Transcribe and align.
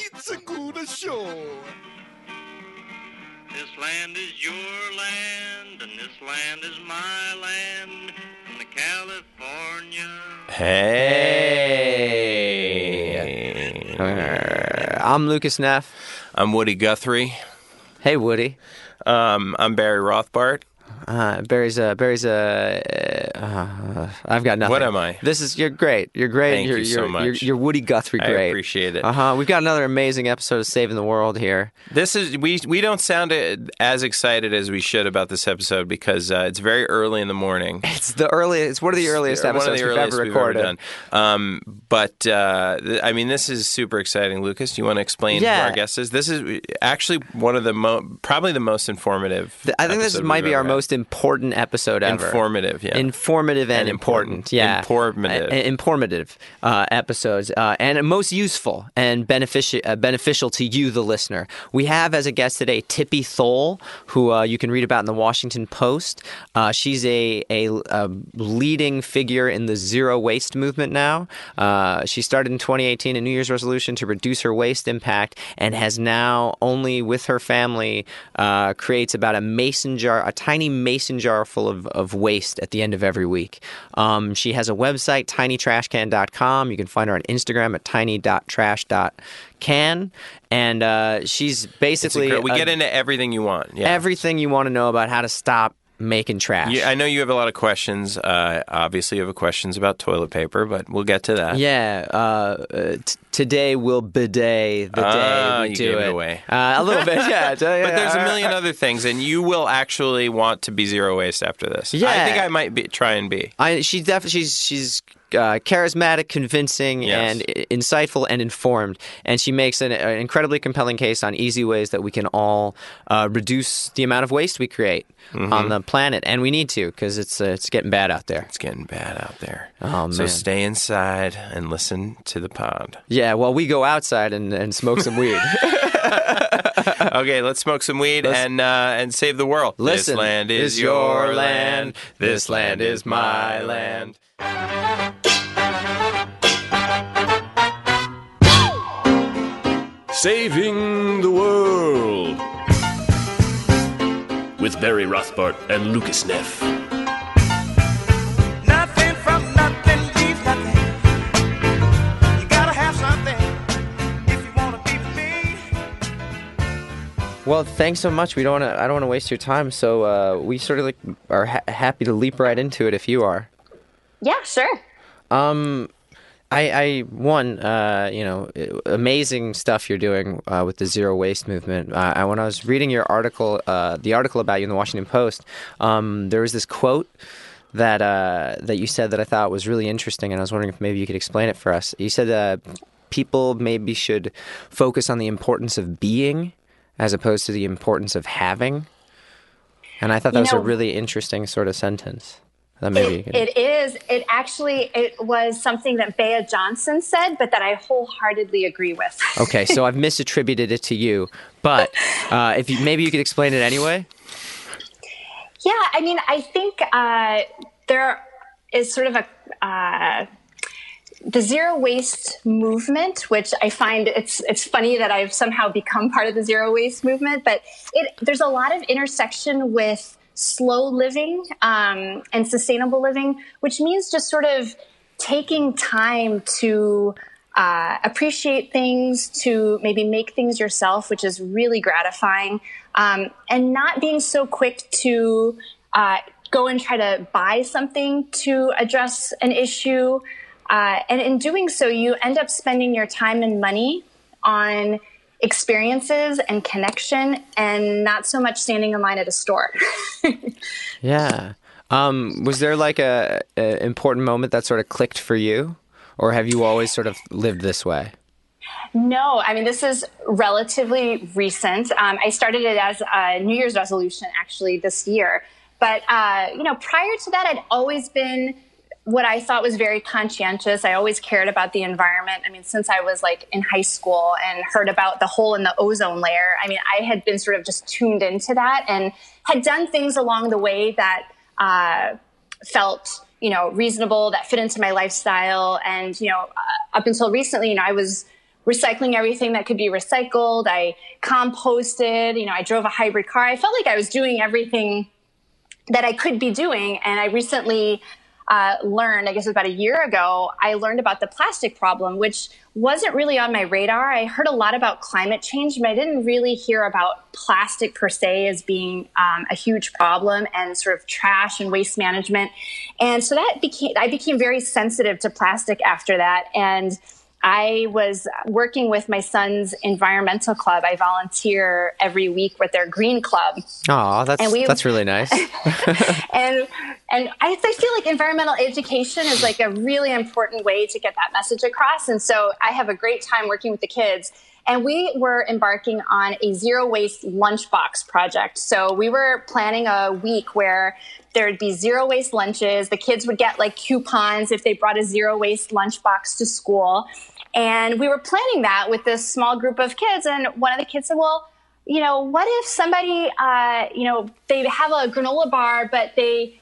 It's 0.00 0.30
a 0.30 0.36
good 0.36 0.88
show. 0.88 1.26
This 3.52 3.68
land 3.80 4.16
is 4.16 4.32
your 4.40 4.52
land, 4.54 5.82
and 5.82 5.90
this 5.98 6.20
land 6.24 6.60
is 6.62 6.78
my 6.86 7.34
land, 7.42 8.12
from 8.46 8.58
the 8.58 8.64
California. 8.66 10.08
Hey. 10.50 11.48
I'm 15.00 15.26
Lucas 15.26 15.58
Neff. 15.58 15.92
I'm 16.32 16.52
Woody 16.52 16.76
Guthrie. 16.76 17.34
Hey, 18.00 18.16
Woody. 18.16 18.56
Um, 19.04 19.56
I'm 19.58 19.74
Barry 19.74 19.98
Rothbart. 19.98 20.62
Uh, 21.08 21.40
Barry's 21.40 21.78
a 21.78 21.94
Barry's 21.96 22.26
a. 22.26 22.82
Uh, 23.34 24.10
I've 24.26 24.44
got 24.44 24.58
nothing. 24.58 24.70
What 24.70 24.82
am 24.82 24.94
I? 24.94 25.18
This 25.22 25.40
is 25.40 25.56
you're 25.56 25.70
great. 25.70 26.10
You're 26.12 26.28
great. 26.28 26.56
Thank 26.56 26.68
you're, 26.68 26.78
you 26.78 26.84
so 26.84 27.00
you're, 27.00 27.08
much. 27.08 27.24
You're, 27.24 27.34
you're 27.34 27.56
Woody 27.56 27.80
Guthrie. 27.80 28.18
Great. 28.18 28.36
I 28.36 28.48
appreciate 28.48 28.94
it. 28.94 29.04
Uh 29.04 29.12
huh. 29.12 29.34
We've 29.38 29.46
got 29.46 29.62
another 29.62 29.84
amazing 29.84 30.28
episode 30.28 30.58
of 30.58 30.66
Saving 30.66 30.96
the 30.96 31.02
World 31.02 31.38
here. 31.38 31.72
This 31.90 32.14
is 32.14 32.36
we 32.36 32.60
we 32.66 32.82
don't 32.82 33.00
sound 33.00 33.32
uh, 33.32 33.56
as 33.80 34.02
excited 34.02 34.52
as 34.52 34.70
we 34.70 34.80
should 34.80 35.06
about 35.06 35.30
this 35.30 35.48
episode 35.48 35.88
because 35.88 36.30
uh, 36.30 36.44
it's 36.46 36.58
very 36.58 36.84
early 36.86 37.22
in 37.22 37.28
the 37.28 37.34
morning. 37.34 37.80
It's 37.98 38.12
the 38.12 38.28
early. 38.28 38.60
It's 38.60 38.80
one 38.80 38.92
of 38.92 38.98
the 38.98 39.08
earliest 39.08 39.44
of 39.44 39.56
episodes 39.56 39.80
the 39.80 39.88
we've 39.88 39.96
ever 39.96 40.18
we've 40.22 40.28
recorded. 40.28 40.78
Um, 41.10 41.60
but 41.88 42.24
uh, 42.26 42.78
th- 42.80 43.00
I 43.02 43.12
mean, 43.12 43.26
this 43.28 43.48
is 43.48 43.68
super 43.68 43.98
exciting. 43.98 44.40
Lucas, 44.42 44.74
do 44.74 44.82
you 44.82 44.86
want 44.86 44.98
to 44.98 45.00
explain 45.00 45.42
Yeah. 45.42 45.62
who 45.62 45.68
our 45.70 45.72
guest 45.74 45.98
is? 45.98 46.10
This 46.10 46.28
is 46.28 46.60
actually 46.80 47.18
one 47.32 47.56
of 47.56 47.64
the 47.64 47.72
mo- 47.72 48.18
probably 48.22 48.52
the 48.52 48.60
most 48.60 48.88
informative. 48.88 49.58
Th- 49.64 49.74
I 49.80 49.88
think 49.88 50.00
this 50.00 50.20
might 50.20 50.44
be 50.44 50.54
our 50.54 50.62
had. 50.62 50.68
most 50.68 50.92
important 51.02 51.56
episode 51.56 52.02
ever. 52.02 52.24
informative. 52.26 52.82
Yeah. 52.82 52.96
Informative 52.96 53.70
and, 53.70 53.80
And 53.80 53.88
important. 53.88 54.52
important. 54.52 54.52
Yeah. 54.52 54.78
Informative. 54.78 55.52
Informative 55.52 56.38
uh, 56.62 56.86
episodes 56.90 57.50
uh, 57.56 57.76
and 57.78 58.06
most 58.06 58.32
useful 58.32 58.86
and 58.96 59.26
beneficial 59.26 59.80
uh, 59.84 59.96
beneficial 59.96 60.50
to 60.50 60.64
you, 60.64 60.90
the 60.90 61.02
listener. 61.02 61.46
We 61.72 61.86
have 61.86 62.14
as 62.14 62.26
a 62.26 62.32
guest 62.32 62.58
today 62.58 62.82
Tippi 62.82 63.24
Thole, 63.24 63.80
who 64.06 64.32
uh, 64.32 64.42
you 64.42 64.58
can 64.58 64.70
read 64.70 64.84
about 64.84 65.00
in 65.00 65.06
the 65.06 65.14
Washington 65.26 65.66
Post. 65.66 66.22
Uh, 66.54 66.72
she's 66.72 67.04
a, 67.06 67.44
a, 67.50 67.68
a 67.90 68.10
leading 68.34 69.02
figure 69.02 69.48
in 69.48 69.66
the 69.66 69.76
zero 69.76 70.18
waste 70.18 70.54
movement 70.56 70.92
now. 70.92 71.28
Uh, 71.56 72.04
she 72.06 72.22
started 72.22 72.50
in 72.52 72.58
2018 72.58 73.16
a 73.16 73.20
New 73.20 73.30
Year's 73.30 73.50
resolution 73.50 73.94
to 73.96 74.06
reduce 74.06 74.40
her 74.42 74.52
waste 74.54 74.88
impact 74.88 75.38
and 75.56 75.74
has 75.74 75.98
now 75.98 76.56
only 76.60 77.02
with 77.02 77.26
her 77.26 77.38
family 77.38 78.06
uh, 78.36 78.74
creates 78.74 79.14
about 79.14 79.34
a 79.34 79.40
mason 79.40 79.98
jar, 79.98 80.26
a 80.26 80.32
tiny 80.32 80.68
mason 80.68 80.87
jar 80.96 81.44
full 81.44 81.68
of, 81.68 81.86
of 81.88 82.14
waste 82.14 82.58
at 82.60 82.70
the 82.70 82.80
end 82.82 82.94
of 82.94 83.02
every 83.02 83.26
week. 83.26 83.60
Um, 83.94 84.32
she 84.34 84.52
has 84.54 84.68
a 84.68 84.74
website, 84.74 85.24
tinytrashcan.com. 85.26 86.70
You 86.70 86.76
can 86.76 86.86
find 86.86 87.10
her 87.10 87.16
on 87.16 87.22
Instagram 87.22 87.74
at 87.74 87.84
tiny.trash.can. 87.84 90.12
And 90.50 90.82
uh, 90.82 91.26
she's 91.26 91.66
basically 91.66 92.40
we 92.40 92.50
a- 92.50 92.56
get 92.56 92.68
into 92.68 92.92
everything 92.92 93.32
you 93.32 93.42
want. 93.42 93.76
Yeah. 93.76 93.88
everything 93.88 94.38
you 94.38 94.48
want 94.48 94.66
to 94.66 94.70
know 94.70 94.88
about 94.88 95.08
how 95.10 95.20
to 95.20 95.28
stop 95.28 95.74
making 95.98 96.38
trash. 96.38 96.72
You, 96.72 96.82
I 96.82 96.94
know 96.94 97.04
you 97.04 97.20
have 97.20 97.28
a 97.30 97.34
lot 97.34 97.48
of 97.48 97.54
questions. 97.54 98.16
Uh, 98.18 98.62
obviously, 98.68 99.18
you 99.18 99.26
have 99.26 99.34
questions 99.34 99.76
about 99.76 99.98
toilet 99.98 100.30
paper, 100.30 100.64
but 100.64 100.88
we'll 100.88 101.04
get 101.04 101.24
to 101.24 101.34
that. 101.34 101.58
Yeah, 101.58 102.06
uh, 102.12 102.16
uh, 102.16 102.96
t- 103.04 103.16
today 103.32 103.76
will 103.76 104.02
bidet 104.02 104.92
the 104.92 105.04
Ah, 105.04 105.12
day 105.12 105.62
we 105.62 105.68
you 105.70 105.76
do 105.76 105.92
gave 105.92 105.98
it 105.98 106.08
away. 106.08 106.42
Uh, 106.48 106.74
a 106.78 106.84
little 106.84 107.04
bit, 107.04 107.16
yeah. 107.28 107.50
But 107.58 107.58
there's 107.60 108.14
a 108.14 108.22
million 108.24 108.52
other 108.52 108.72
things, 108.72 109.04
and 109.04 109.22
you 109.22 109.42
will 109.42 109.68
actually 109.68 110.28
want 110.28 110.62
to 110.62 110.70
be 110.70 110.86
zero 110.86 111.16
waste 111.18 111.42
after 111.42 111.66
this. 111.68 111.92
Yeah. 111.94 112.10
I 112.10 112.24
think 112.30 112.38
I 112.42 112.48
might 112.48 112.74
be, 112.74 112.84
try 112.84 113.12
and 113.12 113.28
be. 113.28 113.52
I, 113.58 113.80
she's 113.80 114.04
definitely 114.04 114.40
she's 114.40 114.58
she's 114.58 115.02
uh, 115.34 115.58
charismatic, 115.60 116.28
convincing, 116.28 117.02
Yes. 117.02 117.32
and 117.32 117.42
insightful 117.70 118.26
and 118.30 118.40
informed, 118.42 118.98
and 119.24 119.40
she 119.40 119.52
makes 119.52 119.80
an, 119.80 119.92
an 119.92 120.18
incredibly 120.18 120.58
compelling 120.58 120.96
case 120.96 121.22
on 121.22 121.34
easy 121.34 121.64
ways 121.64 121.90
that 121.90 122.02
we 122.02 122.10
can 122.10 122.26
all 122.28 122.74
uh, 123.08 123.28
reduce 123.30 123.90
the 123.90 124.02
amount 124.02 124.24
of 124.24 124.30
waste 124.30 124.58
we 124.58 124.66
create 124.68 125.06
Mm-hmm. 125.34 125.52
on 125.52 125.68
the 125.68 125.82
planet, 125.82 126.24
and 126.26 126.40
we 126.40 126.50
need 126.50 126.70
to 126.70 126.86
because 126.86 127.18
it's 127.18 127.38
uh, 127.38 127.44
it's 127.46 127.68
getting 127.68 127.90
bad 127.90 128.10
out 128.10 128.28
there. 128.28 128.46
It's 128.48 128.56
getting 128.56 128.84
bad 128.84 129.18
out 129.22 129.38
there. 129.40 129.68
Oh, 129.82 130.10
so 130.10 130.22
man. 130.22 130.28
stay 130.28 130.62
inside 130.62 131.36
and 131.36 131.68
listen 131.68 132.16
to 132.24 132.40
the 132.40 132.48
pod. 132.48 132.96
Yeah, 133.08 133.34
well, 133.34 133.52
we 133.52 133.66
go 133.66 133.84
outside 133.84 134.32
and, 134.32 134.54
and 134.54 134.74
smoke 134.74 135.00
some 135.02 135.18
weed. 135.18 135.38
okay, 137.12 137.42
let's 137.42 137.60
smoke 137.60 137.82
some 137.82 137.98
weed 137.98 138.26
and 138.26 138.60
uh, 138.60 138.94
and 138.96 139.14
save 139.14 139.36
the 139.36 139.46
world. 139.46 139.74
Listen, 139.78 140.14
this 140.14 140.18
land 140.18 140.50
is 140.50 140.74
is 140.74 140.80
your 140.80 141.26
your 141.26 141.34
land. 141.34 141.86
land. 141.86 141.96
This 142.18 142.48
land 142.48 142.80
is 142.80 143.06
my 143.06 143.62
land. 143.62 144.18
Saving 150.10 151.20
the 151.20 151.30
World 151.30 152.36
with 154.60 154.80
Barry 154.80 155.04
Rothbart 155.04 155.54
and 155.70 155.92
Lucas 155.92 156.26
Neff. 156.26 156.77
Well, 167.48 167.64
thanks 167.64 167.98
so 167.98 168.10
much. 168.10 168.36
We 168.36 168.42
don't 168.42 168.60
want 168.60 168.64
to. 168.64 168.78
I 168.78 168.86
don't 168.86 168.92
want 168.92 169.04
to 169.04 169.08
waste 169.08 169.30
your 169.30 169.38
time. 169.38 169.70
So 169.70 170.04
uh, 170.04 170.38
we 170.38 170.58
sort 170.58 170.80
of 170.80 170.84
like 170.84 170.98
are 171.30 171.46
ha- 171.46 171.62
happy 171.66 172.04
to 172.04 172.12
leap 172.12 172.38
right 172.38 172.58
into 172.58 172.86
it 172.86 172.92
if 172.92 173.08
you 173.08 173.22
are. 173.22 173.48
Yeah, 174.20 174.42
sure. 174.44 174.68
Um, 175.30 175.88
I, 176.52 176.70
I 176.70 177.00
one, 177.00 177.58
uh, 177.60 178.10
you 178.12 178.22
know, 178.22 178.50
amazing 178.84 179.54
stuff 179.54 179.88
you're 179.88 179.96
doing 179.96 180.42
uh, 180.46 180.64
with 180.66 180.76
the 180.76 180.84
zero 180.84 181.16
waste 181.16 181.48
movement. 181.48 181.94
Uh, 181.94 182.12
I, 182.16 182.24
when 182.26 182.38
I 182.38 182.44
was 182.44 182.66
reading 182.66 182.90
your 182.90 183.10
article, 183.10 183.62
uh, 183.66 183.96
the 183.96 184.12
article 184.12 184.42
about 184.42 184.60
you 184.60 184.64
in 184.64 184.68
the 184.68 184.76
Washington 184.76 185.06
Post, 185.06 185.46
um, 185.80 186.28
there 186.28 186.42
was 186.42 186.52
this 186.52 186.66
quote 186.66 187.08
that 187.72 188.02
uh, 188.02 188.56
that 188.60 188.76
you 188.76 188.86
said 188.86 189.10
that 189.12 189.20
I 189.20 189.24
thought 189.24 189.50
was 189.50 189.66
really 189.66 189.88
interesting, 189.88 190.34
and 190.34 190.40
I 190.40 190.42
was 190.42 190.52
wondering 190.52 190.68
if 190.68 190.82
maybe 190.82 190.98
you 190.98 191.06
could 191.06 191.16
explain 191.16 191.48
it 191.48 191.56
for 191.56 191.72
us. 191.72 191.94
You 191.96 192.10
said 192.10 192.28
uh, 192.28 192.58
people 193.08 193.54
maybe 193.54 193.94
should 193.94 194.32
focus 194.68 195.08
on 195.08 195.16
the 195.16 195.28
importance 195.28 195.78
of 195.78 195.98
being 195.98 196.52
as 196.98 197.12
opposed 197.12 197.46
to 197.46 197.52
the 197.52 197.64
importance 197.64 198.14
of 198.16 198.26
having, 198.26 198.86
and 200.00 200.12
I 200.12 200.18
thought 200.18 200.32
that 200.32 200.38
You 200.38 200.42
was 200.42 200.52
a 200.52 200.58
really 200.58 200.94
interesting 200.94 201.46
sort 201.46 201.68
of 201.68 201.76
sentence. 201.76 202.40
That 202.80 202.92
maybe 202.92 203.14
you 203.16 203.22
It, 203.26 203.56
it 203.56 203.58
is. 203.58 203.96
It 204.08 204.24
actually 204.28 204.90
it 204.94 205.14
was 205.18 205.60
something 205.60 205.96
that 205.96 206.16
Bea 206.16 206.46
Johnson 206.48 207.02
said, 207.02 207.34
but 207.36 207.50
that 207.50 207.60
I 207.60 207.74
wholeheartedly 207.74 208.64
agree 208.64 208.92
with. 208.92 209.18
Okay, 209.40 209.66
so 209.66 209.84
I've 209.84 209.94
misattributed 209.94 210.70
it 210.70 210.82
to 210.84 210.94
you, 210.94 211.28
but 211.62 211.92
uh, 212.30 212.54
if 212.56 212.68
you, 212.68 212.80
maybe 212.84 213.04
you 213.04 213.10
could 213.10 213.20
explain 213.20 213.54
it 213.54 213.62
anyway. 213.62 214.04
Yeah, 215.60 215.72
I 215.92 216.00
mean, 216.00 216.18
I 216.26 216.40
think 216.40 216.80
uh, 216.92 217.40
there 217.86 218.20
is 218.72 218.92
sort 218.92 219.06
of 219.06 219.16
a 219.16 219.64
uh, 219.64 220.26
the 221.24 221.40
zero 221.40 221.76
waste 221.76 222.44
movement, 222.44 223.30
which 223.30 223.52
I 223.60 223.70
find 223.70 224.08
it's 224.08 224.40
it's 224.48 224.64
funny 224.64 224.98
that 224.98 225.10
I've 225.10 225.32
somehow 225.32 225.68
become 225.68 226.10
part 226.10 226.28
of 226.28 226.34
the 226.34 226.44
zero 226.44 226.72
waste 226.72 227.04
movement, 227.04 227.44
but 227.44 227.62
it 227.92 228.14
there's 228.22 228.40
a 228.40 228.46
lot 228.46 228.74
of 228.74 228.82
intersection 228.84 229.72
with 229.72 230.16
slow 230.34 230.88
living 230.88 231.44
um, 231.62 232.22
and 232.32 232.46
sustainable 232.46 233.02
living, 233.02 233.42
which 233.60 233.80
means 233.80 234.10
just 234.10 234.30
sort 234.30 234.44
of 234.44 234.76
taking 235.18 235.74
time 235.74 236.40
to 236.60 237.14
uh, 237.56 237.98
appreciate 238.04 238.72
things, 238.72 239.28
to 239.28 239.80
maybe 239.82 240.04
make 240.04 240.34
things 240.34 240.60
yourself, 240.60 241.10
which 241.10 241.24
is 241.24 241.40
really 241.40 241.80
gratifying, 241.80 242.60
um, 242.94 243.30
and 243.50 243.72
not 243.72 244.00
being 244.00 244.20
so 244.20 244.46
quick 244.46 244.88
to 244.92 245.58
uh, 245.92 246.18
go 246.52 246.68
and 246.68 246.80
try 246.80 246.96
to 246.96 247.26
buy 247.32 247.62
something 247.62 248.28
to 248.30 248.72
address 248.78 249.32
an 249.40 249.50
issue. 249.50 250.20
Uh, 250.68 251.00
and 251.08 251.20
in 251.20 251.38
doing 251.38 251.68
so, 251.68 251.86
you 251.86 252.14
end 252.22 252.38
up 252.38 252.50
spending 252.50 252.94
your 252.94 253.06
time 253.06 253.42
and 253.42 253.60
money 253.60 254.04
on 254.42 255.00
experiences 255.40 256.40
and 256.48 256.64
connection 256.64 257.42
and 257.56 258.04
not 258.04 258.26
so 258.26 258.40
much 258.40 258.58
standing 258.58 258.92
in 258.92 259.00
line 259.00 259.18
at 259.18 259.28
a 259.28 259.32
store. 259.32 259.72
Yeah. 261.00 261.54
Um, 261.90 262.44
was 262.44 262.58
there 262.58 262.76
like 262.76 262.98
a, 262.98 263.40
a 263.56 263.82
important 263.82 264.26
moment 264.26 264.52
that 264.52 264.64
sort 264.64 264.80
of 264.80 264.88
clicked 264.88 265.18
for 265.18 265.36
you, 265.36 265.76
or 266.18 266.32
have 266.32 266.46
you 266.46 266.64
always 266.64 266.92
sort 266.92 267.06
of 267.06 267.16
lived 267.30 267.60
this 267.60 267.84
way? 267.84 268.12
No, 268.92 269.40
I 269.44 269.54
mean, 269.54 269.64
this 269.64 269.82
is 269.82 270.04
relatively 270.26 271.28
recent. 271.34 271.90
Um, 271.92 272.18
I 272.24 272.30
started 272.30 272.62
it 272.62 272.76
as 272.76 273.02
a 273.14 273.40
New 273.40 273.54
Year's 273.54 273.74
resolution 273.74 274.28
actually 274.38 274.78
this 274.78 275.06
year. 275.06 275.44
But, 275.80 276.02
uh, 276.08 276.48
you 276.54 276.62
know, 276.62 276.74
prior 276.74 277.16
to 277.24 277.30
that, 277.30 277.46
I'd 277.46 277.62
always 277.70 278.08
been 278.08 278.54
what 279.08 279.24
I 279.24 279.40
thought 279.40 279.62
was 279.62 279.76
very 279.76 280.00
conscientious. 280.00 280.84
I 280.84 280.92
always 280.92 281.18
cared 281.18 281.48
about 281.48 281.72
the 281.72 281.82
environment. 281.82 282.42
I 282.44 282.50
mean, 282.50 282.62
since 282.62 282.90
I 282.90 283.00
was 283.00 283.22
like 283.22 283.48
in 283.52 283.62
high 283.62 283.80
school 283.80 284.34
and 284.44 284.62
heard 284.70 284.90
about 284.90 285.18
the 285.18 285.26
hole 285.26 285.54
in 285.54 285.62
the 285.62 285.74
ozone 285.78 286.20
layer, 286.20 286.56
I 286.62 286.68
mean, 286.68 286.76
I 286.86 287.02
had 287.04 287.24
been 287.24 287.38
sort 287.38 287.56
of 287.56 287.64
just 287.64 287.88
tuned 287.88 288.22
into 288.22 288.52
that 288.52 288.84
and 288.86 289.10
had 289.44 289.62
done 289.62 289.90
things 289.90 290.18
along 290.18 290.50
the 290.50 290.58
way 290.58 290.90
that 290.92 291.22
uh, 291.56 292.16
felt, 292.66 293.24
you 293.40 293.48
know, 293.48 293.70
reasonable, 293.70 294.30
that 294.32 294.44
fit 294.44 294.58
into 294.58 294.78
my 294.78 294.90
lifestyle. 294.90 295.80
And, 295.86 296.20
you 296.20 296.28
know, 296.28 296.40
uh, 296.40 296.98
up 296.98 297.06
until 297.06 297.30
recently, 297.30 297.70
you 297.70 297.76
know, 297.76 297.84
I 297.86 297.92
was 297.92 298.26
recycling 298.66 299.14
everything 299.14 299.54
that 299.54 299.64
could 299.64 299.78
be 299.78 299.88
recycled. 299.88 300.66
I 300.66 300.96
composted, 301.22 302.38
you 302.38 302.44
know, 302.44 302.52
I 302.52 302.60
drove 302.62 302.84
a 302.84 302.90
hybrid 302.90 303.26
car. 303.26 303.46
I 303.46 303.56
felt 303.56 303.72
like 303.72 303.86
I 303.86 303.96
was 303.96 304.10
doing 304.10 304.42
everything 304.42 305.08
that 305.88 306.04
I 306.04 306.12
could 306.12 306.38
be 306.38 306.50
doing. 306.50 306.98
And 306.98 307.18
I 307.18 307.28
recently 307.28 308.02
uh, 308.48 308.76
learned, 308.82 309.28
I 309.28 309.32
guess 309.32 309.44
it 309.46 309.50
was 309.50 309.52
about 309.52 309.66
a 309.66 309.70
year 309.70 310.02
ago, 310.02 310.50
I 310.60 310.74
learned 310.74 311.00
about 311.00 311.20
the 311.20 311.26
plastic 311.26 311.78
problem, 311.78 312.16
which 312.16 312.48
wasn't 312.74 313.14
really 313.14 313.38
on 313.38 313.52
my 313.52 313.62
radar. 313.62 314.10
I 314.10 314.24
heard 314.24 314.46
a 314.46 314.52
lot 314.52 314.74
about 314.74 315.00
climate 315.00 315.42
change, 315.42 315.78
but 315.78 315.88
I 315.88 315.94
didn't 315.94 316.24
really 316.24 316.54
hear 316.54 316.84
about 316.84 317.30
plastic 317.32 317.94
per 317.94 318.08
se 318.08 318.48
as 318.48 318.62
being 318.62 319.08
um, 319.16 319.44
a 319.50 319.54
huge 319.54 319.92
problem 319.92 320.46
and 320.54 320.76
sort 320.78 320.98
of 320.98 321.06
trash 321.06 321.60
and 321.60 321.70
waste 321.70 321.98
management. 321.98 322.50
And 323.00 323.22
so 323.22 323.34
that 323.34 323.58
became, 323.60 323.92
I 323.96 324.08
became 324.08 324.38
very 324.38 324.60
sensitive 324.60 325.18
to 325.20 325.30
plastic 325.30 325.82
after 325.82 326.16
that. 326.16 326.44
And 326.54 326.98
I 327.42 327.86
was 327.90 328.26
working 328.46 328.90
with 328.90 329.08
my 329.08 329.20
son's 329.20 329.72
environmental 329.82 330.54
club. 330.54 330.82
I 330.84 330.96
volunteer 330.96 331.94
every 332.00 332.28
week 332.28 332.58
with 332.58 332.72
their 332.72 332.86
green 332.86 333.22
club. 333.22 333.62
Oh, 333.88 334.24
that's 334.24 334.52
we- 334.52 334.66
that's 334.66 334.84
really 334.84 335.04
nice. 335.04 335.30
and 336.32 336.66
and 337.10 337.28
I, 337.40 337.56
I 337.64 337.74
feel 337.78 337.92
like 337.94 338.06
environmental 338.06 338.54
education 338.54 339.24
is 339.26 339.42
like 339.42 339.60
a 339.60 339.70
really 339.70 340.12
important 340.12 340.64
way 340.64 340.86
to 340.88 340.98
get 340.98 341.14
that 341.14 341.30
message 341.32 341.62
across. 341.62 342.08
And 342.08 342.20
so 342.20 342.52
I 342.60 342.72
have 342.72 342.88
a 342.88 342.94
great 342.94 343.22
time 343.22 343.48
working 343.48 343.70
with 343.70 343.80
the 343.80 343.86
kids. 343.86 344.32
And 344.66 344.84
we 344.84 345.10
were 345.16 345.46
embarking 345.48 346.02
on 346.10 346.36
a 346.42 346.52
zero 346.52 346.86
waste 346.86 347.24
lunchbox 347.24 348.06
project. 348.06 348.58
So 348.58 348.92
we 348.92 349.08
were 349.08 349.42
planning 349.48 349.86
a 349.86 350.12
week 350.12 350.54
where 350.54 350.94
there 351.34 351.46
would 351.46 351.58
be 351.58 351.72
zero 351.72 352.06
waste 352.06 352.32
lunches. 352.32 352.88
The 352.88 352.96
kids 352.96 353.26
would 353.26 353.38
get 353.38 353.58
like 353.58 353.76
coupons 353.76 354.50
if 354.50 354.64
they 354.64 354.72
brought 354.72 354.98
a 354.98 355.02
zero 355.02 355.36
waste 355.36 355.70
lunchbox 355.70 356.36
to 356.38 356.46
school. 356.46 357.06
And 357.54 357.98
we 357.98 358.08
were 358.08 358.18
planning 358.18 358.62
that 358.62 358.88
with 358.90 359.04
this 359.04 359.28
small 359.28 359.58
group 359.58 359.78
of 359.78 359.96
kids. 359.96 360.26
And 360.26 360.48
one 360.56 360.72
of 360.72 360.78
the 360.78 360.84
kids 360.84 361.08
said, 361.08 361.16
Well, 361.16 361.48
you 361.86 362.00
know, 362.00 362.20
what 362.20 362.46
if 362.46 362.66
somebody, 362.66 363.30
uh, 363.38 363.86
you 363.94 364.04
know, 364.04 364.28
they 364.48 364.66
have 364.66 364.90
a 364.90 365.08
granola 365.08 365.50
bar, 365.50 365.88
but 365.90 366.12
they 366.16 366.60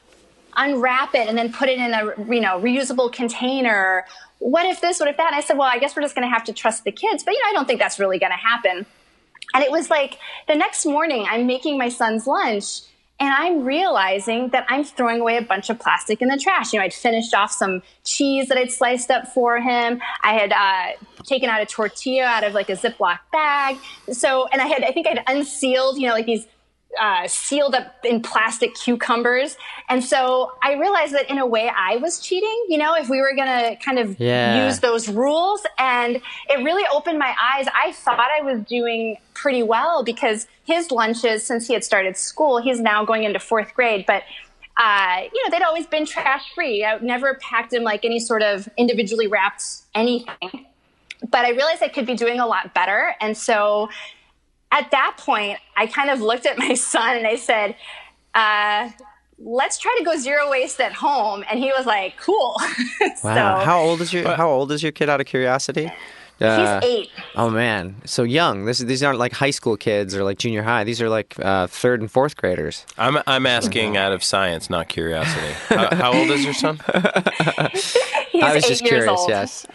unwrap 0.56 1.14
it 1.14 1.28
and 1.28 1.36
then 1.36 1.52
put 1.52 1.68
it 1.68 1.78
in 1.78 1.92
a 1.92 2.32
you 2.32 2.40
know 2.40 2.58
reusable 2.58 3.12
container 3.12 4.06
what 4.38 4.64
if 4.64 4.80
this 4.80 4.98
what 4.98 5.08
if 5.08 5.16
that 5.16 5.26
and 5.26 5.36
i 5.36 5.40
said 5.40 5.58
well 5.58 5.68
i 5.70 5.78
guess 5.78 5.94
we're 5.94 6.02
just 6.02 6.14
going 6.14 6.26
to 6.26 6.32
have 6.32 6.44
to 6.44 6.52
trust 6.52 6.84
the 6.84 6.92
kids 6.92 7.22
but 7.22 7.32
you 7.34 7.40
know 7.42 7.50
i 7.50 7.52
don't 7.52 7.66
think 7.66 7.78
that's 7.78 7.98
really 7.98 8.18
going 8.18 8.32
to 8.32 8.38
happen 8.38 8.86
and 9.52 9.62
it 9.62 9.70
was 9.70 9.90
like 9.90 10.18
the 10.48 10.54
next 10.54 10.86
morning 10.86 11.26
i'm 11.28 11.46
making 11.46 11.76
my 11.76 11.90
son's 11.90 12.26
lunch 12.26 12.80
and 13.18 13.32
i'm 13.32 13.64
realizing 13.64 14.48
that 14.50 14.66
i'm 14.68 14.84
throwing 14.84 15.20
away 15.20 15.36
a 15.36 15.42
bunch 15.42 15.70
of 15.70 15.78
plastic 15.78 16.20
in 16.22 16.28
the 16.28 16.36
trash. 16.36 16.72
You 16.72 16.78
know 16.78 16.84
i'd 16.84 16.94
finished 16.94 17.34
off 17.34 17.52
some 17.52 17.82
cheese 18.04 18.48
that 18.48 18.58
i'd 18.58 18.70
sliced 18.70 19.10
up 19.10 19.28
for 19.28 19.60
him. 19.60 20.00
I 20.22 20.34
had 20.34 20.52
uh, 20.52 21.22
taken 21.24 21.48
out 21.48 21.60
a 21.60 21.66
tortilla 21.66 22.24
out 22.24 22.44
of 22.44 22.54
like 22.54 22.68
a 22.68 22.76
ziploc 22.76 23.18
bag. 23.32 23.76
So 24.10 24.46
and 24.52 24.60
i 24.60 24.66
had 24.66 24.84
i 24.84 24.92
think 24.92 25.06
i'd 25.06 25.22
unsealed 25.26 25.98
you 25.98 26.06
know 26.06 26.14
like 26.14 26.26
these 26.26 26.46
uh, 27.00 27.26
sealed 27.28 27.74
up 27.74 27.94
in 28.04 28.22
plastic 28.22 28.74
cucumbers. 28.74 29.56
And 29.88 30.02
so 30.04 30.52
I 30.62 30.74
realized 30.74 31.14
that 31.14 31.30
in 31.30 31.38
a 31.38 31.46
way 31.46 31.70
I 31.74 31.96
was 31.96 32.20
cheating, 32.20 32.66
you 32.68 32.78
know, 32.78 32.94
if 32.94 33.08
we 33.08 33.20
were 33.20 33.34
going 33.34 33.48
to 33.48 33.76
kind 33.84 33.98
of 33.98 34.18
Yeah. 34.18 34.66
use 34.66 34.80
those 34.80 35.08
rules. 35.08 35.64
And 35.78 36.16
it 36.48 36.64
really 36.64 36.84
opened 36.92 37.18
my 37.18 37.34
eyes. 37.40 37.66
I 37.74 37.92
thought 37.92 38.18
I 38.18 38.42
was 38.42 38.60
doing 38.60 39.16
pretty 39.34 39.62
well 39.62 40.02
because 40.02 40.46
his 40.64 40.90
lunches, 40.90 41.46
since 41.46 41.66
he 41.66 41.74
had 41.74 41.84
started 41.84 42.16
school, 42.16 42.60
he's 42.60 42.80
now 42.80 43.04
going 43.04 43.24
into 43.24 43.38
fourth 43.38 43.74
grade, 43.74 44.04
but 44.06 44.22
uh, 44.78 45.22
you 45.32 45.42
know, 45.42 45.50
they'd 45.50 45.64
always 45.64 45.86
been 45.86 46.04
trash 46.04 46.52
free. 46.54 46.84
I 46.84 46.98
never 46.98 47.34
packed 47.36 47.72
him 47.72 47.82
like 47.82 48.04
any 48.04 48.20
sort 48.20 48.42
of 48.42 48.68
individually 48.76 49.26
wrapped 49.26 49.64
anything. 49.94 50.66
But 51.30 51.46
I 51.46 51.50
realized 51.52 51.82
I 51.82 51.88
could 51.88 52.04
be 52.04 52.14
doing 52.14 52.40
a 52.40 52.46
lot 52.46 52.74
better. 52.74 53.14
And 53.22 53.36
so 53.38 53.88
at 54.72 54.90
that 54.90 55.16
point, 55.18 55.58
I 55.76 55.86
kind 55.86 56.10
of 56.10 56.20
looked 56.20 56.46
at 56.46 56.58
my 56.58 56.74
son 56.92 57.16
and 57.16 57.26
I 57.26 57.36
said, 57.36 57.76
uh, 58.34 58.90
let's 59.38 59.78
try 59.78 59.94
to 59.98 60.04
go 60.04 60.16
zero 60.16 60.50
waste 60.50 60.80
at 60.80 60.92
home. 60.92 61.44
And 61.50 61.58
he 61.58 61.72
was 61.76 61.86
like, 61.86 62.16
cool. 62.18 62.56
Wow. 63.22 63.58
so 63.60 63.64
how 63.64 63.80
old 63.80 64.00
is 64.00 64.12
your 64.12 64.34
How 64.36 64.48
old 64.48 64.72
is 64.72 64.82
your 64.82 64.92
kid? 64.92 65.08
Out 65.08 65.20
of 65.20 65.26
curiosity. 65.26 65.90
Uh, 66.40 66.80
he's 66.80 66.90
eight. 66.90 67.10
Oh 67.34 67.48
man, 67.48 67.96
so 68.04 68.22
young. 68.22 68.66
This 68.66 68.78
these 68.78 69.02
aren't 69.02 69.18
like 69.18 69.32
high 69.32 69.50
school 69.50 69.76
kids 69.76 70.14
or 70.14 70.22
like 70.22 70.38
junior 70.38 70.62
high. 70.62 70.84
These 70.84 71.00
are 71.00 71.08
like 71.08 71.34
uh, 71.40 71.66
third 71.66 72.00
and 72.02 72.10
fourth 72.10 72.36
graders. 72.36 72.84
I'm 72.98 73.18
I'm 73.26 73.46
asking 73.46 73.96
out 73.96 74.12
of 74.12 74.22
science, 74.22 74.68
not 74.68 74.88
curiosity. 74.88 75.52
how, 75.68 75.94
how 75.94 76.12
old 76.12 76.28
is 76.30 76.44
your 76.44 76.52
son? 76.52 76.76
He's 78.30 78.42
I 78.42 78.54
was 78.54 78.64
eight 78.64 78.68
just 78.68 78.82
years 78.82 79.04
curious. 79.04 79.08
old. 79.08 79.28
Yes. 79.30 79.66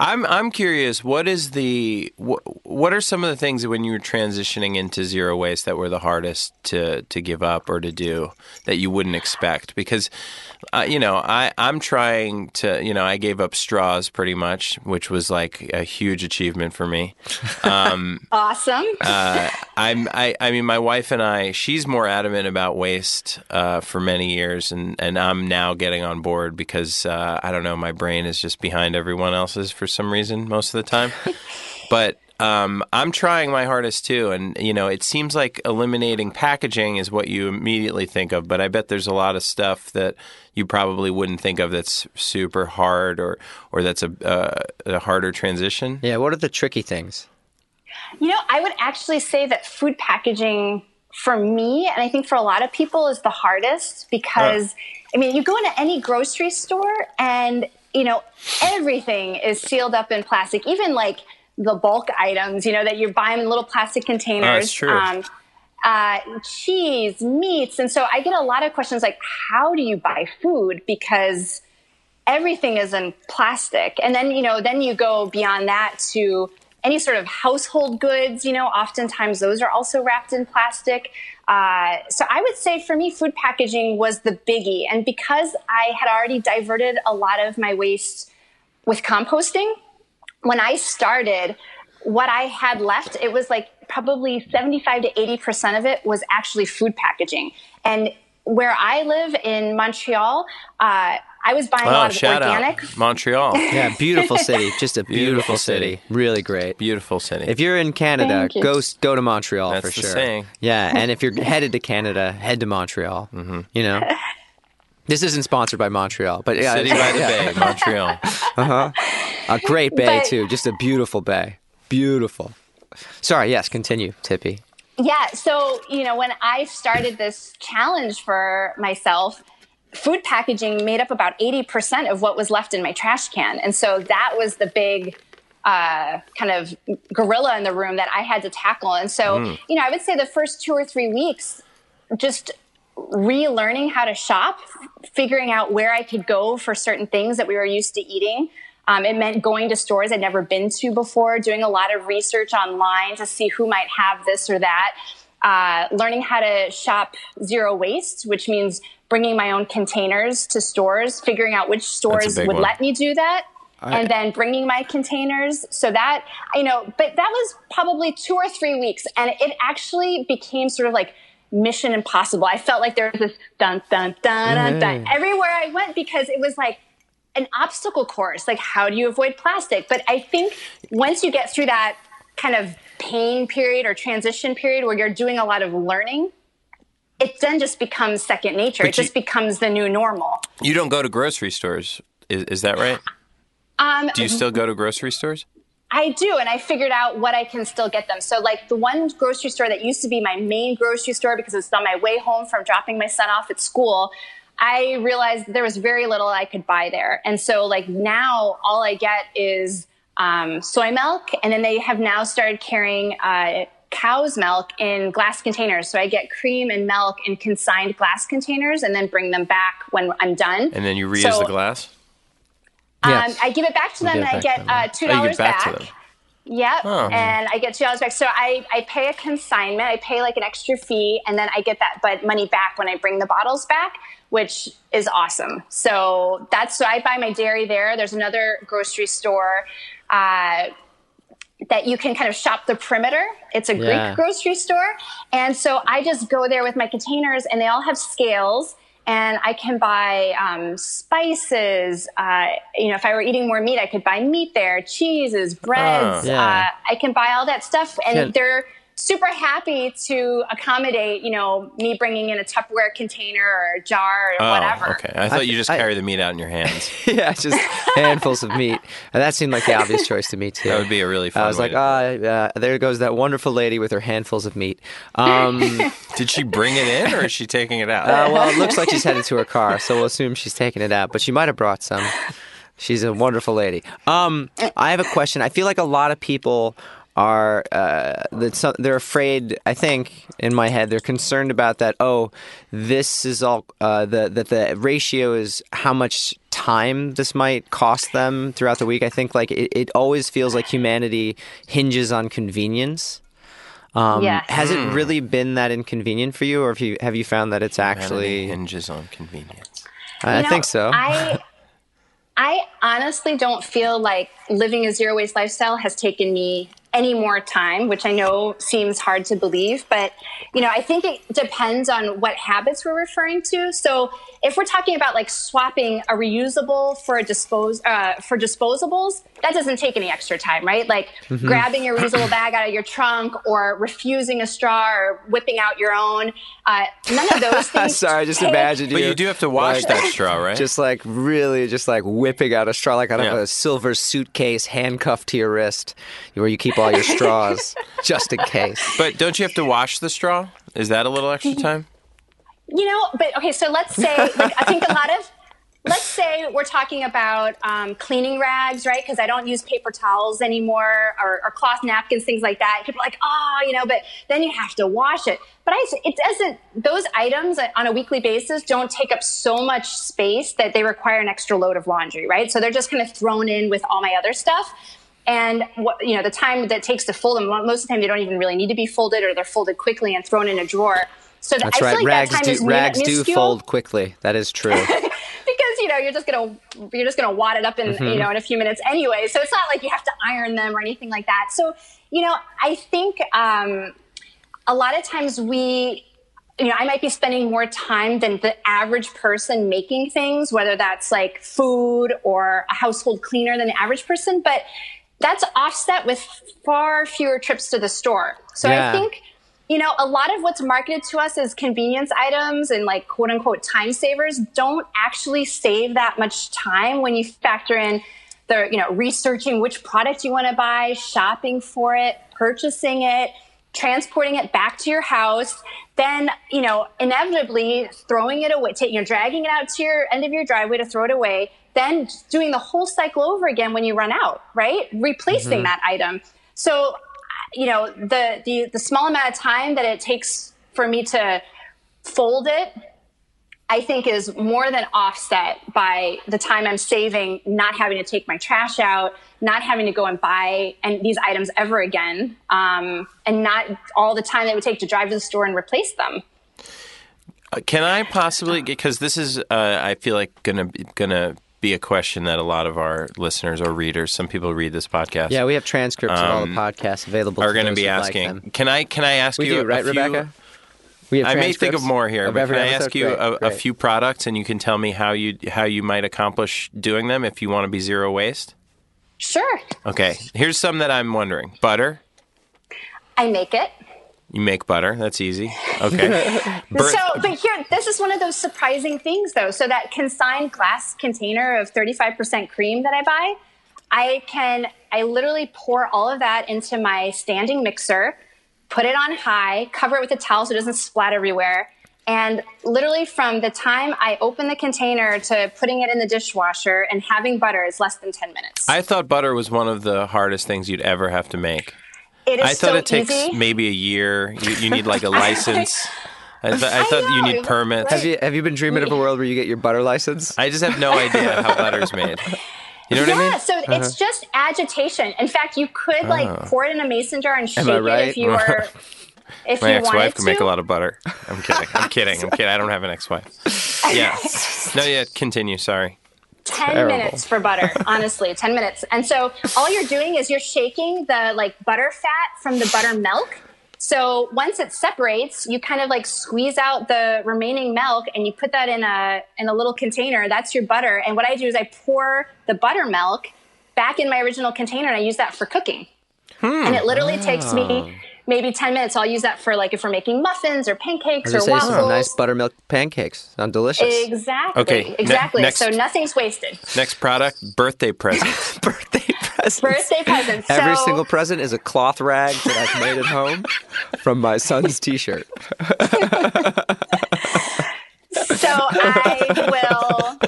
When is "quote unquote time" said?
413.06-413.92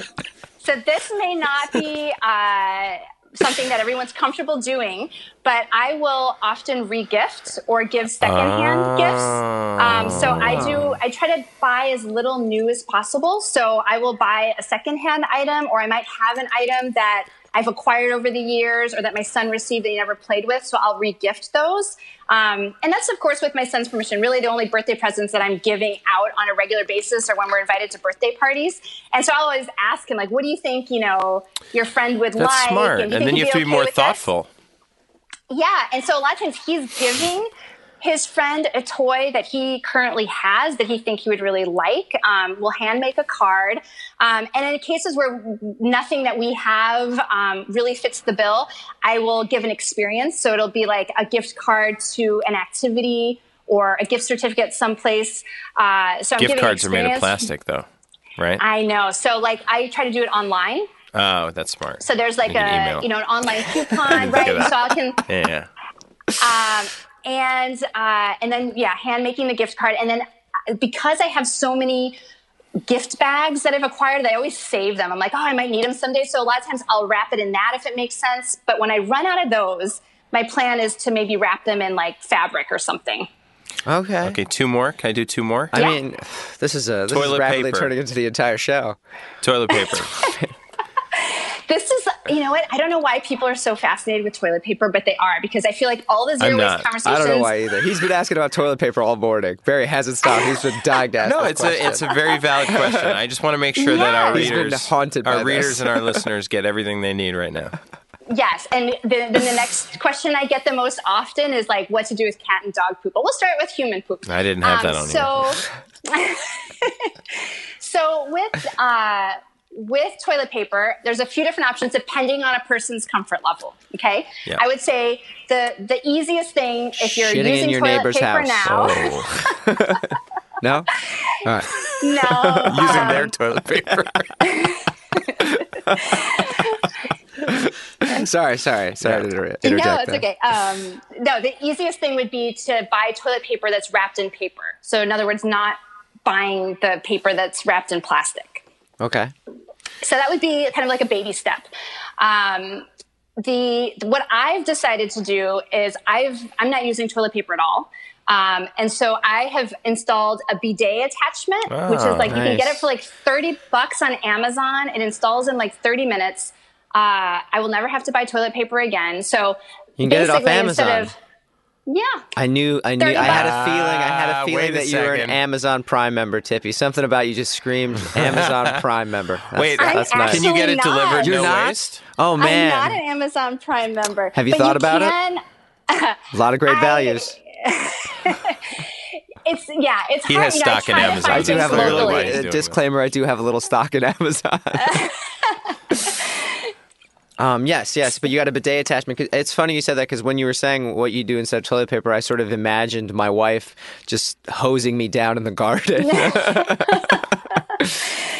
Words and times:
So 0.59 0.75
this 0.85 1.11
may 1.17 1.35
not 1.35 1.71
be 1.73 2.13
uh, 2.21 2.97
something 3.33 3.69
that 3.69 3.79
everyone's 3.79 4.11
comfortable 4.11 4.59
doing, 4.59 5.09
but 5.43 5.67
I 5.71 5.93
will 5.95 6.37
often 6.41 6.87
regift 6.87 7.59
or 7.67 7.83
give 7.83 8.11
secondhand 8.11 8.97
gifts. 8.97 9.23
Um, 9.23 10.09
so 10.09 10.31
I 10.31 10.63
do. 10.65 10.95
I 11.01 11.09
try 11.09 11.35
to 11.35 11.45
buy 11.59 11.87
as 11.87 12.03
little 12.03 12.39
new 12.39 12.69
as 12.69 12.83
possible. 12.83 13.41
So 13.41 13.83
I 13.87 13.97
will 13.97 14.15
buy 14.15 14.53
a 14.59 14.63
secondhand 14.63 15.25
item, 15.31 15.67
or 15.71 15.81
I 15.81 15.87
might 15.87 16.05
have 16.05 16.37
an 16.37 16.47
item 16.55 16.91
that 16.93 17.27
I've 17.53 17.67
acquired 17.67 18.11
over 18.11 18.31
the 18.31 18.39
years, 18.39 18.93
or 18.93 19.01
that 19.01 19.13
my 19.13 19.23
son 19.23 19.49
received 19.49 19.85
that 19.85 19.89
he 19.89 19.97
never 19.97 20.15
played 20.15 20.45
with. 20.47 20.65
So 20.65 20.77
I'll 20.81 20.99
regift 20.99 21.51
those. 21.51 21.97
Um, 22.29 22.75
and 22.81 22.93
that's 22.93 23.11
of 23.11 23.19
course 23.19 23.41
with 23.41 23.53
my 23.53 23.65
son's 23.65 23.89
permission. 23.89 24.21
Really, 24.21 24.39
the 24.39 24.47
only 24.47 24.67
birthday 24.67 24.95
presents 24.95 25.33
that 25.33 25.41
I'm 25.41 25.57
giving 25.57 25.97
out 26.07 26.29
on 26.37 26.49
a 26.49 26.53
regular 26.53 26.85
basis 26.85 27.29
are 27.29 27.35
when 27.35 27.49
we're 27.51 27.59
invited 27.59 27.91
to 27.91 27.99
birthday 27.99 28.35
parties. 28.39 28.81
And 29.13 29.25
so 29.25 29.33
I'll 29.35 29.43
always 29.49 29.67
ask 29.79 30.09
him, 30.09 30.17
like, 30.17 30.31
"What 30.31 30.43
do 30.43 30.49
you 30.49 30.57
think? 30.57 30.89
You 30.89 31.01
know, 31.01 31.45
your 31.73 31.85
friend 31.85 32.19
would 32.19 32.33
That's 32.33 32.45
like?" 32.45 32.69
smart. 32.69 33.01
And, 33.01 33.13
And, 33.13 33.27
then 33.27 33.35
you 33.35 33.43
have 33.45 33.51
to 33.51 33.57
be 33.59 33.63
okay 33.63 33.69
more 33.69 33.79
with 33.79 33.87
this?" 33.87 33.95
thoughtful. 33.95 34.47
Yeah, 35.49 35.87
and 35.91 36.03
so 36.03 36.17
a 36.17 36.21
lot 36.21 36.33
of 36.33 36.39
times 36.39 36.57
he's 36.65 36.97
giving 36.97 37.49
his 38.01 38.25
friend 38.25 38.67
a 38.73 38.81
toy 38.81 39.29
that 39.33 39.45
he 39.45 39.79
currently 39.81 40.25
has 40.25 40.77
that 40.77 40.87
he 40.87 40.97
think 40.97 41.19
he 41.19 41.29
would 41.29 41.41
really 41.41 41.65
like. 41.65 42.11
Um, 42.27 42.57
we'll 42.59 42.71
hand 42.71 42.99
make 42.99 43.17
a 43.17 43.23
card, 43.23 43.79
um, 44.19 44.47
and 44.55 44.73
in 44.73 44.79
cases 44.79 45.15
where 45.15 45.57
nothing 45.79 46.23
that 46.23 46.37
we 46.37 46.53
have 46.55 47.19
um, 47.29 47.65
really 47.69 47.95
fits 47.95 48.21
the 48.21 48.33
bill, 48.33 48.67
I 49.03 49.19
will 49.19 49.43
give 49.43 49.63
an 49.63 49.71
experience. 49.71 50.39
So 50.39 50.53
it'll 50.53 50.67
be 50.67 50.85
like 50.85 51.11
a 51.17 51.25
gift 51.25 51.55
card 51.55 51.99
to 52.13 52.41
an 52.47 52.55
activity 52.55 53.41
or 53.67 53.97
a 54.01 54.05
gift 54.05 54.23
certificate 54.25 54.73
someplace. 54.73 55.43
Uh, 55.77 56.21
so 56.23 56.35
I'm 56.35 56.41
Gift 56.41 56.59
cards 56.59 56.83
are 56.85 56.89
made 56.89 57.05
of 57.05 57.19
plastic, 57.19 57.65
though, 57.65 57.85
right? 58.37 58.57
I 58.61 58.81
know. 58.83 59.11
So 59.11 59.37
like 59.39 59.61
I 59.67 59.87
try 59.89 60.05
to 60.05 60.11
do 60.11 60.23
it 60.23 60.27
online. 60.29 60.81
oh, 61.13 61.51
that's 61.51 61.71
smart. 61.71 62.03
So 62.03 62.15
there's 62.15 62.37
like 62.37 62.53
You 62.53 62.59
a 62.59 62.63
email. 62.63 63.03
you 63.03 63.09
know 63.09 63.17
an 63.19 63.23
online 63.25 63.63
coupon, 63.73 64.31
right? 64.31 64.67
So 64.69 64.75
I 64.75 64.89
can 64.89 65.13
Yeah. 65.29 65.67
um, 66.43 66.87
and 67.25 67.81
uh, 67.95 68.33
and 68.41 68.51
then 68.51 68.73
yeah, 68.75 68.95
hand 68.95 69.23
making 69.23 69.47
the 69.47 69.53
gift 69.55 69.77
card, 69.77 69.95
and 69.99 70.09
then 70.09 70.21
uh, 70.69 70.73
because 70.75 71.19
I 71.21 71.27
have 71.27 71.47
so 71.47 71.75
many 71.75 72.17
gift 72.85 73.19
bags 73.19 73.63
that 73.63 73.73
I've 73.73 73.83
acquired, 73.83 74.25
I 74.25 74.35
always 74.35 74.57
save 74.57 74.95
them. 74.97 75.11
I'm 75.11 75.19
like, 75.19 75.33
oh, 75.33 75.37
I 75.45 75.53
might 75.53 75.69
need 75.69 75.83
them 75.83 75.93
someday. 75.93 76.23
So 76.23 76.41
a 76.41 76.45
lot 76.45 76.59
of 76.59 76.65
times 76.65 76.83
I'll 76.89 77.05
wrap 77.07 77.33
it 77.33 77.39
in 77.39 77.51
that 77.51 77.73
if 77.75 77.85
it 77.85 77.95
makes 77.97 78.15
sense. 78.15 78.57
But 78.65 78.79
when 78.79 78.89
I 78.91 78.99
run 78.99 79.25
out 79.25 79.43
of 79.43 79.51
those, 79.51 79.99
my 80.31 80.43
plan 80.43 80.79
is 80.79 80.95
to 80.97 81.11
maybe 81.11 81.35
wrap 81.35 81.65
them 81.65 81.81
in 81.81 81.95
like 81.95 82.21
fabric 82.21 82.67
or 82.71 82.79
something. 82.79 83.27
Okay. 83.85 84.27
Okay, 84.27 84.43
two 84.45 84.67
more. 84.67 84.91
Can 84.93 85.09
I 85.09 85.11
do 85.11 85.25
two 85.25 85.43
more? 85.43 85.69
I 85.73 85.81
Yeah. 85.81 85.89
mean, 85.89 86.15
this 86.59 86.75
is 86.75 86.87
a 86.87 87.03
this 87.07 87.11
Toilet 87.11 87.33
is 87.33 87.39
rapidly 87.39 87.71
paper. 87.71 87.79
turning 87.79 87.97
into 87.97 88.13
the 88.13 88.25
entire 88.25 88.57
show. 88.57 88.97
Toilet 89.41 89.69
paper. 89.69 89.97
This 91.71 91.89
is, 91.89 92.07
you 92.29 92.41
know 92.41 92.51
what? 92.51 92.65
I 92.71 92.77
don't 92.77 92.89
know 92.89 92.99
why 92.99 93.19
people 93.21 93.47
are 93.47 93.55
so 93.55 93.77
fascinated 93.77 94.25
with 94.25 94.33
toilet 94.33 94.61
paper, 94.61 94.89
but 94.89 95.05
they 95.05 95.15
are 95.15 95.35
because 95.41 95.63
I 95.65 95.71
feel 95.71 95.87
like 95.87 96.03
all 96.09 96.25
the 96.27 96.37
0 96.37 96.51
I'm 96.51 96.57
waste 96.57 96.67
not. 96.67 96.83
conversations. 96.83 97.15
I 97.15 97.17
don't 97.19 97.37
know 97.37 97.41
why 97.41 97.61
either. 97.63 97.81
He's 97.81 98.01
been 98.01 98.11
asking 98.11 98.37
about 98.37 98.51
toilet 98.51 98.77
paper 98.77 99.01
all 99.01 99.15
morning. 99.15 99.57
Barry 99.63 99.85
hasn't 99.85 100.17
stopped. 100.17 100.43
He's 100.45 100.61
been 100.61 100.77
dying 100.83 101.11
to 101.13 101.19
ask 101.19 101.29
No, 101.35 101.43
that 101.43 101.51
it's 101.51 101.61
question. 101.61 101.85
a 101.85 101.89
it's 101.89 102.01
a 102.01 102.07
very 102.13 102.37
valid 102.39 102.67
question. 102.75 103.07
I 103.07 103.25
just 103.27 103.41
want 103.41 103.53
to 103.53 103.57
make 103.57 103.75
sure 103.75 103.95
that 103.95 104.13
our 104.15 104.37
Yes. 104.37 104.37
He's 104.37 104.49
been 104.51 104.63
readers, 104.65 104.85
haunted 104.87 105.23
by 105.23 105.31
our 105.31 105.37
this. 105.37 105.45
readers 105.45 105.79
and 105.79 105.89
our 105.89 106.01
listeners 106.09 106.47
get 106.49 106.65
everything 106.65 106.99
they 107.01 107.13
need 107.13 107.35
right 107.35 107.53
now. 107.53 107.69
Yes, 108.35 108.67
and 108.71 108.95
then, 109.03 109.31
then 109.31 109.33
the 109.33 109.39
next 109.55 109.99
question 109.99 110.35
I 110.35 110.45
get 110.45 110.63
the 110.65 110.71
most 110.73 110.99
often 111.05 111.53
is 111.53 111.67
like, 111.67 111.89
what 111.89 112.05
to 112.07 112.15
do 112.15 112.25
with 112.25 112.37
cat 112.39 112.63
and 112.63 112.73
dog 112.73 112.95
poop? 113.03 113.13
But 113.13 113.23
we'll 113.23 113.33
start 113.33 113.53
with 113.59 113.69
human 113.71 114.01
poop. 114.03 114.29
I 114.29 114.41
didn't 114.43 114.63
have 114.63 114.85
Um, 114.85 114.93
that 114.93 114.95
on 114.95 116.15
here. 116.15 116.35
so, 116.35 116.51
so 117.79 118.27
with 118.29 118.67
uh, 118.77 119.33
with 119.73 120.13
toilet 120.23 120.51
paper, 120.51 120.95
there's 121.03 121.19
a 121.19 121.25
few 121.25 121.43
different 121.43 121.69
options 121.69 121.93
depending 121.93 122.43
on 122.43 122.55
a 122.55 122.59
person's 122.67 123.05
comfort 123.05 123.39
level. 123.43 123.73
Okay, 123.95 124.27
Yeah. 124.45 124.57
I 124.59 124.67
would 124.67 124.81
say 124.81 125.21
the 125.49 125.73
the 125.79 125.99
easiest 126.07 126.53
thing 126.53 126.91
if 127.01 127.17
you're 127.17 127.29
Shitting 127.29 127.45
in 127.45 127.53
using 127.53 127.69
your 127.69 127.79
toilet 127.79 127.97
neighbor's 127.97 128.17
paper 128.17 128.43
house. 128.47 129.65
now, 129.65 129.73
no. 130.63 130.83
All 131.45 131.45
right. 131.45 131.65
no, 132.03 132.73
Using 132.83 133.01
um, 133.01 133.07
their 133.09 133.27
toilet 133.27 133.63
paper. 133.63 134.03
Sorry, 138.25 138.57
sorry, 138.57 138.95
sorry 138.95 139.23
to 139.23 139.27
inter- 139.29 139.57
interject. 139.63 139.85
No, 139.85 139.95
it's 139.99 140.11
there. 140.11 140.17
okay. 140.17 140.37
Um, 140.43 141.01
no, 141.19 141.41
the 141.41 141.53
easiest 141.65 141.99
thing 141.99 142.15
would 142.15 142.29
be 142.29 142.53
to 142.65 142.87
buy 142.91 143.11
toilet 143.15 143.41
paper 143.43 143.69
that's 143.71 143.91
wrapped 143.91 144.19
in 144.19 144.29
paper. 144.29 144.61
So, 144.81 145.01
in 145.01 145.11
other 145.11 145.25
words, 145.25 145.43
not 145.43 145.77
buying 146.23 146.77
the 146.81 147.01
paper 147.03 147.33
that's 147.33 147.65
wrapped 147.65 147.91
in 147.91 148.01
plastic. 148.01 148.50
Okay. 149.01 149.29
So 150.03 150.15
that 150.15 150.29
would 150.29 150.41
be 150.41 150.69
kind 150.73 150.85
of 150.85 150.89
like 150.89 151.01
a 151.01 151.05
baby 151.05 151.33
step. 151.33 151.67
Um, 152.19 152.85
the 153.37 153.93
what 154.03 154.27
I've 154.31 154.65
decided 154.65 155.09
to 155.11 155.21
do 155.23 155.61
is 155.71 155.95
I've 156.07 156.39
I'm 156.59 156.69
not 156.69 156.85
using 156.85 157.07
toilet 157.07 157.33
paper 157.33 157.53
at 157.53 157.59
all. 157.59 157.91
Um, 158.27 158.67
and 158.77 158.91
so 158.91 159.17
I 159.23 159.43
have 159.45 159.73
installed 159.83 160.41
a 160.49 160.57
bidet 160.61 161.11
attachment, 161.11 161.63
which 161.89 161.99
is 161.99 162.05
Oh, 162.05 162.15
like 162.17 162.29
you 162.29 162.35
can 162.35 162.55
get 162.57 162.67
it 162.67 162.77
for 162.77 162.85
like 162.85 163.01
30 163.03 163.57
bucks 163.71 164.01
on 164.01 164.13
Amazon. 164.23 164.89
It 164.89 165.01
installs 165.01 165.47
in 165.47 165.57
like 165.57 165.75
30 165.81 166.05
minutes. 166.05 166.53
Uh, 166.93 167.39
I 167.51 167.59
will 167.59 167.67
never 167.69 167.87
have 167.87 168.03
to 168.05 168.11
buy 168.11 168.25
toilet 168.25 168.53
paper 168.53 168.79
again. 168.79 169.23
So 169.23 169.57
You 169.97 170.03
can 170.03 170.09
get 170.09 170.21
it 170.23 170.29
off 170.29 170.45
Amazon. 170.45 171.01
of- 171.01 171.17
yeah. 171.85 172.03
I 172.37 172.47
knew, 172.47 172.79
I 172.85 172.95
knew, 172.95 173.05
I 173.05 173.13
had 173.13 173.45
a 173.45 173.65
feeling, 173.65 173.81
I 173.81 174.01
had 174.01 174.29
Ah, 174.29 174.41
a 174.43 174.45
feeling 174.45 174.55
wait 174.55 174.69
a 174.71 174.73
that 174.73 174.87
you 174.87 174.97
were 174.97 175.13
an. 175.15 175.29
Amazon 175.29 175.83
Prime 175.83 176.13
member, 176.13 176.39
Tippi. 176.41 176.73
Something 176.73 177.03
about 177.03 177.27
you 177.27 177.33
just 177.33 177.53
screamed 177.53 177.97
Amazon 178.15 178.67
Prime 178.81 179.09
member. 179.11 179.41
That's, 179.51 179.61
Wait, 179.61 179.81
I'm 179.81 179.95
that's 179.95 180.13
nice. 180.15 180.33
can 180.35 180.43
you 180.43 180.53
get 180.53 180.69
it 180.69 180.77
Actually 180.79 180.91
delivered 180.93 181.25
You're 181.27 181.41
not? 181.43 181.67
waste? 181.69 182.01
Oh 182.19 182.37
man, 182.37 182.71
I'm 182.73 182.91
not 182.91 183.01
an 183.01 183.07
Amazon 183.09 183.57
Prime 183.57 183.93
member. 183.93 184.31
Have 184.35 184.47
you 184.47 184.53
but 184.53 184.59
thought 184.59 184.75
about 184.77 185.01
it? 185.01 185.09
can, 185.09 186.15
a 186.33 186.37
lot 186.37 186.53
of 186.53 186.59
great 186.59 186.75
I- 186.77 186.81
values. 186.81 187.35
It's 189.43 189.65
yeah, 189.69 190.03
it's 190.11 190.25
He 190.27 190.35
hard. 190.35 190.45
has 190.45 190.53
you 190.55 190.59
know, 190.59 190.71
stock 190.71 190.87
in 190.89 190.95
to 190.95 191.01
Amazon. 191.01 191.31
I 191.31 191.41
do 191.41 191.55
have 191.57 191.73
a 191.73 191.75
little 191.75 192.05
why 192.05 192.13
locally. 192.21 192.35
he's 192.37 192.45
uh, 192.45 192.49
disclaimer. 192.51 193.01
I 193.01 193.09
do 193.09 193.23
have 193.23 193.39
a 193.39 193.41
little 193.41 193.59
stock 193.59 193.95
in 193.95 194.03
Amazon. 194.03 194.59
Um, 197.41 197.65
yes, 197.65 197.95
yes, 197.97 198.19
but 198.19 198.29
you 198.29 198.37
got 198.37 198.47
a 198.47 198.51
bidet 198.51 198.81
attachment. 198.81 199.19
It's 199.19 199.51
funny 199.53 199.73
you 199.73 199.81
said 199.81 199.95
that 199.95 200.03
because 200.03 200.21
when 200.21 200.37
you 200.37 200.45
were 200.45 200.53
saying 200.53 200.95
what 200.95 201.11
you 201.11 201.23
do 201.23 201.37
instead 201.39 201.57
of 201.57 201.63
toilet 201.63 201.89
paper, 201.89 202.13
I 202.13 202.19
sort 202.19 202.39
of 202.39 202.51
imagined 202.51 203.13
my 203.13 203.29
wife 203.29 203.75
just 204.05 204.37
hosing 204.49 204.95
me 204.97 205.07
down 205.07 205.37
in 205.37 205.43
the 205.43 205.51
garden. 205.51 206.07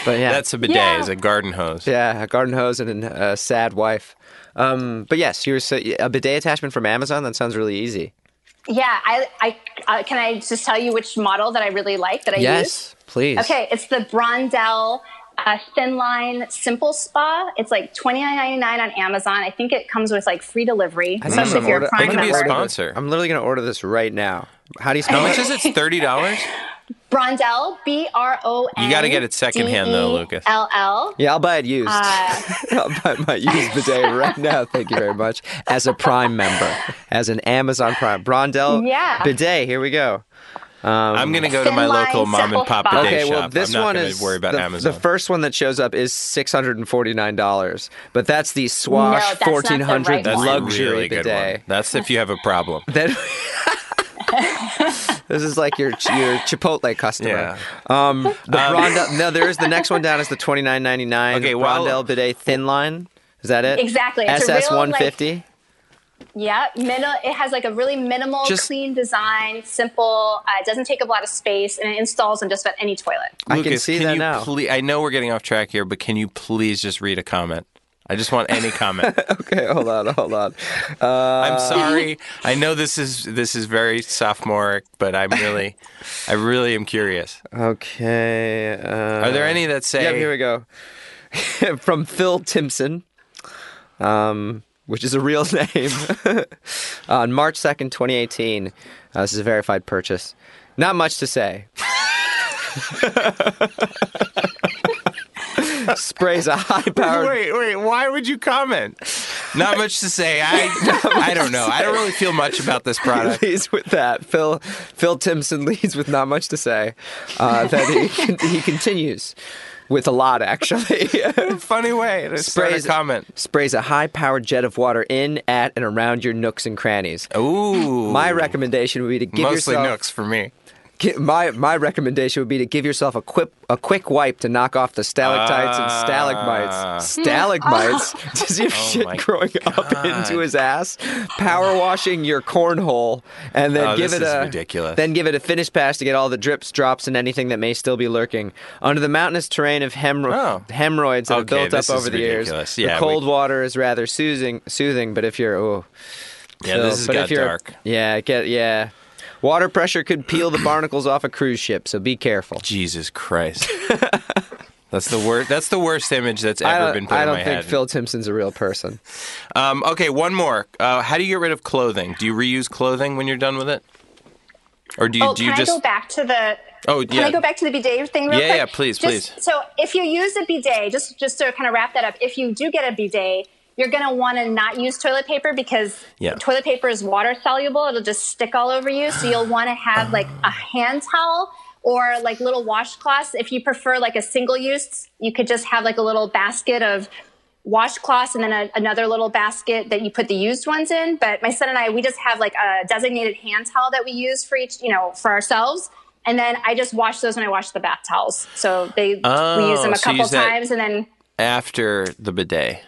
but 0.05 0.19
yeah, 0.19 0.31
That's 0.31 0.53
a 0.53 0.57
bidet, 0.57 0.75
Yeah. 0.75 0.99
is 0.99 1.07
a 1.09 1.15
garden 1.15 1.51
hose. 1.51 1.87
yeah, 1.87 2.21
a 2.23 2.27
garden 2.27 2.53
hose 2.53 2.79
and 2.79 3.03
a 3.03 3.35
sad 3.35 3.73
wife. 3.73 4.15
Um, 4.55 5.05
but 5.09 5.17
yes, 5.17 5.47
you 5.47 5.53
were 5.53 5.59
so, 5.59 5.79
a 5.99 6.09
bidet 6.09 6.37
attachment 6.37 6.73
from 6.73 6.85
Amazon. 6.85 7.23
That 7.23 7.35
sounds 7.35 7.55
really 7.55 7.77
easy. 7.77 8.13
Yeah, 8.67 8.99
I, 9.05 9.27
I 9.41 9.57
uh, 9.87 10.03
can 10.03 10.19
I 10.19 10.35
just 10.39 10.63
tell 10.65 10.77
you 10.77 10.93
which 10.93 11.17
model 11.17 11.51
that 11.53 11.63
I 11.63 11.69
really 11.69 11.97
like 11.97 12.25
that 12.25 12.35
I 12.35 12.37
use. 12.37 12.43
Yes, 12.43 12.95
please. 13.07 13.39
Okay, 13.39 13.67
it's 13.71 13.87
the 13.87 14.05
Brondell 14.11 14.99
uh, 15.45 15.57
Thin 15.75 15.95
Line 15.97 16.45
Simple 16.49 16.93
Spa. 16.93 17.51
It's 17.57 17.71
like 17.71 17.93
twenty 17.93 18.21
nine 18.21 18.35
ninety 18.35 18.57
nine 18.57 18.79
on 18.79 18.91
Amazon. 18.91 19.37
I 19.37 19.49
think 19.51 19.71
it 19.71 19.87
comes 19.89 20.11
with 20.11 20.25
like 20.25 20.41
free 20.43 20.65
delivery, 20.65 21.19
I 21.23 21.27
especially 21.27 21.59
if 21.59 21.67
you're 21.67 21.79
gonna 21.79 21.85
a 21.87 21.89
Prime 21.89 22.01
They 22.01 22.07
can 22.13 22.21
be 22.23 22.29
a 22.29 22.33
member. 22.33 22.47
sponsor. 22.49 22.93
I'm 22.95 23.09
literally 23.09 23.27
going 23.27 23.39
to 23.41 23.45
order 23.45 23.61
this 23.61 23.83
right 23.83 24.13
now. 24.13 24.47
How 24.79 24.93
do 24.93 24.99
you 24.99 25.03
spell 25.03 25.19
How 25.21 25.27
much 25.27 25.37
it? 25.39 25.49
is 25.49 25.65
it? 25.65 25.75
Thirty 25.75 25.99
dollars? 25.99 26.39
Brondell, 27.09 27.77
B 27.85 28.07
R 28.13 28.39
O 28.43 28.69
N. 28.77 28.83
You 28.85 28.89
gotta 28.89 29.09
get 29.09 29.23
it 29.23 29.33
secondhand, 29.33 29.93
though, 29.93 30.13
Lucas. 30.13 30.43
L 30.47 30.69
L. 30.73 31.13
Yeah, 31.17 31.31
I'll 31.31 31.39
buy 31.39 31.57
it 31.57 31.65
used. 31.65 31.89
Uh, 31.89 32.41
I'll 32.71 32.89
buy 33.03 33.15
my 33.27 33.35
used 33.35 33.73
bidet 33.75 34.13
right 34.13 34.37
now. 34.37 34.65
Thank 34.65 34.91
you 34.91 34.97
very 34.97 35.13
much. 35.13 35.41
As 35.67 35.87
a 35.87 35.93
Prime 35.93 36.35
member, 36.35 36.73
as 37.09 37.29
an 37.29 37.39
Amazon 37.41 37.95
Prime, 37.95 38.23
Brondell 38.23 38.85
Yeah. 38.87 39.23
bidet. 39.23 39.67
Here 39.67 39.79
we 39.81 39.89
go. 39.89 40.23
I'm 40.83 41.31
gonna 41.31 41.49
go 41.49 41.63
to 41.63 41.71
my 41.71 41.85
local 41.85 42.25
mom 42.25 42.53
and 42.53 42.65
pop 42.65 42.87
spot. 42.87 43.03
bidet 43.03 43.21
Okay, 43.21 43.29
well, 43.29 43.41
shop. 43.43 43.51
this 43.51 43.69
I'm 43.69 43.73
not 43.81 43.85
one 43.85 43.95
gonna 43.95 44.07
is 44.07 44.21
worry 44.21 44.37
about 44.37 44.53
the, 44.53 44.61
Amazon. 44.61 44.91
the 44.93 44.99
first 44.99 45.29
one 45.29 45.41
that 45.41 45.53
shows 45.53 45.79
up 45.79 45.93
is 45.93 46.11
six 46.13 46.51
hundred 46.51 46.77
and 46.77 46.87
forty 46.89 47.13
nine 47.13 47.35
dollars, 47.35 47.89
but 48.13 48.25
that's 48.25 48.53
the 48.53 48.63
No, 48.63 48.67
Swash 48.67 49.21
that's 49.21 49.29
not 49.33 49.39
the 49.39 49.45
fourteen 49.51 49.79
hundred 49.81 50.09
right 50.11 50.23
That's 50.23 50.39
luxury 50.39 50.85
really 50.89 51.07
good 51.07 51.23
bidet. 51.25 51.53
one. 51.59 51.63
That's 51.67 51.93
if 51.95 52.09
you 52.09 52.17
have 52.17 52.29
a 52.29 52.37
problem. 52.43 52.83
Then 52.91 53.15
this 55.27 55.43
is 55.43 55.57
like 55.57 55.77
your 55.77 55.89
your 55.89 56.37
Chipotle 56.47 56.97
customer. 56.97 57.29
Yeah. 57.29 57.57
Um, 57.87 58.23
the 58.23 58.29
Brondell. 58.57 59.17
No, 59.17 59.31
there 59.31 59.49
is 59.49 59.57
the 59.57 59.67
next 59.75 59.89
one 59.89 60.01
down 60.01 60.19
is 60.19 60.29
the 60.29 60.35
twenty 60.35 60.61
nine 60.61 60.83
ninety 60.83 61.05
nine. 61.05 61.37
Okay, 61.37 61.55
well- 61.55 62.03
bidet 62.03 62.37
thin 62.37 62.65
line. 62.65 63.07
Is 63.41 63.49
that 63.49 63.65
it? 63.65 63.79
Exactly. 63.79 64.25
It's 64.27 64.47
SS 64.47 64.69
real, 64.69 64.79
one 64.79 64.91
like- 64.91 64.99
fifty. 65.01 65.43
Yeah, 66.35 66.67
minimal. 66.75 67.13
It 67.23 67.33
has 67.33 67.51
like 67.51 67.65
a 67.65 67.73
really 67.73 67.95
minimal, 67.95 68.45
Just- 68.45 68.67
clean 68.67 68.93
design, 68.93 69.63
simple. 69.65 70.41
Uh, 70.47 70.51
it 70.59 70.65
doesn't 70.65 70.85
take 70.85 71.01
up 71.01 71.07
a 71.07 71.11
lot 71.11 71.23
of 71.23 71.29
space, 71.29 71.77
and 71.77 71.91
it 71.91 71.97
installs 71.99 72.41
on 72.43 72.49
just 72.49 72.65
about 72.65 72.75
any 72.79 72.95
toilet. 72.95 73.31
I 73.47 73.61
can 73.61 73.77
see 73.77 73.97
can 73.97 74.03
that 74.07 74.13
you 74.13 74.19
now. 74.19 74.43
ple- 74.43 74.69
I 74.69 74.81
know 74.81 75.01
we're 75.01 75.11
getting 75.11 75.31
off 75.31 75.41
track 75.43 75.71
here, 75.71 75.85
but 75.85 75.99
can 75.99 76.15
you 76.17 76.27
please 76.27 76.81
just 76.81 77.01
read 77.01 77.17
a 77.19 77.23
comment? 77.23 77.67
I 78.07 78.15
just 78.17 78.31
want 78.31 78.51
any 78.51 78.71
comment. 78.71 79.17
Okay, 79.51 79.67
hold 79.67 79.87
on, 79.89 80.07
hold 80.13 80.33
on. 80.33 80.53
I'm 81.01 81.59
sorry. 81.59 82.17
I 82.43 82.55
know 82.55 82.73
this 82.73 82.97
is 82.97 83.23
this 83.25 83.53
is 83.53 83.65
very 83.65 84.01
sophomoric, 84.01 84.85
but 84.97 85.13
I'm 85.13 85.29
really, 85.31 85.75
I 86.27 86.33
really 86.33 86.73
am 86.73 86.85
curious. 86.85 87.41
Okay. 87.53 88.73
Uh, 88.81 89.27
Are 89.27 89.31
there 89.31 89.45
any 89.45 89.65
that 89.65 89.83
say? 89.83 90.03
Yeah, 90.03 90.13
here 90.13 90.31
we 90.31 90.37
go. 90.37 90.65
From 91.77 92.05
Phil 92.05 92.39
Timpson, 92.39 93.03
um, 93.99 94.63
which 94.91 95.03
is 95.05 95.13
a 95.13 95.21
real 95.21 95.45
name. 95.53 95.89
On 97.07 97.31
March 97.31 97.57
2nd, 97.57 97.91
2018, 97.91 98.67
uh, 98.67 98.71
this 99.21 99.31
is 99.31 99.39
a 99.39 99.43
verified 99.43 99.85
purchase. 99.85 100.35
Not 100.75 100.97
much 100.97 101.17
to 101.19 101.27
say. 101.27 101.67
Sprays 105.95 106.47
a 106.47 106.57
high 106.57 106.81
powered. 106.91 107.29
Wait, 107.29 107.53
wait. 107.53 107.77
Why 107.77 108.09
would 108.09 108.27
you 108.27 108.37
comment? 108.37 108.97
Not 109.55 109.77
much 109.77 110.01
to 110.01 110.09
say. 110.09 110.41
I, 110.41 110.69
I 111.15 111.33
don't 111.33 111.53
know. 111.53 111.67
I 111.71 111.81
don't 111.81 111.93
really 111.93 112.11
feel 112.11 112.33
much 112.33 112.59
about 112.59 112.83
this 112.83 112.99
product. 112.99 113.41
leads 113.41 113.71
with 113.71 113.85
that. 113.87 114.25
Phil 114.25 114.59
Phil 114.59 115.17
Timpson 115.17 115.63
leads 115.65 115.95
with 115.95 116.09
not 116.09 116.27
much 116.27 116.49
to 116.49 116.57
say. 116.57 116.93
Uh, 117.37 117.65
that 117.67 117.87
he, 117.89 118.07
he 118.47 118.61
continues 118.61 119.33
with 119.91 120.07
a 120.07 120.11
lot 120.11 120.41
actually. 120.41 121.07
Funny 121.59 121.93
way 121.93 122.27
to 122.29 122.37
start 122.41 122.67
a 122.67 122.69
Sprays- 122.71 122.85
comment. 122.85 123.27
Sprays 123.37 123.73
a 123.73 123.81
high-powered 123.81 124.43
jet 124.45 124.63
of 124.63 124.77
water 124.77 125.05
in, 125.09 125.41
at, 125.47 125.73
and 125.75 125.85
around 125.85 126.23
your 126.23 126.33
nooks 126.33 126.65
and 126.65 126.77
crannies. 126.77 127.27
Ooh, 127.37 128.11
My 128.11 128.31
recommendation 128.31 129.03
would 129.03 129.09
be 129.09 129.19
to 129.19 129.25
give 129.25 129.39
yourself 129.39 129.53
mostly 129.53 129.73
yourself. 129.75 129.89
nooks 129.93 130.09
for 130.09 130.25
me. 130.25 130.51
Gi- 131.01 131.13
my 131.17 131.51
my 131.51 131.75
recommendation 131.75 132.39
would 132.41 132.47
be 132.47 132.57
to 132.59 132.65
give 132.65 132.85
yourself 132.85 133.15
a 133.15 133.21
quick 133.21 133.49
a 133.69 133.75
quick 133.75 134.09
wipe 134.09 134.39
to 134.41 134.49
knock 134.49 134.75
off 134.75 134.93
the 134.93 135.03
stalactites 135.03 135.77
and 135.77 135.87
Ah. 135.89 136.03
stalagmites. 136.05 137.09
Stalagmites. 137.21 138.13
Does 138.47 138.57
he 138.57 138.63
have 138.65 138.73
shit 138.73 139.05
my 139.05 139.15
growing 139.17 139.49
up 139.65 140.05
into 140.05 140.39
his 140.39 140.55
ass? 140.55 140.97
Power 141.37 141.77
washing 141.77 142.23
your 142.23 142.41
cornhole 142.41 143.21
and 143.53 143.75
then 143.75 143.87
Oh, 143.87 143.97
give 143.97 144.11
this 144.11 144.21
it 144.21 144.25
is 144.25 144.33
a 144.33 144.39
ridiculous. 144.41 144.95
Then 144.95 145.13
give 145.13 145.27
it 145.27 145.35
a 145.35 145.39
finish 145.39 145.71
pass 145.71 145.97
to 145.97 146.05
get 146.05 146.15
all 146.15 146.29
the 146.29 146.37
drips, 146.37 146.71
drops, 146.71 147.07
and 147.07 147.17
anything 147.17 147.49
that 147.49 147.57
may 147.59 147.73
still 147.73 147.97
be 147.97 148.07
lurking 148.07 148.51
under 148.81 148.99
the 149.01 149.09
mountainous 149.09 149.47
terrain 149.49 149.83
of 149.83 149.93
hemorrho- 149.93 150.33
Oh. 150.69 150.73
hemorrhoids 150.73 151.29
that 151.29 151.37
have 151.39 151.45
built 151.47 151.65
up 151.65 151.71
this 151.71 151.89
is 151.89 151.95
over 151.95 152.09
the 152.09 152.17
years. 152.19 152.47
ridiculous. 152.47 152.75
the 152.75 152.95
cold 152.99 153.23
we- 153.23 153.29
water 153.29 153.63
is 153.63 153.75
rather 153.77 154.05
soothing, 154.07 154.61
soothing. 154.67 155.13
But 155.13 155.25
if 155.25 155.39
you're 155.39 155.55
oh, 155.55 155.85
Yeah, 156.63 156.75
Phil, 156.75 156.83
this 156.83 156.97
has 156.99 157.07
but 157.07 157.13
got 157.13 157.23
if 157.25 157.31
you're, 157.31 157.45
dark. 157.45 157.73
Yeah, 157.83 158.21
get 158.21 158.47
yeah. 158.47 158.89
Water 159.41 159.69
pressure 159.69 160.03
could 160.03 160.27
peel 160.27 160.51
the 160.51 160.59
barnacles 160.59 161.07
off 161.07 161.23
a 161.23 161.29
cruise 161.29 161.59
ship, 161.59 161.87
so 161.87 161.99
be 161.99 162.15
careful. 162.15 162.59
Jesus 162.61 163.09
Christ. 163.09 163.69
That's 164.91 165.09
the 165.09 165.19
worst. 165.25 165.47
That's 165.49 165.69
the 165.69 165.79
worst 165.79 166.11
image 166.11 166.41
that's 166.41 166.61
I 166.61 166.75
ever 166.75 166.85
don't, 166.85 166.93
been 166.93 167.07
put 167.07 167.13
I 167.15 167.21
in 167.21 167.27
don't 167.27 167.37
my 167.37 167.43
think. 167.45 167.63
Phil 167.65 167.85
Timpson's 167.87 168.27
a 168.27 168.33
real 168.33 168.51
person. 168.51 168.99
Um, 169.55 169.83
okay, 169.83 170.09
one 170.09 170.33
more. 170.33 170.67
Uh, 170.81 171.01
how 171.01 171.17
do 171.17 171.23
you 171.23 171.29
get 171.29 171.39
rid 171.39 171.51
of 171.53 171.63
clothing? 171.63 172.15
Do 172.19 172.25
you 172.25 172.33
reuse 172.35 172.69
clothing 172.69 173.15
when 173.15 173.25
you're 173.25 173.37
done 173.37 173.57
with 173.57 173.69
it, 173.69 173.83
or 174.97 175.07
do 175.07 175.17
you 175.17 175.25
oh, 175.25 175.33
do 175.33 175.45
you 175.45 175.51
can 175.51 175.57
just? 175.59 175.71
I 175.71 175.75
go 175.75 175.79
back 175.79 176.09
to 176.09 176.23
the? 176.25 176.57
Oh, 176.89 177.05
Can 177.05 177.17
yeah. 177.17 177.27
I 177.27 177.31
go 177.31 177.39
back 177.39 177.55
to 177.57 177.65
the 177.65 177.71
bidet 177.71 178.09
thing 178.09 178.27
real 178.27 178.39
Yeah, 178.39 178.47
quick? 178.47 178.57
yeah, 178.57 178.65
please, 178.65 178.97
Just- 178.97 179.33
please. 179.35 179.43
So 179.43 179.61
if 179.77 179.93
you 179.95 180.01
use 180.01 180.35
a 180.35 180.43
bidet, 180.45 180.91
just 180.91 181.17
just 181.17 181.37
to 181.37 181.53
kind 181.53 181.67
of 181.67 181.73
wrap 181.73 181.93
that 181.93 182.03
up, 182.03 182.15
if 182.19 182.37
you 182.37 182.53
do 182.53 182.69
get 182.69 182.91
a 182.91 182.93
bidet, 182.95 183.47
you're 183.81 183.89
going 183.89 184.07
to 184.07 184.13
want 184.13 184.37
to 184.37 184.47
not 184.47 184.79
use 184.79 184.97
toilet 184.99 185.25
paper 185.25 185.53
because 185.55 186.05
Yeah. 186.19 186.35
toilet 186.35 186.63
paper 186.63 186.87
is 186.87 187.03
water 187.03 187.35
soluble. 187.41 187.85
It'll 187.85 188.01
just 188.03 188.25
stick 188.25 188.53
all 188.53 188.69
over 188.69 188.89
you. 188.89 189.11
So 189.11 189.27
you'll 189.27 189.47
want 189.47 189.69
to 189.69 189.73
have 189.73 190.13
like 190.13 190.27
a 190.43 190.51
hand 190.51 191.01
towel 191.11 191.51
or 191.81 192.17
like 192.21 192.39
little 192.39 192.63
washcloths. 192.63 193.31
If 193.33 193.51
you 193.51 193.63
prefer 193.63 193.97
like 193.97 194.15
a 194.15 194.21
single 194.21 194.55
use, 194.55 195.09
you 195.19 195.33
could 195.33 195.47
just 195.47 195.65
have 195.65 195.83
like 195.83 195.97
a 195.97 196.03
little 196.03 196.27
basket 196.27 196.83
of 196.83 197.09
washcloths 197.67 198.35
and 198.35 198.43
then 198.43 198.51
a, 198.51 198.69
another 198.75 199.07
little 199.07 199.29
basket 199.29 199.89
that 199.89 200.01
you 200.01 200.11
put 200.11 200.27
the 200.27 200.35
used 200.35 200.67
ones 200.67 200.91
in. 200.91 201.17
But 201.17 201.41
my 201.41 201.49
son 201.49 201.69
and 201.69 201.77
I, 201.77 201.89
we 201.89 202.03
just 202.03 202.19
have 202.19 202.39
like 202.39 202.53
a 202.53 202.85
designated 202.87 203.35
hand 203.37 203.65
towel 203.65 203.89
that 203.91 204.05
we 204.05 204.11
use 204.11 204.43
for 204.43 204.57
each, 204.57 204.79
you 204.81 204.89
know, 204.89 205.11
for 205.13 205.31
ourselves. 205.31 205.89
And 206.25 206.37
then 206.37 206.57
I 206.63 206.75
just 206.75 206.93
wash 206.93 207.19
those 207.21 207.35
when 207.35 207.45
I 207.45 207.49
wash 207.49 207.71
the 207.71 207.79
bath 207.79 208.01
towels. 208.07 208.47
So 208.53 208.93
they 208.95 209.07
we 209.09 209.13
use 209.15 209.21
oh, 209.25 209.81
them 209.81 209.89
Oh, 209.89 209.93
a 209.93 209.97
so 209.97 210.11
couple 210.11 210.27
times 210.27 210.69
and 210.69 210.79
then 210.79 211.07
after 211.39 212.07
the 212.19 212.31
bidet. 212.31 212.83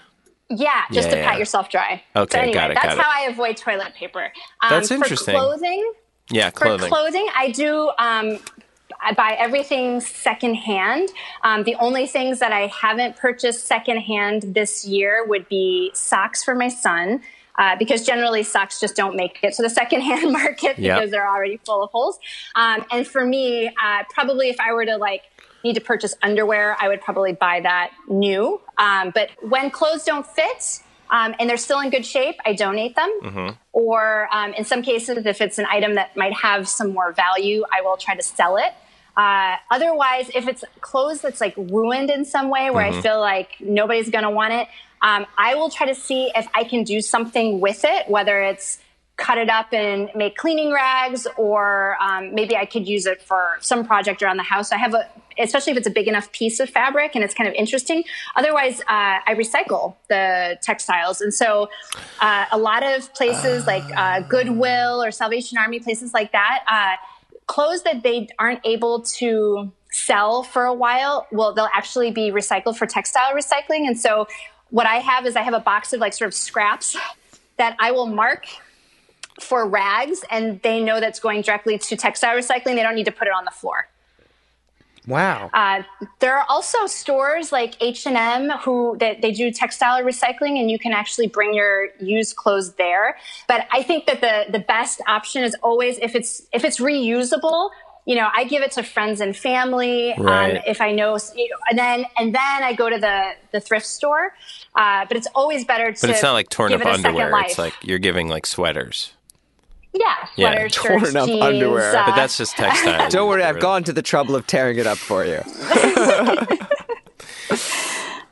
Yeah, 0.57 0.83
just 0.91 1.07
Yeah, 1.09 1.15
to 1.15 1.19
yeah. 1.21 1.29
pat 1.29 1.39
yourself 1.39 1.69
dry. 1.69 2.03
Okay, 2.15 2.31
so 2.37 2.39
anyway, 2.41 2.53
got 2.53 2.71
it, 2.71 2.75
that's 2.75 2.95
got 2.95 2.97
it. 2.97 3.01
how 3.03 3.11
I 3.27 3.29
avoid 3.29 3.57
toilet 3.57 3.93
paper. 3.95 4.31
Um, 4.61 4.69
That's 4.69 4.87
for 4.89 4.95
interesting. 4.95 5.35
clothing, 5.35 5.93
Yeah, 6.31 6.51
clothing. 6.51 6.79
for 6.89 6.95
clothing. 6.95 7.27
I 7.35 7.51
do. 7.51 7.89
Um, 7.97 8.39
I 9.05 9.13
buy 9.13 9.35
everything 9.37 9.99
secondhand. 9.99 11.09
Um, 11.43 11.63
the 11.63 11.75
only 11.75 12.07
things 12.07 12.39
that 12.39 12.51
I 12.53 12.67
haven't 12.67 13.17
purchased 13.17 13.65
secondhand 13.67 14.43
this 14.53 14.85
year 14.85 15.25
would 15.27 15.49
be 15.49 15.91
socks 15.93 16.43
for 16.43 16.55
my 16.55 16.69
son. 16.69 17.21
Uh, 17.55 17.75
because 17.77 18.03
generally 18.03 18.41
socks 18.41 18.79
just 18.79 18.95
don't 18.95 19.15
make 19.15 19.37
it 19.43 19.53
to 19.53 19.61
the 19.61 19.69
secondhand 19.81 20.31
market 20.31 20.79
Yep. 20.79 20.97
because 20.97 21.11
they're 21.11 21.27
already 21.29 21.57
full 21.63 21.83
of 21.83 21.91
holes. 21.91 22.17
Um, 22.55 22.83
and 22.91 23.05
for 23.05 23.23
me, 23.23 23.67
uh, 23.67 24.03
probably 24.09 24.49
if 24.49 24.59
I 24.59 24.73
were 24.73 24.85
to 24.87 24.97
like 24.97 25.21
need 25.63 25.75
to 25.75 25.81
purchase 25.81 26.15
underwear, 26.21 26.75
I 26.79 26.87
would 26.87 27.01
probably 27.01 27.33
buy 27.33 27.61
that 27.61 27.91
new. 28.07 28.61
Um, 28.77 29.11
but 29.13 29.29
when 29.41 29.71
clothes 29.71 30.03
don't 30.03 30.25
fit, 30.25 30.81
um, 31.09 31.35
and 31.39 31.49
they're 31.49 31.57
still 31.57 31.79
in 31.79 31.89
good 31.89 32.05
shape, 32.05 32.35
I 32.45 32.53
donate 32.53 32.95
them. 32.95 33.09
Or 33.71 34.27
um, 34.31 34.53
in 34.53 34.65
some 34.65 34.81
cases, 34.81 35.25
if 35.25 35.41
it's 35.41 35.59
an 35.59 35.65
item 35.69 35.95
that 35.95 36.17
might 36.17 36.33
have 36.33 36.67
some 36.67 36.91
more 36.93 37.11
value, 37.13 37.63
I 37.71 37.81
will 37.81 37.97
try 37.97 38.15
to 38.15 38.23
sell 38.23 38.57
it. 38.57 38.73
Uh, 39.15 39.57
otherwise, 39.69 40.31
if 40.33 40.47
it's 40.47 40.63
clothes 40.81 41.21
that's 41.21 41.39
like 41.39 41.55
ruined 41.55 42.09
in 42.09 42.25
some 42.25 42.49
way 42.49 42.71
where 42.71 42.83
I 42.83 42.99
feel 43.01 43.19
like 43.19 43.51
nobody's 43.59 44.09
going 44.09 44.23
to 44.23 44.31
want 44.31 44.53
it, 44.53 44.67
um, 45.03 45.27
I 45.37 45.53
will 45.53 45.69
try 45.69 45.85
to 45.87 45.95
see 45.95 46.31
if 46.33 46.47
I 46.55 46.63
can 46.63 46.83
do 46.83 46.99
something 46.99 47.59
with 47.59 47.81
it, 47.83 48.09
whether 48.09 48.41
it's 48.41 48.79
cut 49.17 49.37
it 49.37 49.49
up 49.49 49.71
and 49.73 50.09
make 50.15 50.35
cleaning 50.35 50.73
rags, 50.73 51.27
or 51.37 51.97
um, 52.01 52.33
maybe 52.33 52.55
I 52.55 52.65
could 52.65 52.87
use 52.87 53.05
it 53.05 53.21
for 53.21 53.57
some 53.59 53.85
project 53.85 54.23
around 54.23 54.37
the 54.37 54.43
house. 54.43 54.71
I 54.71 54.77
have 54.77 54.93
a, 54.93 55.07
especially 55.37 55.71
if 55.71 55.77
it's 55.77 55.87
a 55.87 55.91
big 55.91 56.07
enough 56.07 56.31
piece 56.31 56.59
of 56.59 56.69
fabric 56.69 57.15
and 57.15 57.23
it's 57.23 57.33
kind 57.33 57.47
of 57.47 57.53
interesting. 57.53 58.03
Otherwise, 58.35 58.81
uh, 58.81 59.19
I 59.25 59.35
recycle 59.35 59.95
the 60.09 60.57
textiles, 60.61 61.21
and 61.21 61.33
so 61.33 61.69
uh, 62.21 62.45
a 62.51 62.57
lot 62.57 62.83
of 62.83 63.13
places 63.13 63.67
like 63.67 63.83
uh, 63.95 64.21
Goodwill 64.21 65.03
or 65.03 65.11
Salvation 65.11 65.57
Army, 65.57 65.79
places 65.79 66.13
like 66.13 66.31
that, 66.31 66.63
uh, 66.67 66.95
clothes 67.45 67.83
that 67.83 68.01
they 68.03 68.27
aren't 68.39 68.61
able 68.65 69.01
to 69.01 69.71
sell 69.91 70.41
for 70.41 70.65
a 70.65 70.73
while, 70.73 71.27
well, 71.31 71.53
they'll 71.53 71.69
actually 71.71 72.09
be 72.09 72.31
recycled 72.31 72.75
for 72.75 72.87
textile 72.87 73.33
recycling. 73.35 73.85
And 73.85 73.99
so, 73.99 74.27
what 74.71 74.87
I 74.87 74.95
have 74.95 75.27
is 75.27 75.35
I 75.35 75.43
have 75.43 75.53
a 75.53 75.59
box 75.59 75.93
of 75.93 75.99
like 75.99 76.13
sort 76.13 76.29
of 76.29 76.33
scraps 76.33 76.97
that 77.57 77.75
I 77.79 77.91
will 77.91 78.07
mark 78.07 78.47
for 79.39 79.67
rags 79.67 80.23
and 80.29 80.61
they 80.61 80.81
know 80.83 80.99
that's 80.99 81.19
going 81.19 81.41
directly 81.41 81.77
to 81.77 81.95
textile 81.95 82.35
recycling. 82.35 82.75
They 82.75 82.83
don't 82.83 82.95
need 82.95 83.05
to 83.05 83.11
put 83.11 83.27
it 83.27 83.33
on 83.35 83.45
the 83.45 83.51
floor. 83.51 83.87
Wow. 85.07 85.49
Uh, 85.53 85.83
there 86.19 86.37
are 86.37 86.45
also 86.47 86.85
stores 86.87 87.51
like 87.51 87.75
H&M 87.81 88.51
who 88.63 88.95
that 88.99 89.21
they 89.21 89.31
do 89.31 89.51
textile 89.51 90.01
recycling 90.01 90.59
and 90.59 90.71
you 90.71 90.79
can 90.79 90.93
actually 90.93 91.27
bring 91.27 91.53
your 91.53 91.89
used 91.99 92.35
clothes 92.35 92.73
there. 92.75 93.17
But 93.47 93.67
I 93.71 93.83
think 93.83 94.05
that 94.05 94.21
the, 94.21 94.51
the 94.51 94.63
best 94.63 95.01
option 95.07 95.43
is 95.43 95.55
always 95.61 95.97
if 95.97 96.15
it's, 96.15 96.43
if 96.53 96.63
it's 96.63 96.79
reusable, 96.79 97.69
you 98.05 98.15
know, 98.15 98.29
I 98.35 98.43
give 98.45 98.63
it 98.63 98.71
to 98.73 98.83
friends 98.83 99.21
and 99.21 99.35
family. 99.35 100.13
Right. 100.17 100.57
Um, 100.57 100.63
if 100.67 100.81
I 100.81 100.91
know, 100.91 101.17
you 101.35 101.49
know, 101.49 101.57
and 101.69 101.79
then, 101.79 102.05
and 102.17 102.35
then 102.35 102.63
I 102.63 102.73
go 102.73 102.89
to 102.89 102.97
the, 102.97 103.31
the 103.51 103.59
thrift 103.59 103.85
store. 103.85 104.33
Uh, 104.75 105.05
but 105.05 105.17
it's 105.17 105.27
always 105.35 105.65
better 105.65 105.91
to 105.91 106.01
But 106.01 106.09
it's 106.09 106.23
not 106.23 106.33
like 106.33 106.49
torn 106.49 106.73
up 106.73 106.81
it 106.81 106.87
a 106.87 106.95
second 106.95 107.05
underwear. 107.05 107.43
It's 107.45 107.57
like 107.57 107.73
you're 107.83 107.99
giving 107.99 108.29
like 108.29 108.45
sweaters. 108.45 109.13
Yeah, 109.93 110.15
Yeah. 110.35 110.67
Torn 110.71 110.99
shirts, 111.01 111.15
up 111.15 111.27
jeans, 111.27 111.41
underwear. 111.43 111.95
uh, 111.95 112.05
But 112.07 112.15
that's 112.15 112.37
just 112.37 112.55
textile. 112.57 113.09
Don't 113.09 113.29
worry, 113.29 113.43
I've 113.43 113.59
gone 113.59 113.83
to 113.83 113.93
the 113.93 114.01
trouble 114.01 114.35
of 114.35 114.47
tearing 114.47 114.77
it 114.79 114.87
up 114.87 114.97
for 114.97 115.23
you. 115.25 115.41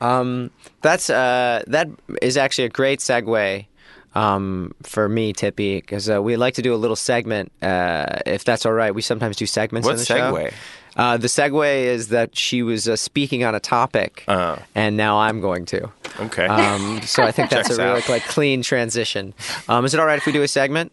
um, 0.02 0.52
that's 0.82 1.10
uh, 1.10 1.64
that 1.68 1.88
is 2.22 2.38
actually 2.38 2.66
a 2.66 2.70
great 2.70 3.00
segue 3.00 3.66
um, 4.16 4.74
for 4.84 5.08
me, 5.08 5.34
Tippi, 5.34 5.82
because 5.82 6.10
uh, 6.10 6.22
we 6.22 6.36
like 6.36 6.56
to 6.56 6.62
do 6.62 6.74
a 6.74 6.78
little 6.78 6.96
segment. 6.96 7.52
Uh, 7.62 8.20
if 8.26 8.44
that's 8.44 8.66
all 8.66 8.74
right, 8.74 8.94
we 8.94 9.02
sometimes 9.02 9.38
do 9.38 9.46
segments 9.46 9.86
What 9.86 9.94
in 9.94 9.98
the 10.00 10.04
segue? 10.06 10.50
show. 10.50 10.56
Uh, 10.98 11.16
the 11.18 11.28
segue 11.28 11.84
is 11.86 12.10
that 12.10 12.36
she 12.36 12.64
was 12.64 12.90
uh, 12.90 12.98
speaking 12.98 13.46
on 13.46 13.56
a 13.56 13.62
topic, 13.62 14.26
Oh. 14.28 14.58
and 14.76 14.98
now 14.98 15.20
I'm 15.20 15.40
going 15.40 15.66
to. 15.68 15.90
Okay. 16.20 16.46
Um, 16.46 17.02
so 17.04 17.24
I 17.24 17.32
think 17.32 17.50
that's 17.50 17.70
Checks 17.70 17.80
a 17.80 17.84
really 17.86 18.02
out. 18.02 18.10
like 18.10 18.24
clean 18.24 18.62
transition. 18.62 19.34
Um, 19.70 19.86
is 19.86 19.94
it 19.94 20.00
all 20.02 20.06
right 20.06 20.18
if 20.18 20.26
we 20.26 20.34
do 20.34 20.44
a 20.44 20.48
segment? 20.50 20.92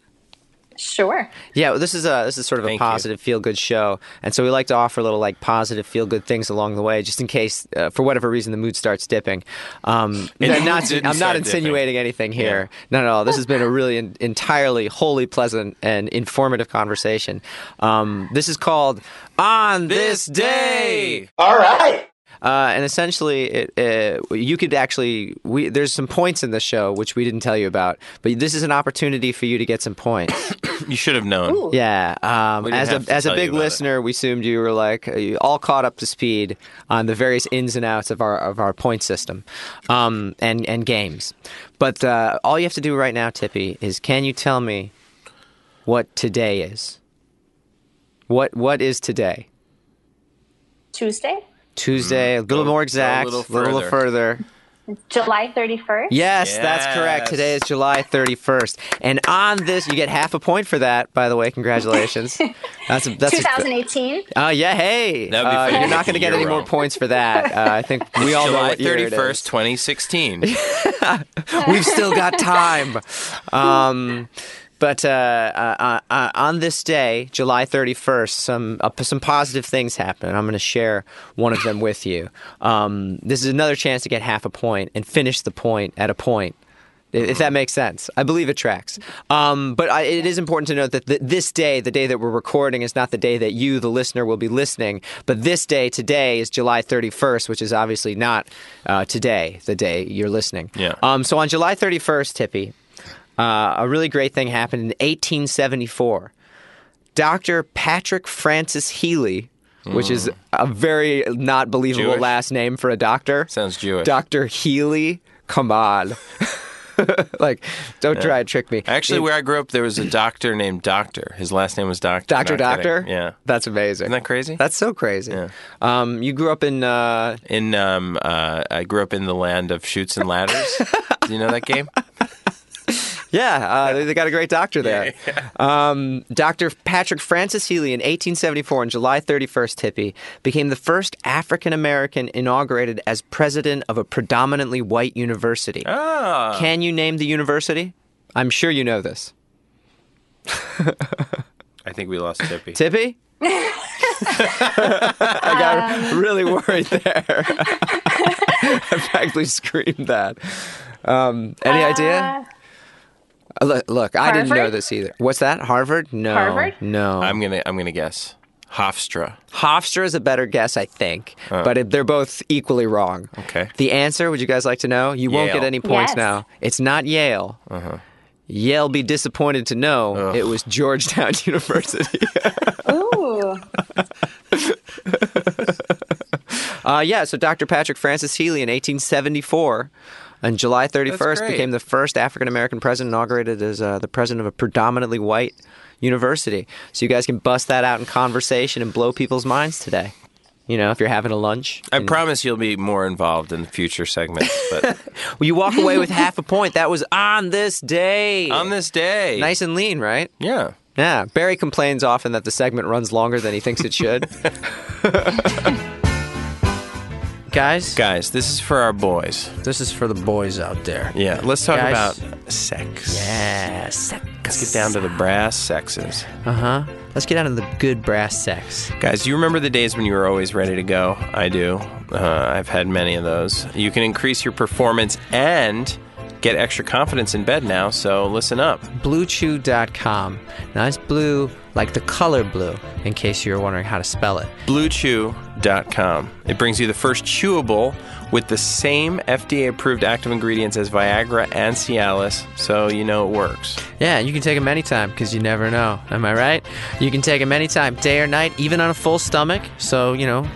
Sure. 0.79 1.29
Yeah, 1.55 1.71
well, 1.71 1.79
this 1.79 1.93
is 1.95 2.05
a 2.05 2.23
this 2.25 2.39
is 2.39 2.47
sort 2.47 2.61
of 2.61 2.65
Thank 2.65 2.81
a 2.81 2.85
positive 2.85 3.21
feel 3.21 3.41
good 3.41 3.59
show, 3.59 3.99
and 4.23 4.33
so 4.35 4.43
we 4.45 4.51
like 4.51 4.69
to 4.69 4.75
offer 4.75 5.03
little 5.03 5.19
like 5.19 5.41
positive 5.41 5.87
feel 5.87 6.07
good 6.07 6.25
things 6.25 6.49
along 6.51 6.77
the 6.77 6.83
way, 6.83 7.03
just 7.03 7.21
in 7.21 7.27
case 7.27 7.67
uh, 7.77 7.91
for 7.91 8.03
whatever 8.05 8.31
reason 8.31 8.53
the 8.53 8.57
mood 8.57 8.77
starts 8.77 9.07
dipping. 9.07 9.43
Um, 9.85 10.29
And 10.41 10.53
I'm 10.53 10.65
not 10.65 10.91
I'm 10.93 11.03
not 11.03 11.17
start 11.17 11.37
insinuating 11.37 11.97
anything 11.97 12.33
here. 12.33 12.71
Not 12.91 13.03
at 13.03 13.09
all. 13.09 13.25
This 13.25 13.37
has 13.37 13.47
been 13.47 13.61
a 13.63 13.69
really 13.69 13.99
en- 13.99 14.17
entirely 14.21 14.87
wholly 14.87 15.27
pleasant 15.27 15.77
and 15.83 16.09
informative 16.09 16.69
conversation. 16.69 17.43
Um, 17.81 18.29
this 18.33 18.49
is 18.49 18.57
called 18.57 19.01
on 19.39 19.89
this 19.89 20.27
day. 20.27 21.29
All 21.39 21.57
right. 21.59 22.08
Uh, 22.43 22.73
and 22.75 22.85
essentially, 22.85 23.45
it, 23.45 23.73
uh, 23.79 24.35
you 24.35 24.57
could 24.57 24.75
actually 24.75 25.35
we 25.43 25.69
there's 25.69 25.93
some 25.93 26.07
points 26.07 26.43
in 26.43 26.51
the 26.51 26.61
show 26.61 26.93
which 26.93 27.17
we 27.17 27.25
didn't 27.25 27.41
tell 27.41 27.57
you 27.57 27.67
about, 27.67 27.99
but 28.23 28.39
this 28.39 28.55
is 28.55 28.63
an 28.63 28.73
opportunity 28.73 29.33
for 29.33 29.47
you 29.47 29.59
to 29.59 29.67
get 29.67 29.83
some 29.83 29.95
points. 29.95 30.55
you 30.89 30.97
should 30.97 31.15
have 31.15 31.25
known. 31.25 31.73
Yeah, 31.73 32.17
um, 32.23 32.73
as 32.73 32.91
a 32.91 33.13
as 33.13 33.27
a 33.27 33.35
big 33.35 33.51
about 33.51 33.59
it. 33.59 33.65
listener, 33.65 34.03
we 34.03 34.13
assumed 34.13 34.45
you 34.45 34.61
were 34.61 34.73
like 34.73 35.09
uh, 35.09 35.17
you 35.17 35.39
all 35.41 35.59
caught 35.59 35.85
up 35.85 35.97
to 35.99 36.07
speed 36.07 36.57
on 36.89 37.07
the 37.07 37.15
various 37.15 37.47
ins 37.51 37.77
and 37.77 37.85
outs 37.85 38.11
of 38.11 38.21
our 38.21 38.39
of 38.39 38.59
our 38.59 38.73
point 38.73 39.03
system, 39.03 39.45
um, 39.89 40.35
and 40.39 40.69
and 40.69 40.87
games. 40.87 41.35
But 41.79 42.03
uh, 42.05 42.39
all 42.45 42.59
you 42.59 42.65
have 42.65 42.75
to 42.75 42.81
do 42.81 42.97
right 42.97 43.15
now, 43.15 43.31
Tippi, 43.31 43.79
is 43.81 44.01
can 44.01 44.25
you 44.25 44.33
tell 44.33 44.61
me 44.61 44.93
what 45.85 46.15
today 46.15 46.63
is? 46.63 47.01
What 48.27 48.57
what 48.57 48.83
is 48.83 49.01
today? 49.01 49.49
Tuesday, 50.93 51.39
Tuesday, 51.79 52.37
a 52.37 52.43
little 52.43 52.65
Go- 52.65 52.71
more 52.71 52.83
exact, 52.83 53.27
a 53.27 53.29
exact, 53.29 53.51
little 53.51 53.65
little 53.73 53.81
further. 53.89 54.37
further. 54.37 54.45
July 55.11 55.53
31st. 55.55 56.07
Yes, 56.13 56.57
that's 56.57 56.87
correct. 56.99 57.29
Today 57.29 57.57
is 57.57 57.63
July 57.67 58.03
31st, 58.03 58.79
and 59.03 59.21
on 59.29 59.59
this, 59.67 59.87
you 59.87 59.95
get 59.95 60.09
half 60.09 60.33
a 60.33 60.41
point 60.41 60.67
for 60.67 60.79
that. 60.79 61.13
By 61.13 61.29
the 61.29 61.37
way, 61.37 61.51
congratulations. 61.51 62.41
That's 62.89 63.07
a, 63.07 63.15
that's 63.17 63.37
2018. 63.37 64.23
Oh 64.35 64.49
yeah, 64.49 64.73
hey! 64.75 65.29
That'd 65.29 65.51
be 65.51 65.57
Uh, 65.77 65.81
you're 65.81 65.91
not 65.91 66.07
going 66.07 66.15
to 66.15 66.19
get 66.21 66.33
any 66.33 66.47
more 66.47 66.65
points 66.65 66.97
for 66.97 67.07
that. 67.07 67.53
Uh, 67.55 67.71
I 67.75 67.83
think 67.83 68.03
we 68.19 68.33
all 68.33 68.47
know 68.47 68.53
July 68.53 68.69
what 68.71 68.81
year 68.81 68.97
thirty 68.99 69.15
first, 69.15 69.45
is. 69.45 69.51
twenty 69.51 69.77
sixteen. 69.77 70.41
We've 71.69 71.85
still 71.85 72.15
got 72.15 72.39
time. 72.39 72.99
Um, 73.53 74.31
but 74.79 75.05
uh, 75.05 75.09
uh, 75.79 76.01
uh, 76.11 76.31
on 76.35 76.61
this 76.61 76.83
day, 76.85 77.29
July 77.33 77.65
31st, 77.65 78.31
some 78.31 78.81
uh, 78.81 78.91
some 79.03 79.21
positive 79.21 79.65
things 79.65 79.97
happened. 79.97 80.37
I'm 80.37 80.45
going 80.45 80.53
to 80.53 80.59
share 80.59 81.05
one 81.35 81.53
of 81.53 81.63
them 81.63 81.81
with 81.81 82.07
you. 82.07 82.31
Um, 82.61 83.19
this 83.19 83.41
is 83.41 83.47
another 83.47 83.77
chance 83.77 84.03
to 84.05 84.09
get 84.09 84.23
half 84.23 84.45
a 84.45 84.51
point 84.51 84.91
and 84.95 85.07
finish 85.07 85.41
the 85.41 85.51
point 85.51 85.95
at 85.97 86.11
a 86.11 86.15
point. 86.15 86.55
If 87.11 87.39
that 87.39 87.55
makes 87.55 87.73
sense, 87.73 88.11
I 88.19 88.23
believe 88.23 88.51
it 88.51 88.59
tracks. 88.59 88.99
Um, 89.31 89.75
but 89.75 89.89
I, 89.89 90.03
it 90.03 90.27
is 90.27 90.37
important 90.37 90.69
to 90.69 90.75
note 90.75 90.91
that 90.93 91.07
th- 91.07 91.21
this 91.23 91.53
day, 91.53 91.81
the 91.81 91.91
day 91.91 92.07
that 92.07 92.19
we're 92.19 92.31
recording, 92.31 92.83
is 92.83 92.95
not 92.95 93.13
the 93.13 93.17
day 93.19 93.39
that 93.39 93.55
you, 93.55 93.81
the 93.81 93.89
listener, 93.89 94.27
will 94.27 94.37
be 94.37 94.49
listening. 94.49 95.01
But 95.25 95.43
this 95.43 95.65
day, 95.65 95.89
today, 95.89 96.39
is 96.39 96.51
July 96.51 96.83
31st, 96.83 97.49
which 97.49 97.63
is 97.63 97.73
obviously 97.73 98.15
not 98.15 98.49
uh, 98.85 99.07
today, 99.07 99.59
the 99.65 99.75
day 99.75 100.05
you're 100.05 100.29
listening. 100.29 100.71
Yeah. 100.75 100.97
Um, 101.03 101.25
so 101.25 101.39
on 101.39 101.49
July 101.49 101.75
31st, 101.75 102.47
Tippi, 102.47 102.75
uh, 103.39 103.77
a 103.79 103.89
really 103.89 104.09
great 104.09 104.35
thing 104.35 104.49
happened 104.49 104.83
in 104.83 104.89
1874. 104.89 106.33
Dr. 107.15 107.63
Patrick 107.63 108.29
Francis 108.29 108.89
Healy, 108.89 109.51
which 109.87 110.11
is 110.11 110.31
a 110.53 110.67
very 110.67 111.25
not 111.27 111.71
believable 111.71 112.13
Jewish? 112.13 112.21
last 112.21 112.53
name 112.53 112.77
for 112.77 112.91
a 112.91 112.97
doctor. 112.97 113.47
Sounds 113.49 113.77
Jewish. 113.77 114.05
Dr. 114.05 114.47
Healy, 114.47 115.21
come 115.47 115.73
on. 115.73 116.15
like, 117.41 117.65
don't 118.01 118.21
try 118.21 118.39
to 118.39 118.45
trick 118.45 118.71
me. 118.71 118.83
Actually, 118.87 119.21
where 119.21 119.35
I 119.35 119.41
grew 119.41 119.61
up, 119.61 119.69
there 119.69 119.83
was 119.83 119.99
a 119.99 120.09
doctor 120.09 120.55
named 120.55 120.83
Doctor. 120.83 121.35
His 121.37 121.53
last 121.53 121.77
name 121.77 121.89
was 121.89 122.01
Doctor. 122.01 122.27
Doctor 122.27 122.57
Not 122.57 122.79
kidding. 122.79 122.93
Doctor? 122.93 123.11
Yeah. 123.11 123.33
That's 123.47 123.67
amazing. 123.67 124.07
Isn't 124.07 124.13
that 124.13 124.25
crazy? 124.25 124.57
That's 124.57 124.77
so 124.77 124.93
crazy. 124.93 125.33
Yeah. 125.33 125.49
Um, 125.81 126.23
you 126.23 126.33
grew 126.33 126.51
up 126.51 126.65
in 126.65 126.83
uh, 126.83 127.37
In 127.49 127.75
um, 127.75 128.19
uh, 128.23 128.65
I 128.71 128.85
grew 128.85 129.03
up 129.03 129.13
in 129.13 129.27
the 129.27 129.35
land 129.35 129.71
of 129.71 129.85
Chutes 129.85 130.17
and 130.17 130.29
ladders. 130.29 130.83
Do 131.27 131.33
you 131.33 131.39
know 131.39 131.51
that 131.51 131.65
game? 131.65 131.89
Yeah, 133.31 133.57
uh, 133.69 133.93
they- 133.93 134.05
they 134.07 134.15
got 134.15 134.27
a 134.27 134.31
great 134.31 134.49
doctor 134.49 134.81
there. 134.81 135.13
Um, 135.61 136.25
Dr. 136.33 136.71
Patrick 136.85 137.21
Francis 137.21 137.67
Healy 137.67 137.93
in 137.93 137.99
1874 138.01 138.81
on 138.83 138.89
July 138.89 139.21
31st, 139.21 139.75
Tippi, 139.77 140.15
became 140.43 140.69
the 140.69 140.77
first 140.77 141.15
African 141.25 141.75
American 141.75 142.31
inaugurated 142.33 143.03
as 143.07 143.21
president 143.21 143.85
of 143.87 143.99
a 143.99 144.05
predominantly 144.05 144.81
white 144.81 145.15
university. 145.15 145.83
Ah, 145.85 146.57
Can 146.59 146.81
you 146.81 146.91
name 146.91 147.19
the 147.19 147.27
university? 147.27 147.93
I'm 148.35 148.49
sure 148.49 148.71
you 148.71 148.83
know 148.83 149.03
this. 149.03 149.35
I 150.49 151.93
think 151.93 152.09
we 152.09 152.19
lost 152.19 152.41
Tippi. 152.41 152.73
Tippi? 152.75 153.17
I 154.21 155.57
got 155.59 156.15
really 156.15 156.45
worried 156.45 156.87
there. 156.87 157.45
I 157.47 158.81
practically 159.11 159.45
screamed 159.45 160.07
that. 160.07 160.39
Um, 161.05 161.55
any 161.65 161.85
idea? 161.85 162.47
Uh, 163.61 163.65
Look, 163.65 163.91
look, 163.91 164.17
I 164.17 164.33
didn't 164.33 164.51
know 164.51 164.71
this 164.71 164.93
either. 164.93 165.15
What's 165.19 165.41
that? 165.41 165.61
Harvard? 165.61 166.13
No. 166.13 166.35
Harvard? 166.35 166.75
No. 166.81 167.21
I'm 167.21 167.41
gonna 167.41 167.63
I'm 167.67 167.77
gonna 167.77 167.93
guess 167.93 168.35
Hofstra. 168.73 169.37
Hofstra 169.53 170.05
is 170.05 170.15
a 170.15 170.21
better 170.21 170.47
guess, 170.47 170.77
I 170.77 170.85
think, 170.87 171.35
but 171.49 171.79
it, 171.79 171.91
they're 171.91 172.05
both 172.05 172.43
equally 172.49 172.87
wrong. 172.87 173.29
Okay. 173.39 173.69
The 173.79 173.93
answer, 173.93 174.31
would 174.31 174.41
you 174.41 174.47
guys 174.47 174.65
like 174.65 174.81
to 174.81 174.89
know? 174.89 175.13
You 175.13 175.31
won't 175.31 175.53
get 175.53 175.65
any 175.65 175.81
points 175.81 176.11
Yes. 176.11 176.17
now. 176.17 176.47
It's 176.61 176.79
not 176.79 177.07
Yale. 177.07 177.59
Uh-huh. 177.71 177.99
Yale 178.47 178.89
be 178.89 179.03
disappointed 179.03 179.67
to 179.67 179.75
know 179.75 180.33
it 180.35 180.47
was 180.47 180.63
Georgetown 180.65 181.33
University. 181.45 182.19
Ooh. 182.91 183.57
uh, 186.85 187.01
yeah, 187.05 187.25
so 187.25 187.37
Dr. 187.37 187.67
Patrick 187.67 187.99
Francis 187.99 188.35
Healy 188.35 188.63
in 188.63 188.69
1874 188.69 189.91
And 190.43 190.59
July 190.59 190.87
31st 190.89 191.49
became 191.49 191.71
the 191.73 191.81
first 191.81 192.17
African 192.17 192.49
American 192.49 192.81
president 192.81 193.13
inaugurated 193.15 193.61
as 193.63 193.83
uh, 193.83 193.99
the 193.99 194.09
president 194.09 194.41
of 194.41 194.47
a 194.47 194.53
predominantly 194.53 195.19
white 195.19 195.55
university. 196.01 196.67
So 196.93 197.05
you 197.05 197.09
guys 197.09 197.27
can 197.27 197.39
bust 197.39 197.69
that 197.69 197.83
out 197.85 197.99
in 198.01 198.07
conversation 198.07 198.83
and 198.83 198.93
blow 198.93 199.13
people's 199.13 199.45
minds 199.45 199.79
today. 199.81 200.13
You 200.69 200.77
know, 200.77 200.91
if 200.91 201.01
you're 201.01 201.09
having 201.09 201.33
a 201.33 201.37
lunch. 201.37 201.83
I 201.91 201.97
and- 201.97 202.07
promise 202.07 202.45
you'll 202.45 202.59
be 202.59 202.77
more 202.77 203.07
involved 203.07 203.53
in 203.53 203.63
the 203.63 203.67
future 203.69 204.05
segments. 204.07 204.55
But 204.71 204.85
Well, 205.39 205.47
you 205.47 205.55
walk 205.55 205.77
away 205.77 205.97
with 205.99 206.11
half 206.11 206.37
a 206.39 206.43
point. 206.43 206.75
That 206.75 206.91
was 206.91 207.03
on 207.11 207.51
this 207.51 207.81
day. 207.81 208.51
on 208.51 208.69
this 208.71 208.91
day, 208.91 209.39
Nice 209.41 209.63
and 209.63 209.75
lean, 209.75 209.99
right? 209.99 210.31
yeah. 210.39 210.73
Yeah. 210.97 211.27
Barry 211.27 211.57
complains 211.57 212.03
often 212.03 212.33
that 212.33 212.45
the 212.45 212.51
segment 212.51 212.89
runs 212.89 213.13
longer 213.13 213.39
than 213.41 213.55
he 213.55 213.61
thinks 213.61 213.83
it 213.85 213.95
should. 213.95 214.29
Guys, 217.51 217.95
Guys, 217.95 218.31
this 218.31 218.51
is 218.51 218.61
for 218.61 218.79
our 218.79 218.93
boys. 218.93 219.51
this 219.65 219.81
is 219.81 219.91
for 219.91 220.07
the 220.07 220.15
boys 220.15 220.59
out 220.61 220.85
there. 220.85 221.11
Yeah, 221.15 221.41
let's 221.43 221.65
talk 221.65 221.79
Guys. 221.79 222.19
about 222.19 222.53
sex. 222.53 223.17
Yeah, 223.17 223.89
sex. 223.89 224.25
Let's 224.45 224.61
get 224.61 224.73
down 224.79 224.93
to 224.93 225.01
the 225.01 225.09
brass 225.17 225.57
sexes. 225.57 226.25
Uh 226.45 226.53
huh. 226.53 226.85
Let's 227.15 227.27
get 227.27 227.35
down 227.37 227.47
to 227.47 227.51
the 227.53 227.67
good 227.79 228.03
brass 228.03 228.43
sex. 228.43 228.91
Guys, 229.01 229.27
you 229.27 229.35
remember 229.35 229.61
the 229.61 229.71
days 229.71 229.97
when 229.97 230.05
you 230.07 230.13
were 230.13 230.27
always 230.27 230.55
ready 230.55 230.77
to 230.77 230.83
go? 230.83 231.17
I 231.33 231.49
do. 231.49 231.79
Uh, 232.13 232.53
I've 232.55 232.69
had 232.69 232.87
many 232.87 233.15
of 233.15 233.25
those. 233.25 233.67
You 233.75 233.91
can 233.91 234.03
increase 234.03 234.45
your 234.45 234.53
performance 234.53 235.17
and 235.33 235.99
get 236.41 236.55
extra 236.55 236.85
confidence 236.85 237.35
in 237.35 237.45
bed 237.45 237.65
now, 237.65 237.91
so 237.91 238.27
listen 238.27 238.61
up. 238.61 238.81
BlueChew.com. 239.03 240.39
Now 240.75 240.87
it's 240.87 240.97
blue 240.99 241.51
like 241.79 241.95
the 241.95 242.01
color 242.01 242.43
blue, 242.43 242.75
in 243.05 243.15
case 243.15 243.47
you're 243.47 243.61
wondering 243.61 243.85
how 243.85 243.99
to 243.99 244.05
spell 244.05 244.39
it. 244.39 244.49
BlueChew.com. 244.67 246.31
It 246.45 246.59
brings 246.59 246.81
you 246.81 246.89
the 246.89 246.93
first 246.93 247.25
chewable 247.25 247.95
with 248.33 248.49
the 248.49 248.59
same 248.59 249.21
FDA 249.21 249.69
approved 249.69 250.03
active 250.03 250.33
ingredients 250.33 250.77
as 250.77 250.91
Viagra 250.91 251.45
and 251.55 251.77
Cialis, 251.77 252.45
so 252.59 252.89
you 252.89 253.05
know 253.05 253.29
it 253.29 253.31
works. 253.31 253.77
Yeah, 254.01 254.19
you 254.19 254.33
can 254.33 254.43
take 254.43 254.59
them 254.59 254.67
anytime 254.67 255.11
because 255.11 255.33
you 255.33 255.41
never 255.41 255.71
know. 255.71 256.01
Am 256.11 256.25
I 256.25 256.35
right? 256.35 256.67
You 256.99 257.13
can 257.13 257.23
take 257.23 257.41
them 257.41 257.53
anytime, 257.53 257.95
day 257.95 258.21
or 258.21 258.27
night, 258.27 258.53
even 258.59 258.81
on 258.81 258.91
a 258.91 258.95
full 258.95 259.21
stomach. 259.21 259.63
So, 259.79 260.15
you 260.15 260.27
know, 260.27 260.49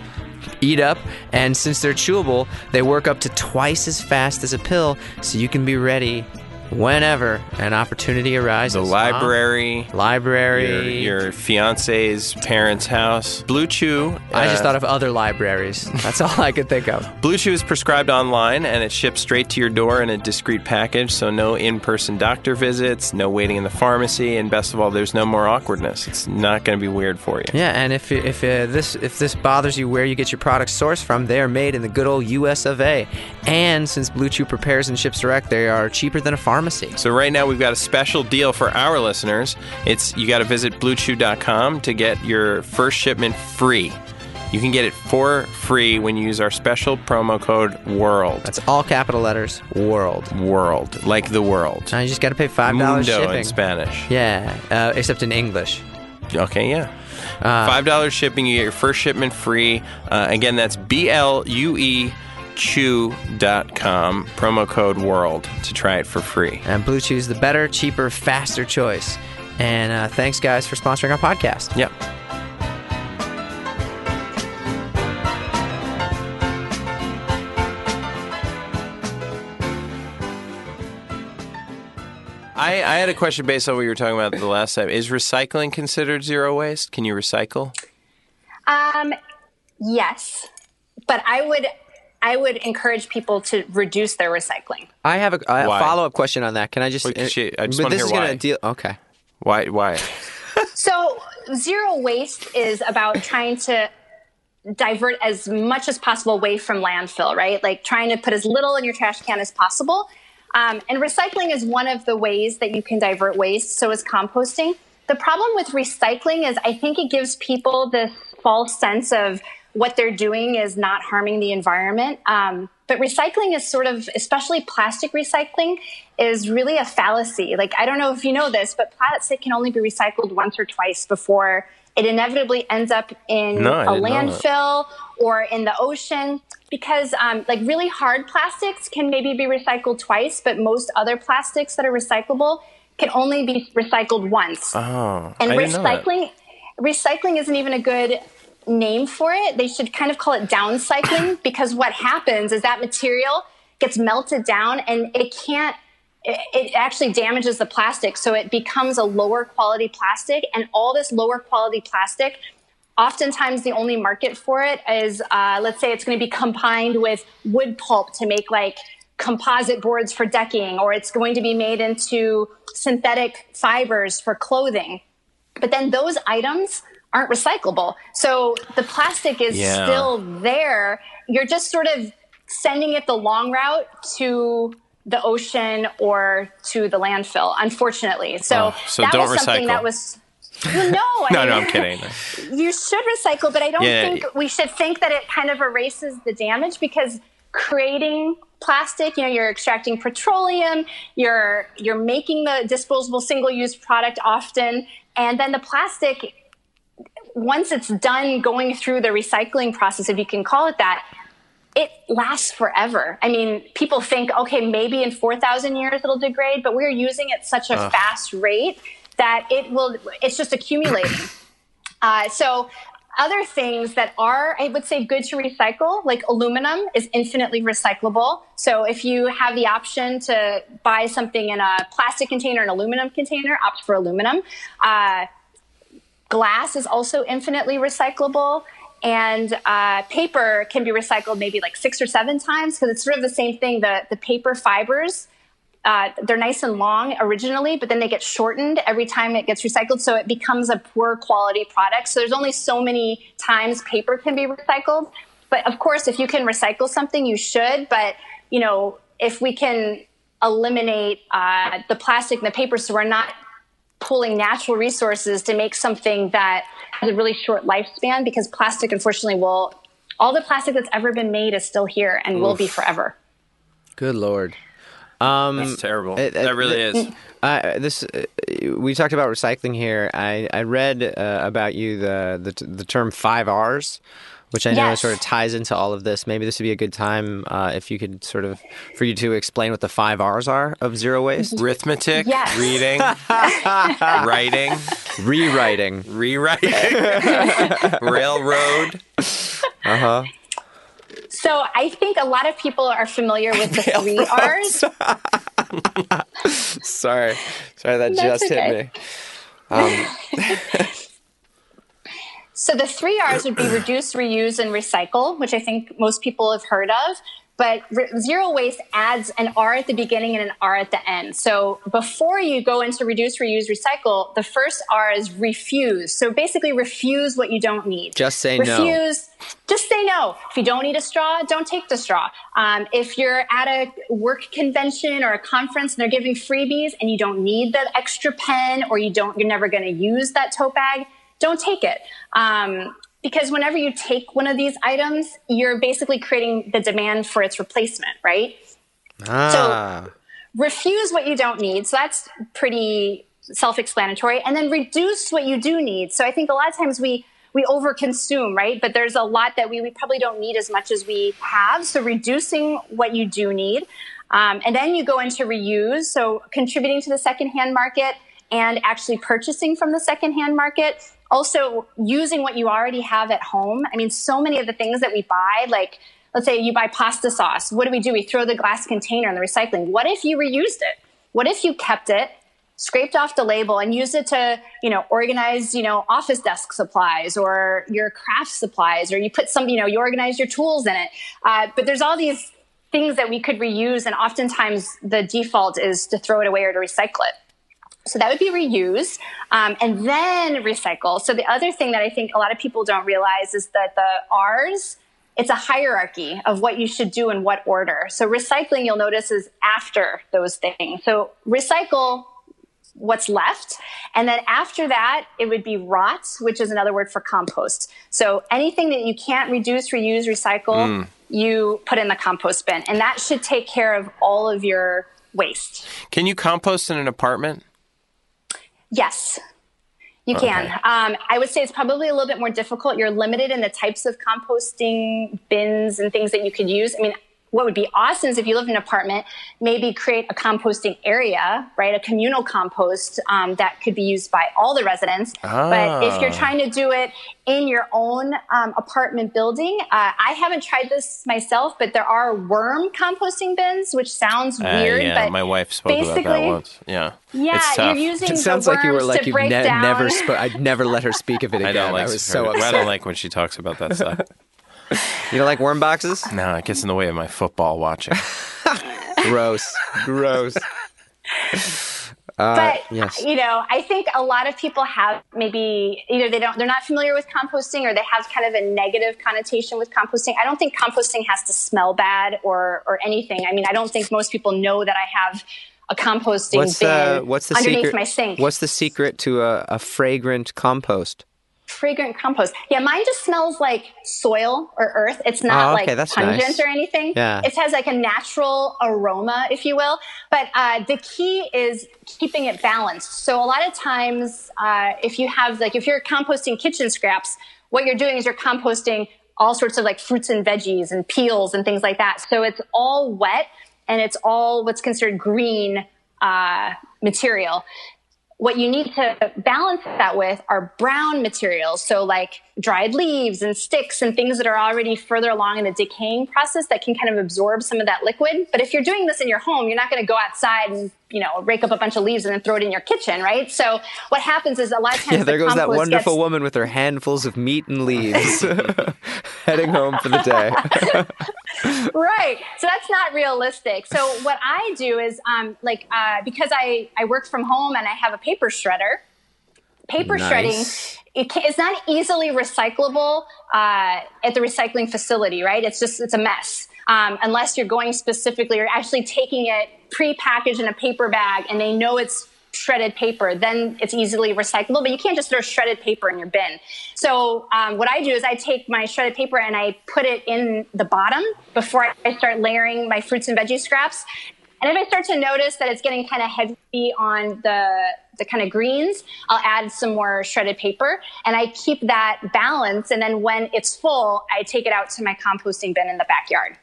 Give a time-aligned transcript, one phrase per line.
[0.60, 0.98] eat up.
[1.30, 5.38] And since they're chewable, they work up to twice as fast as a pill, so
[5.38, 6.24] you can be ready
[6.72, 8.74] whenever an opportunity arises.
[8.74, 11.02] The library, your, Library.
[11.02, 13.42] your fiance's parents' house.
[13.42, 14.18] Blue Chew.
[14.32, 15.90] I just uh, thought of other libraries.
[16.02, 17.08] That's all I could think of.
[17.20, 20.64] Blue Chew is prescribed online and it ships straight to your door in a discreet
[20.64, 24.80] package, so no in person doctor visits, no waiting in the pharmacy, and best of
[24.80, 26.08] all, there's no more awkwardness.
[26.08, 27.46] It's not going to be weird for you.
[27.52, 30.70] Yeah, and if if uh, this if this bothers you, where you get your product
[30.70, 32.66] sourced from, they are made in the good old U.S.
[32.66, 33.06] of A.
[33.46, 36.61] And since Blue Chew prepares and ships direct, they are cheaper than a pharmacy.
[36.96, 39.56] So right now we've got a special deal for our listeners.
[39.86, 43.92] It's you got to visit bluechew.com to get your first shipment free.
[44.52, 48.42] You can get it for free when you use our special promo code WORLD.
[48.44, 49.62] That's all capital letters.
[49.74, 50.30] World.
[50.38, 51.90] world, like the world.
[51.90, 53.38] Now you just got to pay five dollars Mundo shipping.
[53.38, 54.10] in Spanish.
[54.10, 55.80] Yeah, uh, except in English.
[56.34, 56.92] Okay, yeah.
[57.40, 59.82] Uh, Five dollars shipping, you get your first shipment free.
[60.10, 62.12] Uh, again, that's B L U E
[62.54, 66.60] chew.com, promo code WORLD to try it for free.
[66.64, 69.18] And Blue Chew's the better, cheaper, faster choice.
[69.58, 71.76] And uh, thanks, guys, for sponsoring our podcast.
[71.76, 71.92] Yep.
[82.62, 84.88] I, I had a question based on what you were talking about the last time.
[84.88, 86.92] Is recycling considered zero waste?
[86.92, 87.76] Can you recycle?
[88.68, 89.12] Um,
[89.80, 90.46] yes,
[91.08, 91.66] but I would
[92.22, 94.86] I would encourage people to reduce their recycling.
[95.04, 96.70] I have a, a follow up question on that.
[96.70, 97.04] Can I just?
[97.04, 98.58] Wait, shit, I just but this hear is gonna deal.
[98.62, 98.96] Okay.
[99.40, 99.66] Why?
[99.66, 99.98] Why?
[100.74, 101.18] So
[101.54, 103.90] zero waste is about trying to
[104.76, 107.62] divert as much as possible away from landfill, right?
[107.62, 110.08] Like trying to put as little in your trash can as possible.
[110.54, 113.78] Um, and recycling is one of the ways that you can divert waste.
[113.78, 114.74] So is composting.
[115.08, 119.40] The problem with recycling is I think it gives people this false sense of
[119.74, 122.18] what they're doing is not harming the environment.
[122.26, 125.78] Um, but recycling is sort of, especially plastic recycling,
[126.18, 127.54] is really a fallacy.
[127.56, 130.58] Like, I don't know if you know this, but plastic can only be recycled once
[130.58, 134.26] or twice before it inevitably ends up in No, a didn't know that.
[134.42, 134.86] landfill
[135.20, 136.40] or in the ocean.
[136.70, 141.76] Because, um, like, really hard plastics can maybe be recycled twice, but most other plastics
[141.76, 142.60] that are recyclable
[142.96, 144.74] can only be recycled once.
[144.74, 146.02] Oh, And I didn't know that.
[146.04, 146.30] recycling,
[146.80, 148.20] recycling isn't even a good
[148.66, 149.56] name for it.
[149.56, 153.44] They should kind of call it downcycling because what happens is that material
[153.78, 155.76] gets melted down and it can't.
[156.24, 160.94] It it actually damages the plastic, so it becomes a lower quality plastic, and all
[160.94, 162.38] this lower quality plastic.
[162.96, 167.00] Oftentimes, the only market for it is, uh, let's say, it's going to be combined
[167.00, 168.78] with wood pulp to make like
[169.16, 175.00] composite boards for decking, or it's going to be made into synthetic fibers for clothing
[175.60, 177.94] but then those items aren't recyclable.
[178.14, 179.84] So the plastic is Yeah.
[179.84, 181.00] still there.
[181.28, 182.12] You're just sort of
[182.48, 183.86] sending it the long route
[184.18, 184.72] to
[185.04, 188.38] the ocean or to the landfill, unfortunately.
[188.38, 190.18] So, Oh, so that don't was something that was.
[190.66, 190.98] Well, no,
[191.28, 192.00] I No, mean, no, I'm kidding.
[192.58, 194.02] you should recycle, but I don't Yeah.
[194.02, 197.20] think we should think that it kind of erases the damage because
[197.52, 200.86] creating plastic, you know, you're extracting petroleum,
[201.16, 204.86] you're you're making the disposable single-use product often,
[205.16, 206.34] and then the plastic
[207.34, 211.04] once it's done going through the recycling process, if you can call it that,
[211.74, 213.18] it lasts forever.
[213.22, 217.44] I mean, people think, okay, maybe in 4,000 years it'll degrade, but we're using it
[217.44, 218.78] such a fast rate
[219.16, 221.10] that it will, it's just accumulating.
[222.04, 222.68] Uh, so
[223.18, 228.42] other things that are, I would say, good to recycle, like aluminum is infinitely recyclable.
[228.56, 233.10] So if you have the option to buy something in a plastic container, an aluminum
[233.10, 234.42] container, opt for aluminum.
[234.80, 235.26] Uh,
[236.32, 238.64] glass is also infinitely recyclable.
[239.02, 243.16] And uh, paper can be recycled maybe like six or seven times because it's sort
[243.16, 243.80] of the same thing.
[243.80, 245.28] The, the paper fibers
[245.84, 249.62] uh, they're nice and long originally, but then they get shortened every time it gets
[249.62, 250.00] recycled.
[250.00, 252.08] So it becomes a poor quality product.
[252.08, 255.10] So there's only so many times paper can be recycled.
[255.50, 257.88] But of course, if you can recycle something, you should.
[257.88, 258.14] But,
[258.50, 260.04] you know, if we can
[260.42, 263.32] eliminate uh, the plastic and the paper so we're not
[264.02, 266.64] pulling natural resources to make something that
[267.00, 269.74] has a really short lifespan because plastic, unfortunately, will
[270.20, 273.16] all the plastic that's ever been made is still here and will be forever.
[273.96, 274.54] Good lord.
[275.20, 276.18] Um, That's terrible.
[276.18, 277.08] it- that really it- is.
[277.44, 278.24] Uh, this uh,
[278.76, 280.10] we talked about recycling here.
[280.14, 284.00] I, I read uh, about you the, the the term five R's,
[284.52, 285.00] which I know Yes.
[285.00, 286.26] sort of ties into all of this.
[286.26, 288.60] Maybe this would be a good time uh, if you could sort of
[288.96, 291.54] for you to explain what the five R's are of zero waste.
[291.60, 292.56] Arithmetic, Yes.
[292.58, 293.00] reading,
[294.26, 294.72] writing,
[295.22, 296.02] Rewriting.
[296.06, 296.70] rewriting,
[298.02, 299.00] railroad.
[299.84, 300.24] Uh huh.
[301.28, 304.84] So I think a lot of people are familiar with the three R's.
[306.86, 307.34] Sorry,
[307.76, 308.90] sorry that That's just okay.
[308.90, 308.92] hit
[309.70, 311.11] me.
[312.62, 316.52] So the three R's would be reduce, reuse, and recycle, which I think most people
[316.52, 317.16] have heard of.
[317.56, 321.08] But re- zero waste adds an R at the beginning and an R at the
[321.08, 321.34] end.
[321.34, 326.14] So before you go into reduce, reuse, recycle, the first R is refuse.
[326.14, 328.14] So basically, refuse what you don't need.
[328.14, 328.78] Just say no.
[328.78, 329.28] refuse,
[329.68, 330.36] Just say no.
[330.50, 332.30] If you don't need a straw, don't take the straw.
[332.56, 337.10] Um, if you're at a work convention or a conference and they're giving freebies and
[337.10, 340.52] you don't need the extra pen or you don't, you're never going to use that
[340.52, 341.06] tote bag,
[341.42, 342.00] don't take it.
[342.32, 347.42] Um, because whenever you take one of these items, you're basically creating the demand for
[347.42, 348.56] its replacement, right?
[349.28, 350.08] Ah,
[350.56, 351.86] refuse what you don't need.
[351.86, 354.40] So that's pretty self-explanatory.
[354.42, 356.12] And then reduce what you do need.
[356.12, 357.24] So I think a lot of times we
[357.54, 358.80] we overconsume, right?
[358.80, 361.84] But there's a lot that we, we probably don't need as much as we have.
[361.84, 363.86] So reducing what you do need.
[364.30, 366.04] Um, and then you go into reuse.
[366.04, 368.14] So contributing to the secondhand market
[368.50, 371.12] and actually purchasing from the secondhand market.
[371.32, 373.84] Also using what you already have at home.
[373.92, 375.98] I mean, so many of the things that we buy, like
[376.34, 377.72] let's say you buy pasta sauce.
[377.72, 378.12] What do we do?
[378.12, 379.86] We throw the glass container in the recycling.
[379.86, 381.00] What if you reused it?
[381.32, 382.30] What if you kept it,
[382.76, 386.72] scraped off the label, and used it to, you know, organize, you know, office desk
[386.72, 390.86] supplies or your craft supplies, or you put some, you know, you organize your tools
[390.86, 391.08] in it.
[391.44, 392.52] Uh, but there's all these
[392.90, 396.72] things that we could reuse, and oftentimes the default is to throw it away or
[396.74, 397.34] to recycle it.
[398.06, 399.18] So that would be reuse
[399.50, 401.20] um, and then recycle.
[401.20, 403.94] So the other thing that I think a lot of people don't realize is that
[403.94, 404.96] the R's,
[405.36, 408.06] it's a hierarchy of what you should do in what order.
[408.08, 411.04] So recycling, you'll notice, is after those things.
[411.04, 412.24] So recycle
[412.94, 413.76] what's left.
[414.14, 417.90] And then after that, it would be rot, which is another word for compost.
[418.10, 422.82] So anything that you can't reduce, reuse, recycle, you put in the compost bin.
[422.88, 425.86] And that should take care of all of your waste.
[426.10, 427.64] Can you compost in an apartment?
[428.92, 429.40] Yes,
[430.26, 430.66] you can.
[430.84, 432.98] Um, I would say it's probably a little bit more difficult.
[432.98, 436.94] You're limited in the types of composting bins and things that you could use.
[436.96, 437.14] I mean,
[437.52, 439.24] what would be awesome is if you live in an apartment,
[439.60, 441.94] maybe create a composting area, right?
[441.94, 445.32] A communal compost um, that could be used by all the residents.
[445.42, 446.34] But if you're Ah.
[446.38, 447.10] trying to do it
[447.46, 452.34] in your own um, apartment building, uh, I haven't tried this myself, but there are
[452.34, 455.02] worm composting bins, which sounds Uh, weird.
[455.02, 456.78] yeah, but my wife spoke about that once.
[456.86, 457.12] Yeah.
[457.34, 457.96] Yeah, it's you're tough.
[457.98, 460.08] using it the sounds like you were like you break ne- never.
[460.08, 462.04] Sp- I'd never let her speak of it I don't like.
[462.04, 464.20] was her- so I don't like when she talks about that stuff.
[464.90, 466.30] You don't like worm boxes?
[466.32, 468.14] no, it gets in the way of my football watching.
[469.22, 469.74] Gross.
[470.04, 470.56] Gross.
[472.38, 473.22] Uh, but yes.
[473.22, 476.82] you know i think a lot of people have maybe either they don't they're not
[476.82, 480.58] familiar with composting or they have kind of a negative connotation with composting i don't
[480.58, 484.32] think composting has to smell bad or or anything i mean i don't think most
[484.32, 485.44] people know that i have
[485.90, 487.94] a composting What's uh, bin the what's the underneath secret?
[487.94, 491.26] my sink What's the secret to a, a fragrant compost?
[491.72, 492.54] Fragrant compost.
[492.70, 495.20] Yeah mine just smells like soil or earth.
[495.26, 496.60] It's not Oh, okay, like pungent nice.
[496.60, 497.14] or anything.
[497.16, 497.40] Yeah.
[497.44, 499.98] it has like a natural aroma if you will.
[500.30, 503.10] But uh, the key is keeping it balanced.
[503.24, 507.36] So a lot of times uh, if you have like if you're composting kitchen scraps
[507.70, 509.08] what you're doing is you're composting
[509.38, 512.20] all sorts of like fruits and veggies and peels and things like that.
[512.28, 513.46] So it's all wet
[513.88, 515.84] and it's all what's considered green
[516.20, 517.64] uh, material
[518.42, 521.80] what you need to balance that with are brown materials.
[521.80, 525.70] So like dried leaves and sticks and things that are already further along in the
[525.70, 528.48] decaying process that can kind of absorb some of that liquid.
[528.50, 530.90] But if you're doing this in your home, you're not going to go outside and,
[531.12, 533.20] you know, rake up a bunch of leaves and then throw it in your kitchen,
[533.22, 533.50] right?
[533.50, 536.18] So what happens is a lot of times Yeah, there the goes that wonderful gets-
[536.18, 538.40] woman with her handfuls of meat and leaves,
[539.44, 540.50] heading home for the day.
[541.94, 546.88] right so that's not realistic so what i do is um, like uh, because I,
[546.98, 548.96] I work from home and i have a paper shredder
[549.88, 550.28] paper Nice.
[550.28, 556.00] shredding it ca it's not easily recyclable uh, at the recycling facility right it's just
[556.00, 560.72] it's a mess um, unless you're going specifically or actually taking it pre-packaged in a
[560.72, 565.16] paper bag and they know it's shredded paper then it's easily recyclable but you can't
[565.16, 566.58] just throw shredded paper in your bin
[566.94, 570.22] so um, what i do is i take my shredded paper and i put it
[570.26, 571.22] in the bottom
[571.54, 574.04] before i start layering my fruits and veggie scraps
[574.62, 577.68] and if I start to notice that it's getting kind of heavy on the
[578.18, 582.90] the kind of greens, I'll add some more shredded paper and I keep that balance.
[582.90, 586.06] And then when it's full, I take it out to my composting bin in the
[586.08, 586.58] backyard.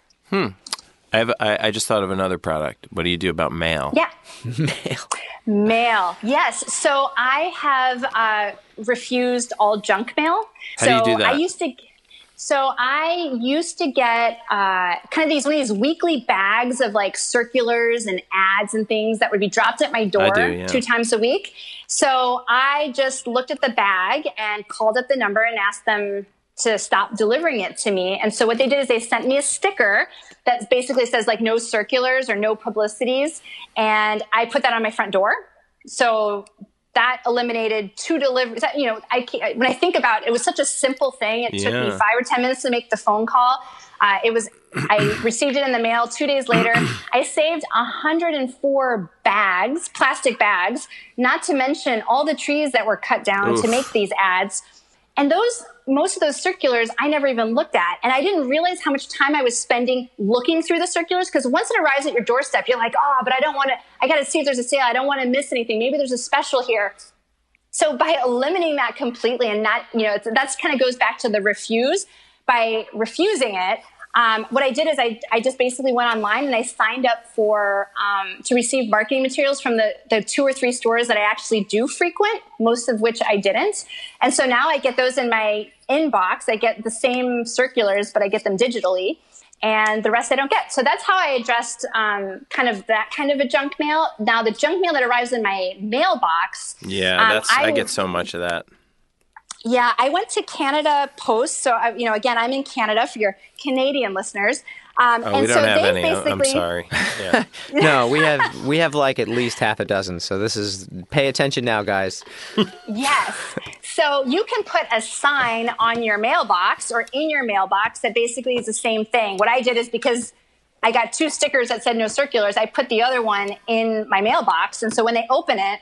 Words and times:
I 1.11 1.17
have. 1.17 1.33
I, 1.39 1.67
I 1.67 1.71
just 1.71 1.87
thought 1.87 2.03
of 2.03 2.11
another 2.11 2.37
product. 2.37 2.87
What 2.91 3.03
do 3.03 3.09
you 3.09 3.17
do 3.17 3.29
about 3.29 3.51
mail? 3.51 3.93
Yeah. 3.95 4.09
Mail. 4.57 4.97
Mail. 5.45 6.17
Yes. 6.21 6.71
So 6.71 7.09
I 7.17 7.51
have 7.55 8.05
uh, 8.13 8.51
refused 8.85 9.53
all 9.59 9.81
junk 9.81 10.15
mail. 10.15 10.43
How 10.77 10.85
do 10.85 10.91
you 10.91 10.99
so 10.99 11.05
do 11.05 11.17
that? 11.17 11.33
I 11.33 11.37
used 11.37 11.59
to. 11.59 11.73
So 12.35 12.71
I 12.77 13.31
used 13.37 13.77
to 13.79 13.91
get 13.91 14.39
uh, 14.49 14.95
kind 15.11 15.25
of 15.25 15.29
these 15.29 15.43
one 15.43 15.55
of 15.55 15.59
these 15.59 15.73
weekly 15.73 16.21
bags 16.25 16.79
of 16.79 16.93
like 16.93 17.17
circulars 17.17 18.05
and 18.05 18.21
ads 18.31 18.73
and 18.73 18.87
things 18.87 19.19
that 19.19 19.29
would 19.31 19.41
be 19.41 19.49
dropped 19.49 19.81
at 19.81 19.91
my 19.91 20.05
door 20.05 20.31
do, 20.33 20.53
yeah. 20.53 20.67
two 20.67 20.79
times 20.79 21.11
a 21.11 21.17
week. 21.17 21.53
So 21.87 22.45
I 22.47 22.93
just 22.95 23.27
looked 23.27 23.51
at 23.51 23.59
the 23.59 23.69
bag 23.69 24.25
and 24.37 24.65
called 24.69 24.97
up 24.97 25.09
the 25.09 25.17
number 25.17 25.41
and 25.41 25.57
asked 25.57 25.85
them 25.85 26.27
to 26.59 26.77
stop 26.77 27.15
delivering 27.17 27.59
it 27.61 27.77
to 27.77 27.91
me. 27.91 28.19
And 28.21 28.33
so 28.33 28.45
what 28.45 28.57
they 28.57 28.67
did 28.67 28.79
is 28.79 28.87
they 28.87 28.99
sent 28.99 29.27
me 29.27 29.37
a 29.37 29.41
sticker 29.41 30.07
that 30.45 30.69
basically 30.69 31.05
says 31.05 31.27
like 31.27 31.41
no 31.41 31.57
circulars 31.57 32.29
or 32.29 32.35
no 32.35 32.55
publicities. 32.55 33.41
And 33.77 34.23
I 34.33 34.45
put 34.45 34.63
that 34.63 34.73
on 34.73 34.83
my 34.83 34.91
front 34.91 35.11
door. 35.11 35.31
So 35.87 36.45
that 36.95 37.21
eliminated 37.25 37.91
two 37.95 38.19
deliveries. 38.19 38.63
You 38.75 38.87
know, 38.87 39.01
I 39.11 39.21
can't- 39.21 39.57
when 39.57 39.67
I 39.69 39.73
think 39.73 39.95
about 39.95 40.23
it, 40.23 40.27
it 40.29 40.31
was 40.31 40.43
such 40.43 40.59
a 40.59 40.65
simple 40.65 41.11
thing. 41.11 41.43
It 41.43 41.53
took 41.59 41.73
me 41.73 41.91
five 41.91 42.15
or 42.17 42.21
ten 42.23 42.41
minutes 42.41 42.61
to 42.63 42.69
make 42.71 42.89
the 42.89 42.97
phone 42.97 43.25
call. 43.25 43.59
Uh, 44.01 44.17
it 44.23 44.33
was. 44.33 44.49
I 44.89 44.97
received 45.23 45.55
it 45.55 45.65
in 45.65 45.71
the 45.71 45.79
mail 45.79 46.07
two 46.07 46.25
days 46.27 46.47
later. 46.49 46.73
I 47.13 47.23
saved 47.23 47.63
104 47.73 49.11
bags, 49.23 49.89
plastic 49.89 50.39
bags, 50.39 50.87
not 51.17 51.43
to 51.43 51.53
mention 51.53 52.03
all 52.07 52.25
the 52.25 52.35
trees 52.35 52.71
that 52.71 52.85
were 52.85 52.97
cut 52.97 53.23
down 53.23 53.55
to 53.61 53.67
make 53.67 53.91
these 53.91 54.11
ads. 54.17 54.63
And 55.19 55.29
those, 55.29 55.65
most 55.85 56.15
of 56.15 56.21
those 56.21 56.41
circulars, 56.41 56.89
I 56.97 57.09
never 57.09 57.27
even 57.27 57.53
looked 57.53 57.75
at. 57.75 57.97
And 58.03 58.13
I 58.13 58.21
didn't 58.21 58.47
realize 58.47 58.79
how 58.81 58.91
much 58.91 59.09
time 59.09 59.35
I 59.35 59.43
was 59.43 59.59
spending 59.59 60.07
looking 60.17 60.61
through 60.61 60.79
the 60.79 60.87
circulars. 60.87 61.27
Because 61.27 61.45
once 61.45 61.69
it 61.69 61.77
arrives 61.77 62.05
at 62.05 62.13
your 62.13 62.23
doorstep, 62.23 62.69
you're 62.69 62.77
like, 62.77 62.93
oh, 62.97 63.17
but 63.25 63.33
I 63.33 63.41
don't 63.41 63.53
want 63.53 63.67
to, 63.67 63.75
I 64.01 64.07
got 64.07 64.15
to 64.15 64.23
see 64.23 64.39
if 64.39 64.45
there's 64.45 64.59
a 64.59 64.63
sale. 64.63 64.79
I 64.81 64.93
don't 64.93 65.07
want 65.07 65.21
to 65.21 65.27
miss 65.27 65.51
anything. 65.51 65.77
Maybe 65.77 65.97
there's 65.97 66.13
a 66.13 66.17
special 66.17 66.63
here. 66.63 66.95
So 67.71 67.97
by 67.97 68.17
eliminating 68.25 68.77
that 68.77 68.95
completely 68.95 69.49
and 69.49 69.61
not, 69.61 69.81
you 69.93 70.03
know, 70.03 70.17
that's 70.33 70.55
kind 70.55 70.73
of 70.73 70.79
goes 70.79 70.95
back 70.95 71.17
to 71.19 71.29
the 71.29 71.41
refuse. 71.41 72.05
By 72.45 72.87
refusing 72.93 73.55
it, 73.55 73.79
um, 74.19 74.45
what 74.49 74.63
I 74.63 74.71
did 74.71 74.89
is 74.89 74.99
I, 74.99 75.17
I 75.31 75.39
just 75.39 75.57
basically 75.57 75.93
went 75.93 76.13
online 76.13 76.43
and 76.43 76.53
I 76.53 76.63
signed 76.63 77.05
up 77.05 77.25
for 77.27 77.89
um, 77.97 78.43
to 78.43 78.53
receive 78.53 78.89
marketing 78.89 79.23
materials 79.23 79.61
from 79.61 79.77
the, 79.77 79.93
the 80.09 80.21
two 80.21 80.43
or 80.43 80.51
three 80.51 80.73
stores 80.73 81.07
that 81.07 81.15
I 81.15 81.21
actually 81.21 81.63
do 81.63 81.87
frequent, 81.87 82.41
most 82.59 82.89
of 82.89 82.99
which 82.99 83.21
I 83.25 83.37
didn't. 83.37 83.85
And 84.21 84.33
so 84.33 84.45
now 84.45 84.67
I 84.67 84.77
get 84.77 84.97
those 84.97 85.17
in 85.17 85.29
my 85.29 85.71
inbox. 85.89 86.49
I 86.49 86.57
get 86.57 86.83
the 86.83 86.91
same 86.91 87.45
circulars, 87.45 88.11
but 88.11 88.21
I 88.21 88.27
get 88.27 88.43
them 88.43 88.57
digitally. 88.57 89.19
And 89.63 90.03
the 90.03 90.11
rest 90.11 90.33
I 90.33 90.35
don't 90.35 90.51
get. 90.51 90.73
So 90.73 90.83
that's 90.83 91.03
how 91.03 91.17
I 91.17 91.37
addressed 91.39 91.87
um, 91.95 92.45
kind 92.49 92.67
of 92.67 92.85
that 92.87 93.11
kind 93.15 93.31
of 93.31 93.39
a 93.39 93.47
junk 93.47 93.73
mail. 93.79 94.07
Now, 94.19 94.43
the 94.43 94.51
junk 94.51 94.81
mail 94.81 94.91
that 94.93 95.03
arrives 95.03 95.31
in 95.31 95.43
my 95.43 95.77
mailbox. 95.79 96.75
Yeah, 96.81 97.21
um, 97.21 97.29
that's. 97.29 97.49
I, 97.51 97.71
get 97.71 97.89
so 97.89 98.05
much 98.05 98.33
of 98.33 98.41
that. 98.41 98.65
Yeah, 99.65 99.91
I 99.97 100.09
went 100.09 100.29
to 100.29 100.43
Canada 100.43 101.09
Post. 101.17 101.59
So, 101.59 101.71
I, 101.71 101.93
you 101.95 102.05
know, 102.05 102.13
again, 102.13 102.37
I'm 102.37 102.51
in 102.51 102.63
Canada 102.63 103.05
for 103.07 103.19
your 103.19 103.37
Canadian 103.61 104.13
listeners. 104.13 104.63
Um, 104.97 105.23
Oh, 105.23 105.27
and 105.27 105.41
we 105.41 105.47
don't 105.47 105.55
so 105.55 105.63
have 105.63 105.81
they 105.81 105.89
any. 105.89 106.01
basically, 106.01 106.31
I'm 106.31 106.43
sorry. 106.45 106.87
Yeah. 107.21 107.43
No, 107.73 108.07
we 108.07 108.19
have 108.19 108.65
we 108.65 108.77
have 108.79 108.93
like 108.95 109.17
at 109.19 109.27
least 109.29 109.59
half 109.59 109.79
a 109.79 109.85
dozen. 109.85 110.19
So 110.19 110.37
this 110.39 110.57
is 110.57 110.89
pay 111.09 111.27
attention 111.27 111.63
now, 111.63 111.83
guys. 111.83 112.23
Yes. 112.87 113.55
So 113.81 114.25
you 114.25 114.43
can 114.43 114.63
put 114.63 114.83
a 114.93 115.01
sign 115.01 115.71
on 115.79 116.03
your 116.03 116.17
mailbox 116.17 116.91
or 116.91 117.05
in 117.13 117.29
your 117.29 117.43
mailbox 117.43 117.99
that 117.99 118.13
basically 118.13 118.57
is 118.57 118.65
the 118.65 118.73
same 118.73 119.05
thing. 119.05 119.37
What 119.37 119.47
I 119.49 119.61
did 119.61 119.77
is 119.77 119.87
because 119.89 120.33
I 120.83 120.91
got 120.91 121.11
two 121.13 121.29
stickers 121.29 121.69
that 121.69 121.83
said 121.83 121.97
no 121.97 122.07
circulars, 122.07 122.55
I 122.57 122.65
put 122.65 122.89
the 122.89 123.01
other 123.01 123.21
one 123.21 123.55
in 123.67 124.07
my 124.09 124.21
mailbox. 124.21 124.81
And 124.83 124.93
so 124.93 125.03
when 125.03 125.13
they 125.13 125.25
open 125.29 125.59
it, 125.59 125.79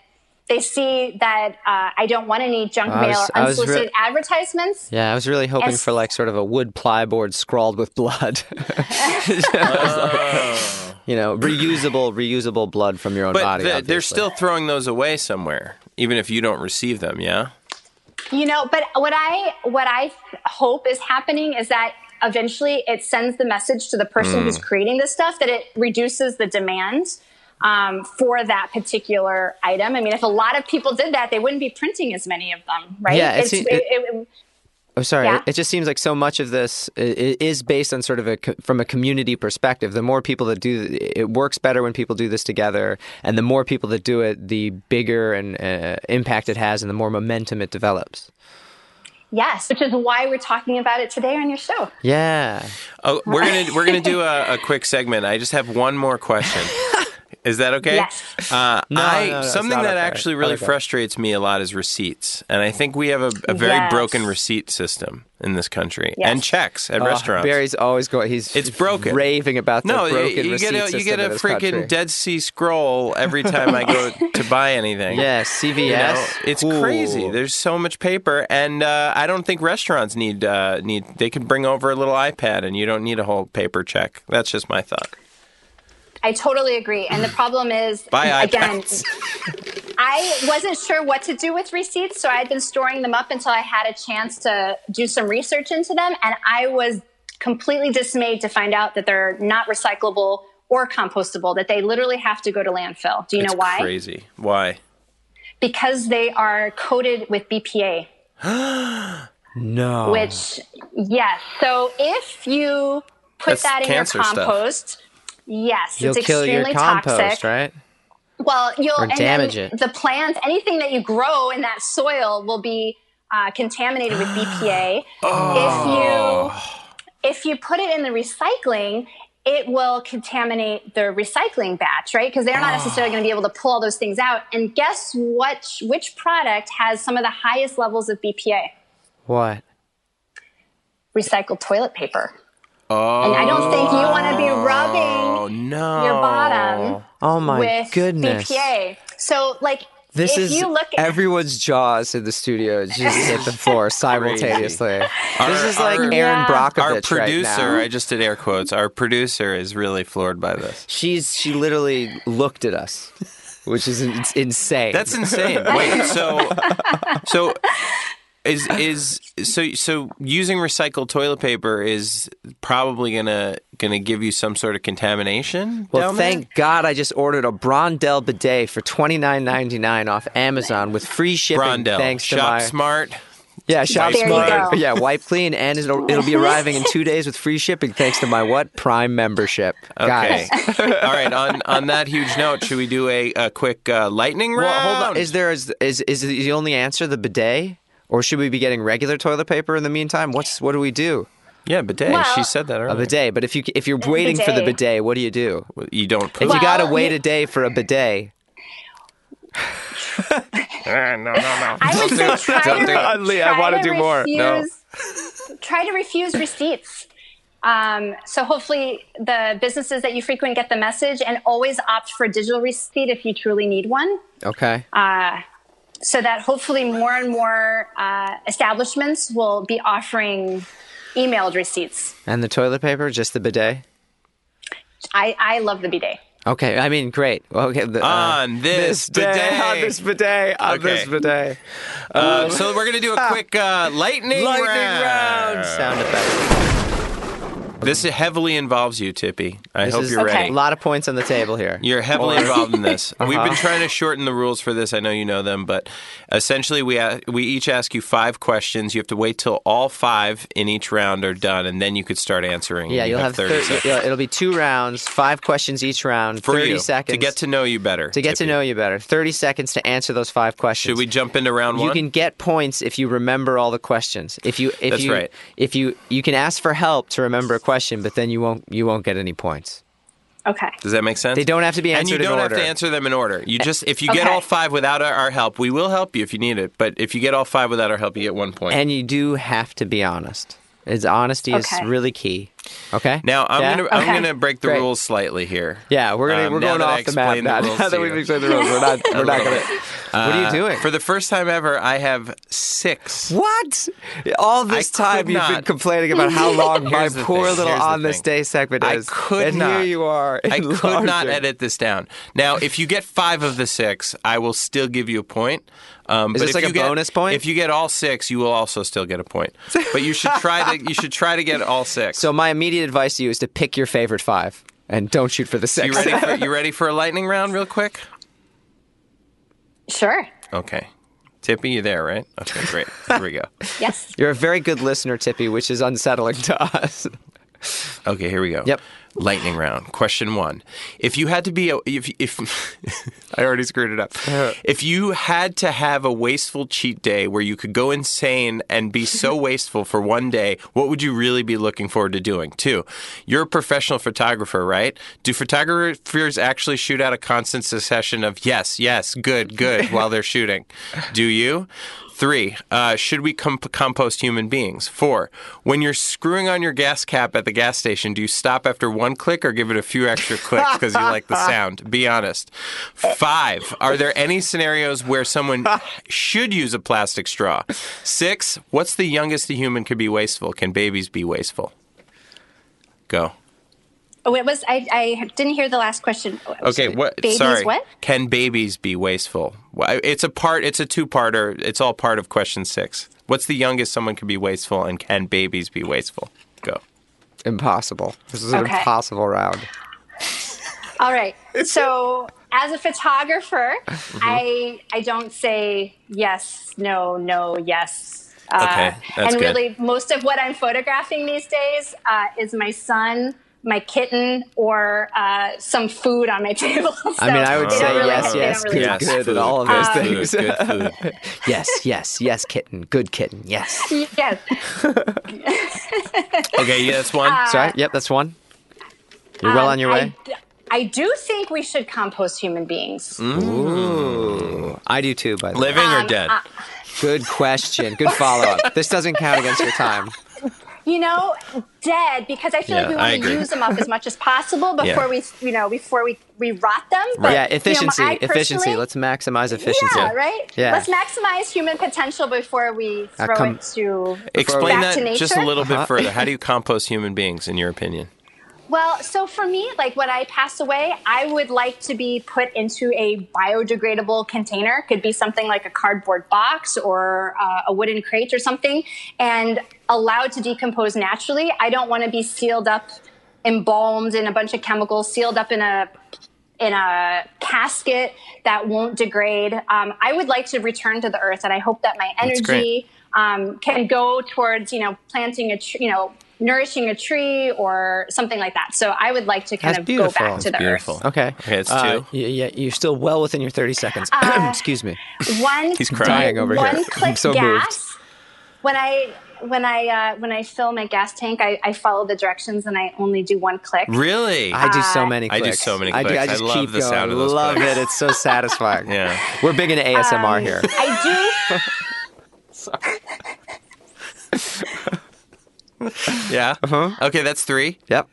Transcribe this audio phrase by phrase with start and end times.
[0.49, 3.63] they see that uh, I don't want any junk I was- mail, I was re-
[3.63, 4.89] unsolicited advertisements.
[4.91, 5.83] Yeah, I was really hoping Yes.
[5.83, 8.41] for like sort of a wood plyboard scrawled with blood.
[11.05, 13.63] you know, reusable, reusable blood from your own But body.
[13.63, 17.19] the- they're still throwing those away somewhere, even if you don't receive them.
[17.19, 17.49] Yeah.
[18.31, 20.11] You know, but what I what I
[20.45, 24.43] hope is happening is that eventually it sends the message to the person Mm.
[24.43, 27.05] who's creating this stuff that it reduces the demand
[27.61, 29.95] um, for that particular item.
[29.95, 32.51] I mean, if a lot of people did that, they wouldn't be printing as many
[32.51, 33.17] of them, right?
[33.17, 34.27] Yeah, it's- It's- it- it- it-
[34.95, 35.25] Oh, sorry.
[35.27, 35.35] Yeah.
[35.37, 38.17] It, it just seems like so much of this i- i- is based on sort
[38.17, 39.93] of a from a community perspective.
[39.93, 43.43] The more people that do it works better when people do this together, and the
[43.43, 47.11] more people that do it, the bigger and uh, impact it has, and the more
[47.11, 48.31] momentum it develops.
[49.29, 51.91] yes, which is why we're talking about it today on your show.
[52.01, 52.65] Yeah.
[53.03, 55.27] Oh, we're gonna we're gonna do a, a quick segment.
[55.27, 56.63] I just have one more question.
[57.47, 57.95] Is that okay?
[57.95, 58.51] Yes.
[58.51, 59.97] Uh, No, I, no, no, something that okay.
[59.99, 60.65] actually really Okay.
[60.65, 63.91] frustrates me a lot is receipts, and I think we have a, a very Yes.
[63.91, 66.29] broken receipt system in this country, Yes.
[66.31, 67.45] and checks at Oh, restaurants.
[67.45, 68.29] Barry's always going.
[68.29, 69.15] He's It's broken.
[69.15, 71.85] raving about the no, you, broken you get a you get a freaking country.
[71.87, 75.19] Dead Sea Scroll every time I go to buy anything.
[75.19, 75.77] Yeah, CVS.
[75.77, 76.81] You know, it's Ooh.
[76.81, 77.29] crazy.
[77.29, 81.05] There's so much paper, and uh, I don't think restaurants need uh, need.
[81.17, 84.23] They can bring over a little iPad, and you don't need a whole paper check.
[84.27, 85.09] That's just my thought.
[86.23, 87.07] I totally agree.
[87.07, 88.83] And the problem is, Buy again.
[89.99, 93.31] I wasn't sure what to do with receipts, so I had been storing them up
[93.31, 97.01] until I had a chance to do some research into them, and I was
[97.39, 101.55] completely dismayed to find out that they're not recyclable or compostable.
[101.55, 103.27] That they literally have to go to landfill.
[103.27, 103.79] Do you it's know why?
[103.79, 104.25] crazy.
[104.35, 104.77] Why?
[105.59, 108.07] because they are coated with BPA.
[109.59, 110.11] No.
[110.11, 110.59] Which,
[110.93, 111.41] yes.
[111.59, 113.01] So if you
[113.39, 114.93] put That's that in your cancer stuff.
[115.47, 117.43] Compost, yes, You'll it's kill extremely your compost, toxic.
[117.43, 117.73] right?
[118.39, 119.77] Well, you'll Or damage it.
[119.77, 122.95] The plants, anything that you grow in that soil, will be
[123.31, 125.03] uh, contaminated with BPA.
[125.23, 126.53] Oh.
[127.23, 129.07] If you if you put it in the recycling,
[129.45, 132.29] it will contaminate the recycling batch, right?
[132.29, 134.41] Because they're not necessarily going to be able to pull all those things out.
[134.53, 135.67] And guess what?
[135.81, 138.67] Which product has some of the highest levels of BPA?
[139.25, 139.63] What?
[141.15, 142.33] Recycled toilet paper.
[142.89, 146.03] And I don't think you want to be Oh rubbing no!
[146.05, 148.49] your bottom Oh my with goodness.
[148.49, 148.97] BPA.
[149.17, 149.81] So, like,
[150.13, 153.89] This if is you look at everyone's jaws in the studio just hit the floor
[154.03, 154.99] simultaneously.
[154.99, 156.45] this is like our- Erin Yeah.
[156.47, 157.77] Brockovich Our right producer, now.
[157.79, 158.71] I just did air quotes.
[158.71, 160.85] Our producer is really floored by this.
[160.87, 163.11] She's she literally looked at us,
[163.65, 164.93] which is in- insane.
[164.93, 165.63] That's insane.
[165.75, 166.49] Wait, so
[167.25, 167.53] so
[168.47, 172.29] is is so so using recycled toilet paper is
[172.61, 175.87] probably gonna gonna give you some sort of contamination.
[175.91, 176.31] well, down there?
[176.31, 180.91] thank God I just ordered a Brondell bidet for twenty nine ninety nine off Amazon
[180.91, 181.63] with free shipping.
[181.85, 183.11] Brondell, Thanks to shop my smart.
[183.67, 184.77] yeah, shop There smart.
[184.77, 187.91] Yeah, wipe clean, and it'll, it'll be arriving in two days with free shipping.
[187.91, 189.75] Thanks to my what Prime membership.
[189.99, 190.47] Okay.
[190.49, 191.33] Guys, All right.
[191.33, 194.85] On on that huge note, should we do a, a quick uh, lightning round?
[194.85, 195.17] Well, hold on.
[195.17, 197.77] Is there is is is the only answer the bidet,
[198.09, 200.31] or should we be getting regular toilet paper in the meantime?
[200.31, 201.27] What's what do we do?
[201.65, 202.11] yeah, bidet.
[202.11, 203.33] Well- she said that A bidet.
[203.33, 204.77] But if you if you're waiting for the bidet.
[204.77, 205.65] bidet, what do you do?
[205.91, 206.33] You don't.
[206.35, 208.31] If you gotta wait a day for a bidet,
[210.85, 211.77] no, no, no.
[211.81, 212.97] I would say try Don't to, do it.
[212.97, 214.23] Oddly, I wanna to do more.
[214.27, 214.63] No.
[215.61, 217.07] try to refuse receipts.
[217.63, 222.25] Um, so hopefully the businesses that you frequent get the message and always opt for
[222.25, 224.19] a digital receipt if you truly need one.
[224.43, 224.85] okay.
[226.01, 230.65] So that hopefully more and more uh, establishments will be offering
[231.15, 232.15] emailed receipts.
[232.27, 233.79] and the toilet paper, just the bidet.
[235.13, 236.19] I, I love the bidet.
[236.45, 237.43] Okay, I mean, great.
[237.53, 239.59] Okay, the, uh, On this day, bidet.
[239.61, 241.11] on this bidet, on this Okay.
[241.11, 241.57] bidet.
[242.13, 245.55] Uh, so we're gonna do a quick uh, lightning, Lightning round.
[245.57, 245.65] round.
[245.65, 246.76] Sound effect.
[247.79, 249.59] This heavily involves you, Tippi.
[249.75, 250.33] I This hope is you're Okay.
[250.33, 250.49] ready.
[250.49, 251.79] A lot of points on the table here.
[251.81, 253.13] You're heavily involved in this.
[253.19, 253.47] We've Uh-huh.
[253.47, 254.93] been trying to shorten the rules for this.
[254.93, 255.87] I know you know them, but
[256.31, 258.95] essentially, we a- we each ask you five questions.
[258.95, 262.03] You have to wait till all five in each round are done, and then you
[262.03, 262.91] could start answering.
[262.91, 266.03] Yeah, You you'll have, thirty thir- seconds yeah, it'll be two rounds, five questions each
[266.03, 268.09] round, for 30 you seconds to get to know you better.
[268.09, 268.47] to get to Tippi.
[268.47, 268.99] know you better.
[268.99, 270.91] 30 seconds to answer those five questions.
[270.91, 271.83] Should we jump into round one?
[271.83, 271.95] You one?
[271.95, 274.39] can get points if you remember all the questions.
[274.43, 275.31] If you if That's you right.
[275.57, 278.63] if you you can ask for help to remember a question, but then you won't
[278.69, 279.83] you won't get any points.
[280.45, 280.69] Okay.
[280.79, 281.35] Does that make sense?
[281.35, 281.99] They don't have to be answered.
[281.99, 282.55] and you don't have order.
[282.55, 283.43] to answer them in order.
[283.45, 286.23] You just if you get all five without our, our help, we will help you
[286.23, 286.71] if you need it.
[286.77, 288.75] But if you get all five without our help, you get one point.
[288.75, 290.57] And you do have to be honest.
[290.85, 292.49] Is honesty is really key.
[292.93, 293.19] Okay.
[293.23, 293.75] now I'm Yeah?
[293.77, 294.13] gonna I'm Okay.
[294.13, 294.79] gonna break the Great.
[294.79, 295.77] rules slightly here.
[295.89, 297.59] Yeah, we're gonna Um, we're going off the map the now.
[297.77, 299.49] Now that we've explained the rules, we're not we're not gonna.
[299.51, 299.65] bit.
[300.11, 300.79] what are you Uh, doing?
[300.79, 303.29] For the first time ever, I have six.
[303.31, 303.89] What?
[304.39, 307.81] All this I time you've been complaining about how long my poor thing, little here's
[307.81, 309.09] on this day segment I is.
[309.11, 309.71] could and not.
[309.71, 310.39] here you are.
[310.45, 312.07] I could not edit this down.
[312.35, 315.63] Now, if you get five of the six, I will still give you a point.
[316.09, 317.35] Um, Is but this if like you a get- bonus point?
[317.35, 319.53] If you get all six, you will also still get a point.
[319.91, 322.17] But you should try to you should try to get all six.
[322.27, 325.47] So my immediate advice to you is to pick your favorite five and don't shoot
[325.47, 325.95] for the you six.
[325.95, 327.99] ready for you ready for a lightning round, real quick?
[329.89, 330.27] Sure.
[330.51, 330.87] Okay,
[331.41, 332.25] Tippi, you there, right?
[332.41, 332.87] Okay, great.
[333.07, 333.41] Here we go.
[333.79, 334.13] Yes.
[334.17, 337.05] You're a very good listener, Tippi, which is unsettling to us.
[338.07, 338.63] Okay, here we go.
[338.65, 338.81] Yep.
[339.19, 339.87] Lightning round.
[339.91, 340.63] Question one:
[340.99, 342.39] If you had to be a, if if
[343.35, 344.11] I already screwed it up.
[344.27, 344.53] Uh-huh.
[344.63, 348.91] If you had to have a wasteful cheat day where you could go insane and
[348.91, 352.51] be so wasteful for one day, what would you really be looking forward to doing?
[352.51, 352.85] Two,
[353.25, 354.97] you're a professional photographer, right?
[355.23, 360.23] Do photographers actually shoot out a constant succession of yes, yes, good, good while they're
[360.23, 360.65] shooting?
[361.13, 361.67] Do you?
[362.17, 364.87] Three, uh, should we comp- compost human beings?
[364.87, 365.29] Four,
[365.61, 368.89] when you're screwing on your gas cap at the gas station, do you stop after
[368.89, 371.91] one click or give it a few extra clicks because you like the sound?
[371.91, 372.49] Be honest.
[372.95, 375.67] Five, are there any scenarios where someone
[376.09, 377.61] should use a plastic straw?
[378.03, 380.53] Six, what's the youngest a human could be wasteful?
[380.53, 381.71] Can babies be wasteful?
[383.09, 383.33] Go.
[384.27, 384.63] Oh, it was.
[384.67, 386.39] I, I didn't hear the last question.
[386.61, 387.15] Okay, what?
[387.15, 387.63] Babies, sorry.
[387.63, 387.85] what?
[388.01, 389.55] Can babies be wasteful?
[389.79, 390.63] It's a part.
[390.65, 391.59] It's a two-parter.
[391.61, 393.09] It's all part of question six.
[393.27, 396.29] What's the youngest someone can be wasteful, and can babies be wasteful?
[396.61, 396.81] Go.
[397.45, 398.15] Impossible.
[398.31, 398.77] This is an Okay.
[398.77, 399.65] impossible round.
[400.99, 401.35] All right.
[401.63, 404.17] So as a photographer, Mm-hmm.
[404.21, 408.33] I I don't say yes, no, no, yes.
[408.51, 409.55] Uh, Okay, that's and good.
[409.55, 413.35] really, most of what I'm photographing these days uh, is my son,
[413.67, 416.93] my kitten, or uh, some food on my table.
[417.19, 419.27] I mean, I would say don't really- yes, yes, don't good, really Yes, good, food,
[419.29, 420.31] and all of those good things.
[420.31, 421.13] food, good food.
[421.47, 423.91] yes, yes, yes, kitten, good kitten, yes.
[424.17, 424.39] Yes.
[426.59, 427.31] Okay, yeah, that's one.
[427.47, 428.35] Sorry, yep, that's one.
[429.41, 430.13] You're well Um, on your way.
[430.27, 430.33] I,
[430.79, 433.17] I do think we should compost human beings.
[433.17, 433.43] Mm.
[433.43, 435.37] Ooh, I do too.
[435.37, 436.29] By the Living way, or Um, dead?
[436.29, 436.39] uh,
[437.01, 438.73] good question, good follow up.
[438.73, 440.09] this doesn't count against your time.
[440.87, 441.35] You know,
[441.81, 444.15] dead because I feel Yeah, like we want to use them up as much as
[444.15, 445.07] possible before Yeah.
[445.09, 447.05] we, you know, before we, we rot them.
[447.19, 448.73] But, yeah, you know, efficiency, I efficiency.
[448.73, 449.99] Let's maximize efficiency.
[449.99, 450.49] Yeah, right.
[450.55, 450.71] Yeah.
[450.71, 454.17] Let's maximize human potential before we Uh, throw com- it to.
[454.33, 455.45] Explain back to that just a nature?
[455.45, 455.79] little Uh-huh.
[455.79, 456.11] bit further.
[456.11, 458.07] How do you compost human beings, in your opinion?
[458.69, 462.49] Well, so for me, like when I pass away, I would like to be put
[462.53, 464.83] into a biodegradable container.
[464.87, 468.83] Could be something like a cardboard box or uh, a wooden crate or something,
[469.19, 469.59] and
[469.89, 471.51] allowed to decompose naturally.
[471.59, 472.89] I don't want to be sealed up,
[473.45, 475.89] embalmed in a bunch of chemicals, sealed up in a
[476.59, 478.13] in a casket
[478.43, 479.53] that won't degrade.
[479.53, 482.87] Um, I would like to return to the earth, and I hope that my energy
[483.13, 488.05] um, can go towards you know planting a tree, you know nourishing a tree or
[488.09, 488.69] something like that.
[488.73, 490.11] So I would like to kind That's of beautiful.
[490.23, 491.01] go back to the Beautiful.
[491.03, 491.33] Okay.
[491.39, 492.05] Okay, it's Uh, two.
[492.13, 494.09] y- yeah, you're still well within your 30 seconds.
[494.11, 494.95] Uh, Excuse me.
[495.19, 495.39] earth.
[495.41, 496.61] One He's crying over here.
[496.63, 497.39] one I'm click so moved.
[497.39, 497.97] gas.
[498.61, 502.15] When I when I uh, when I fill my gas tank, I, I follow the
[502.15, 503.87] directions and I only do one click.
[503.89, 504.53] Really?
[504.53, 506.23] I do so Uh, many I do so many I, do, I clicks.
[506.23, 506.91] I just love keep the going.
[506.91, 507.77] sound of those Love clicks.
[507.77, 507.81] it.
[507.81, 508.89] It's so satisfying.
[508.91, 509.17] yeah.
[509.43, 510.61] We're big into ASMR Um, here.
[510.63, 511.57] I do
[516.31, 516.55] Yeah.
[516.63, 516.91] Uh-huh.
[517.01, 517.77] Okay, that's three.
[517.87, 518.09] Yep.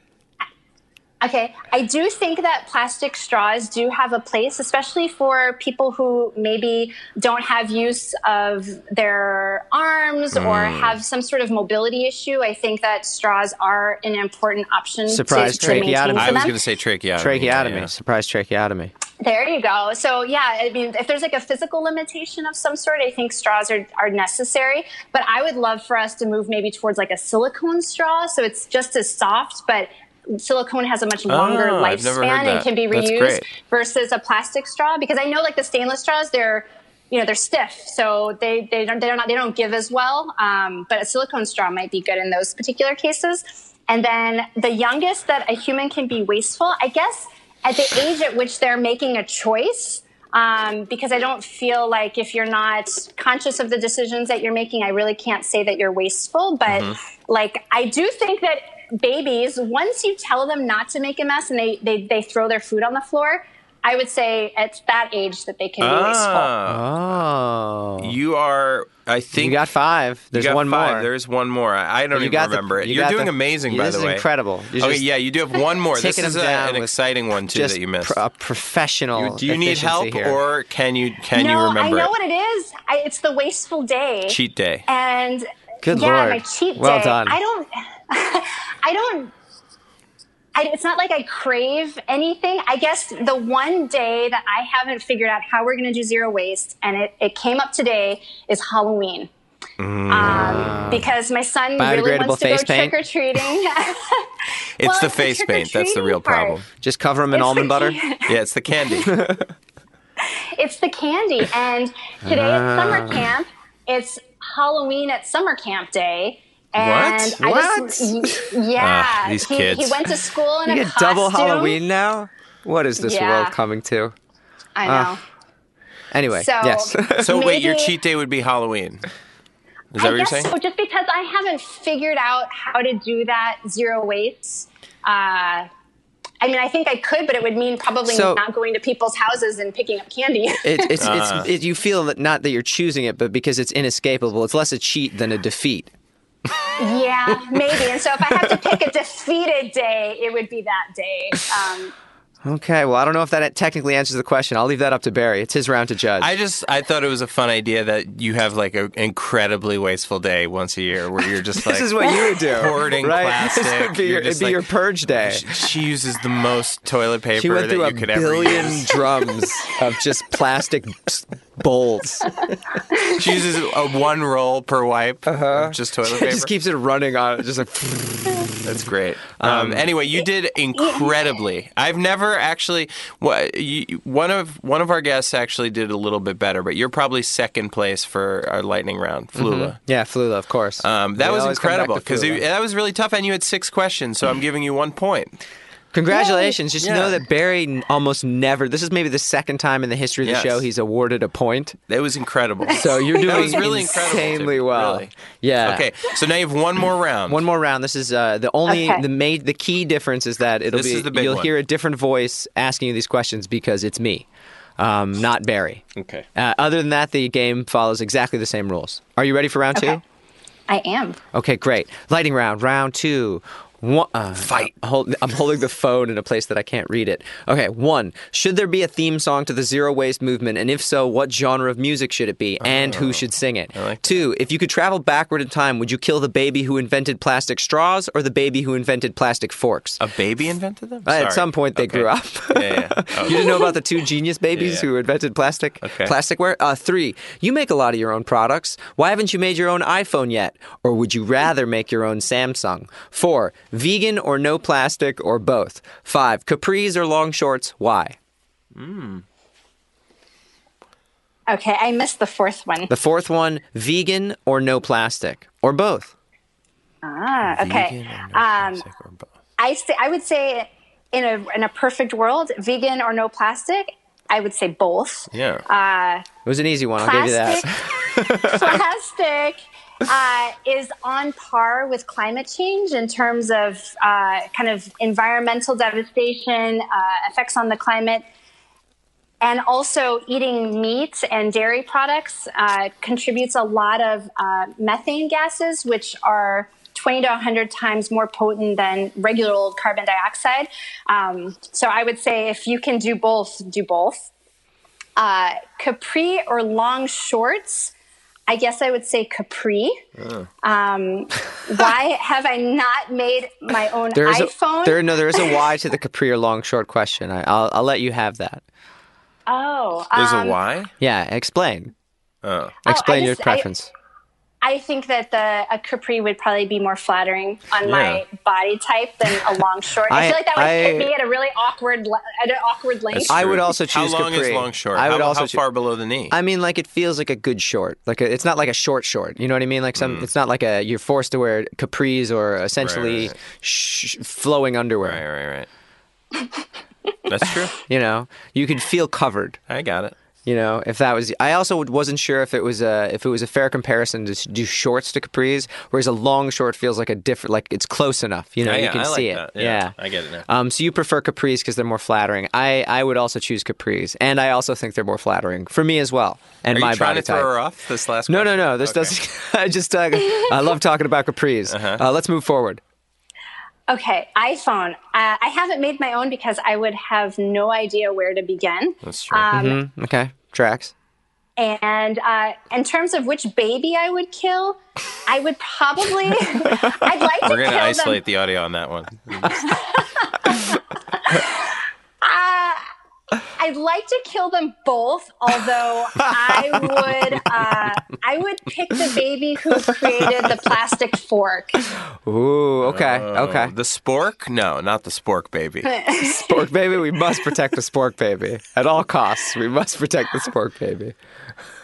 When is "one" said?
70.54-70.70, 71.28-71.50, 75.54-75.78, 77.28-77.46, 93.36-93.88, 173.88-174.22, 183.20-184.30, 184.62-184.80, 194.74-194.92, 206.56-206.76, 207.32-207.44, 211.36-211.44, 223.84-224.08, 227.68-228.14, 262.66-262.86, 263.28-263.60, 276.86-277.02, 388.90-389.06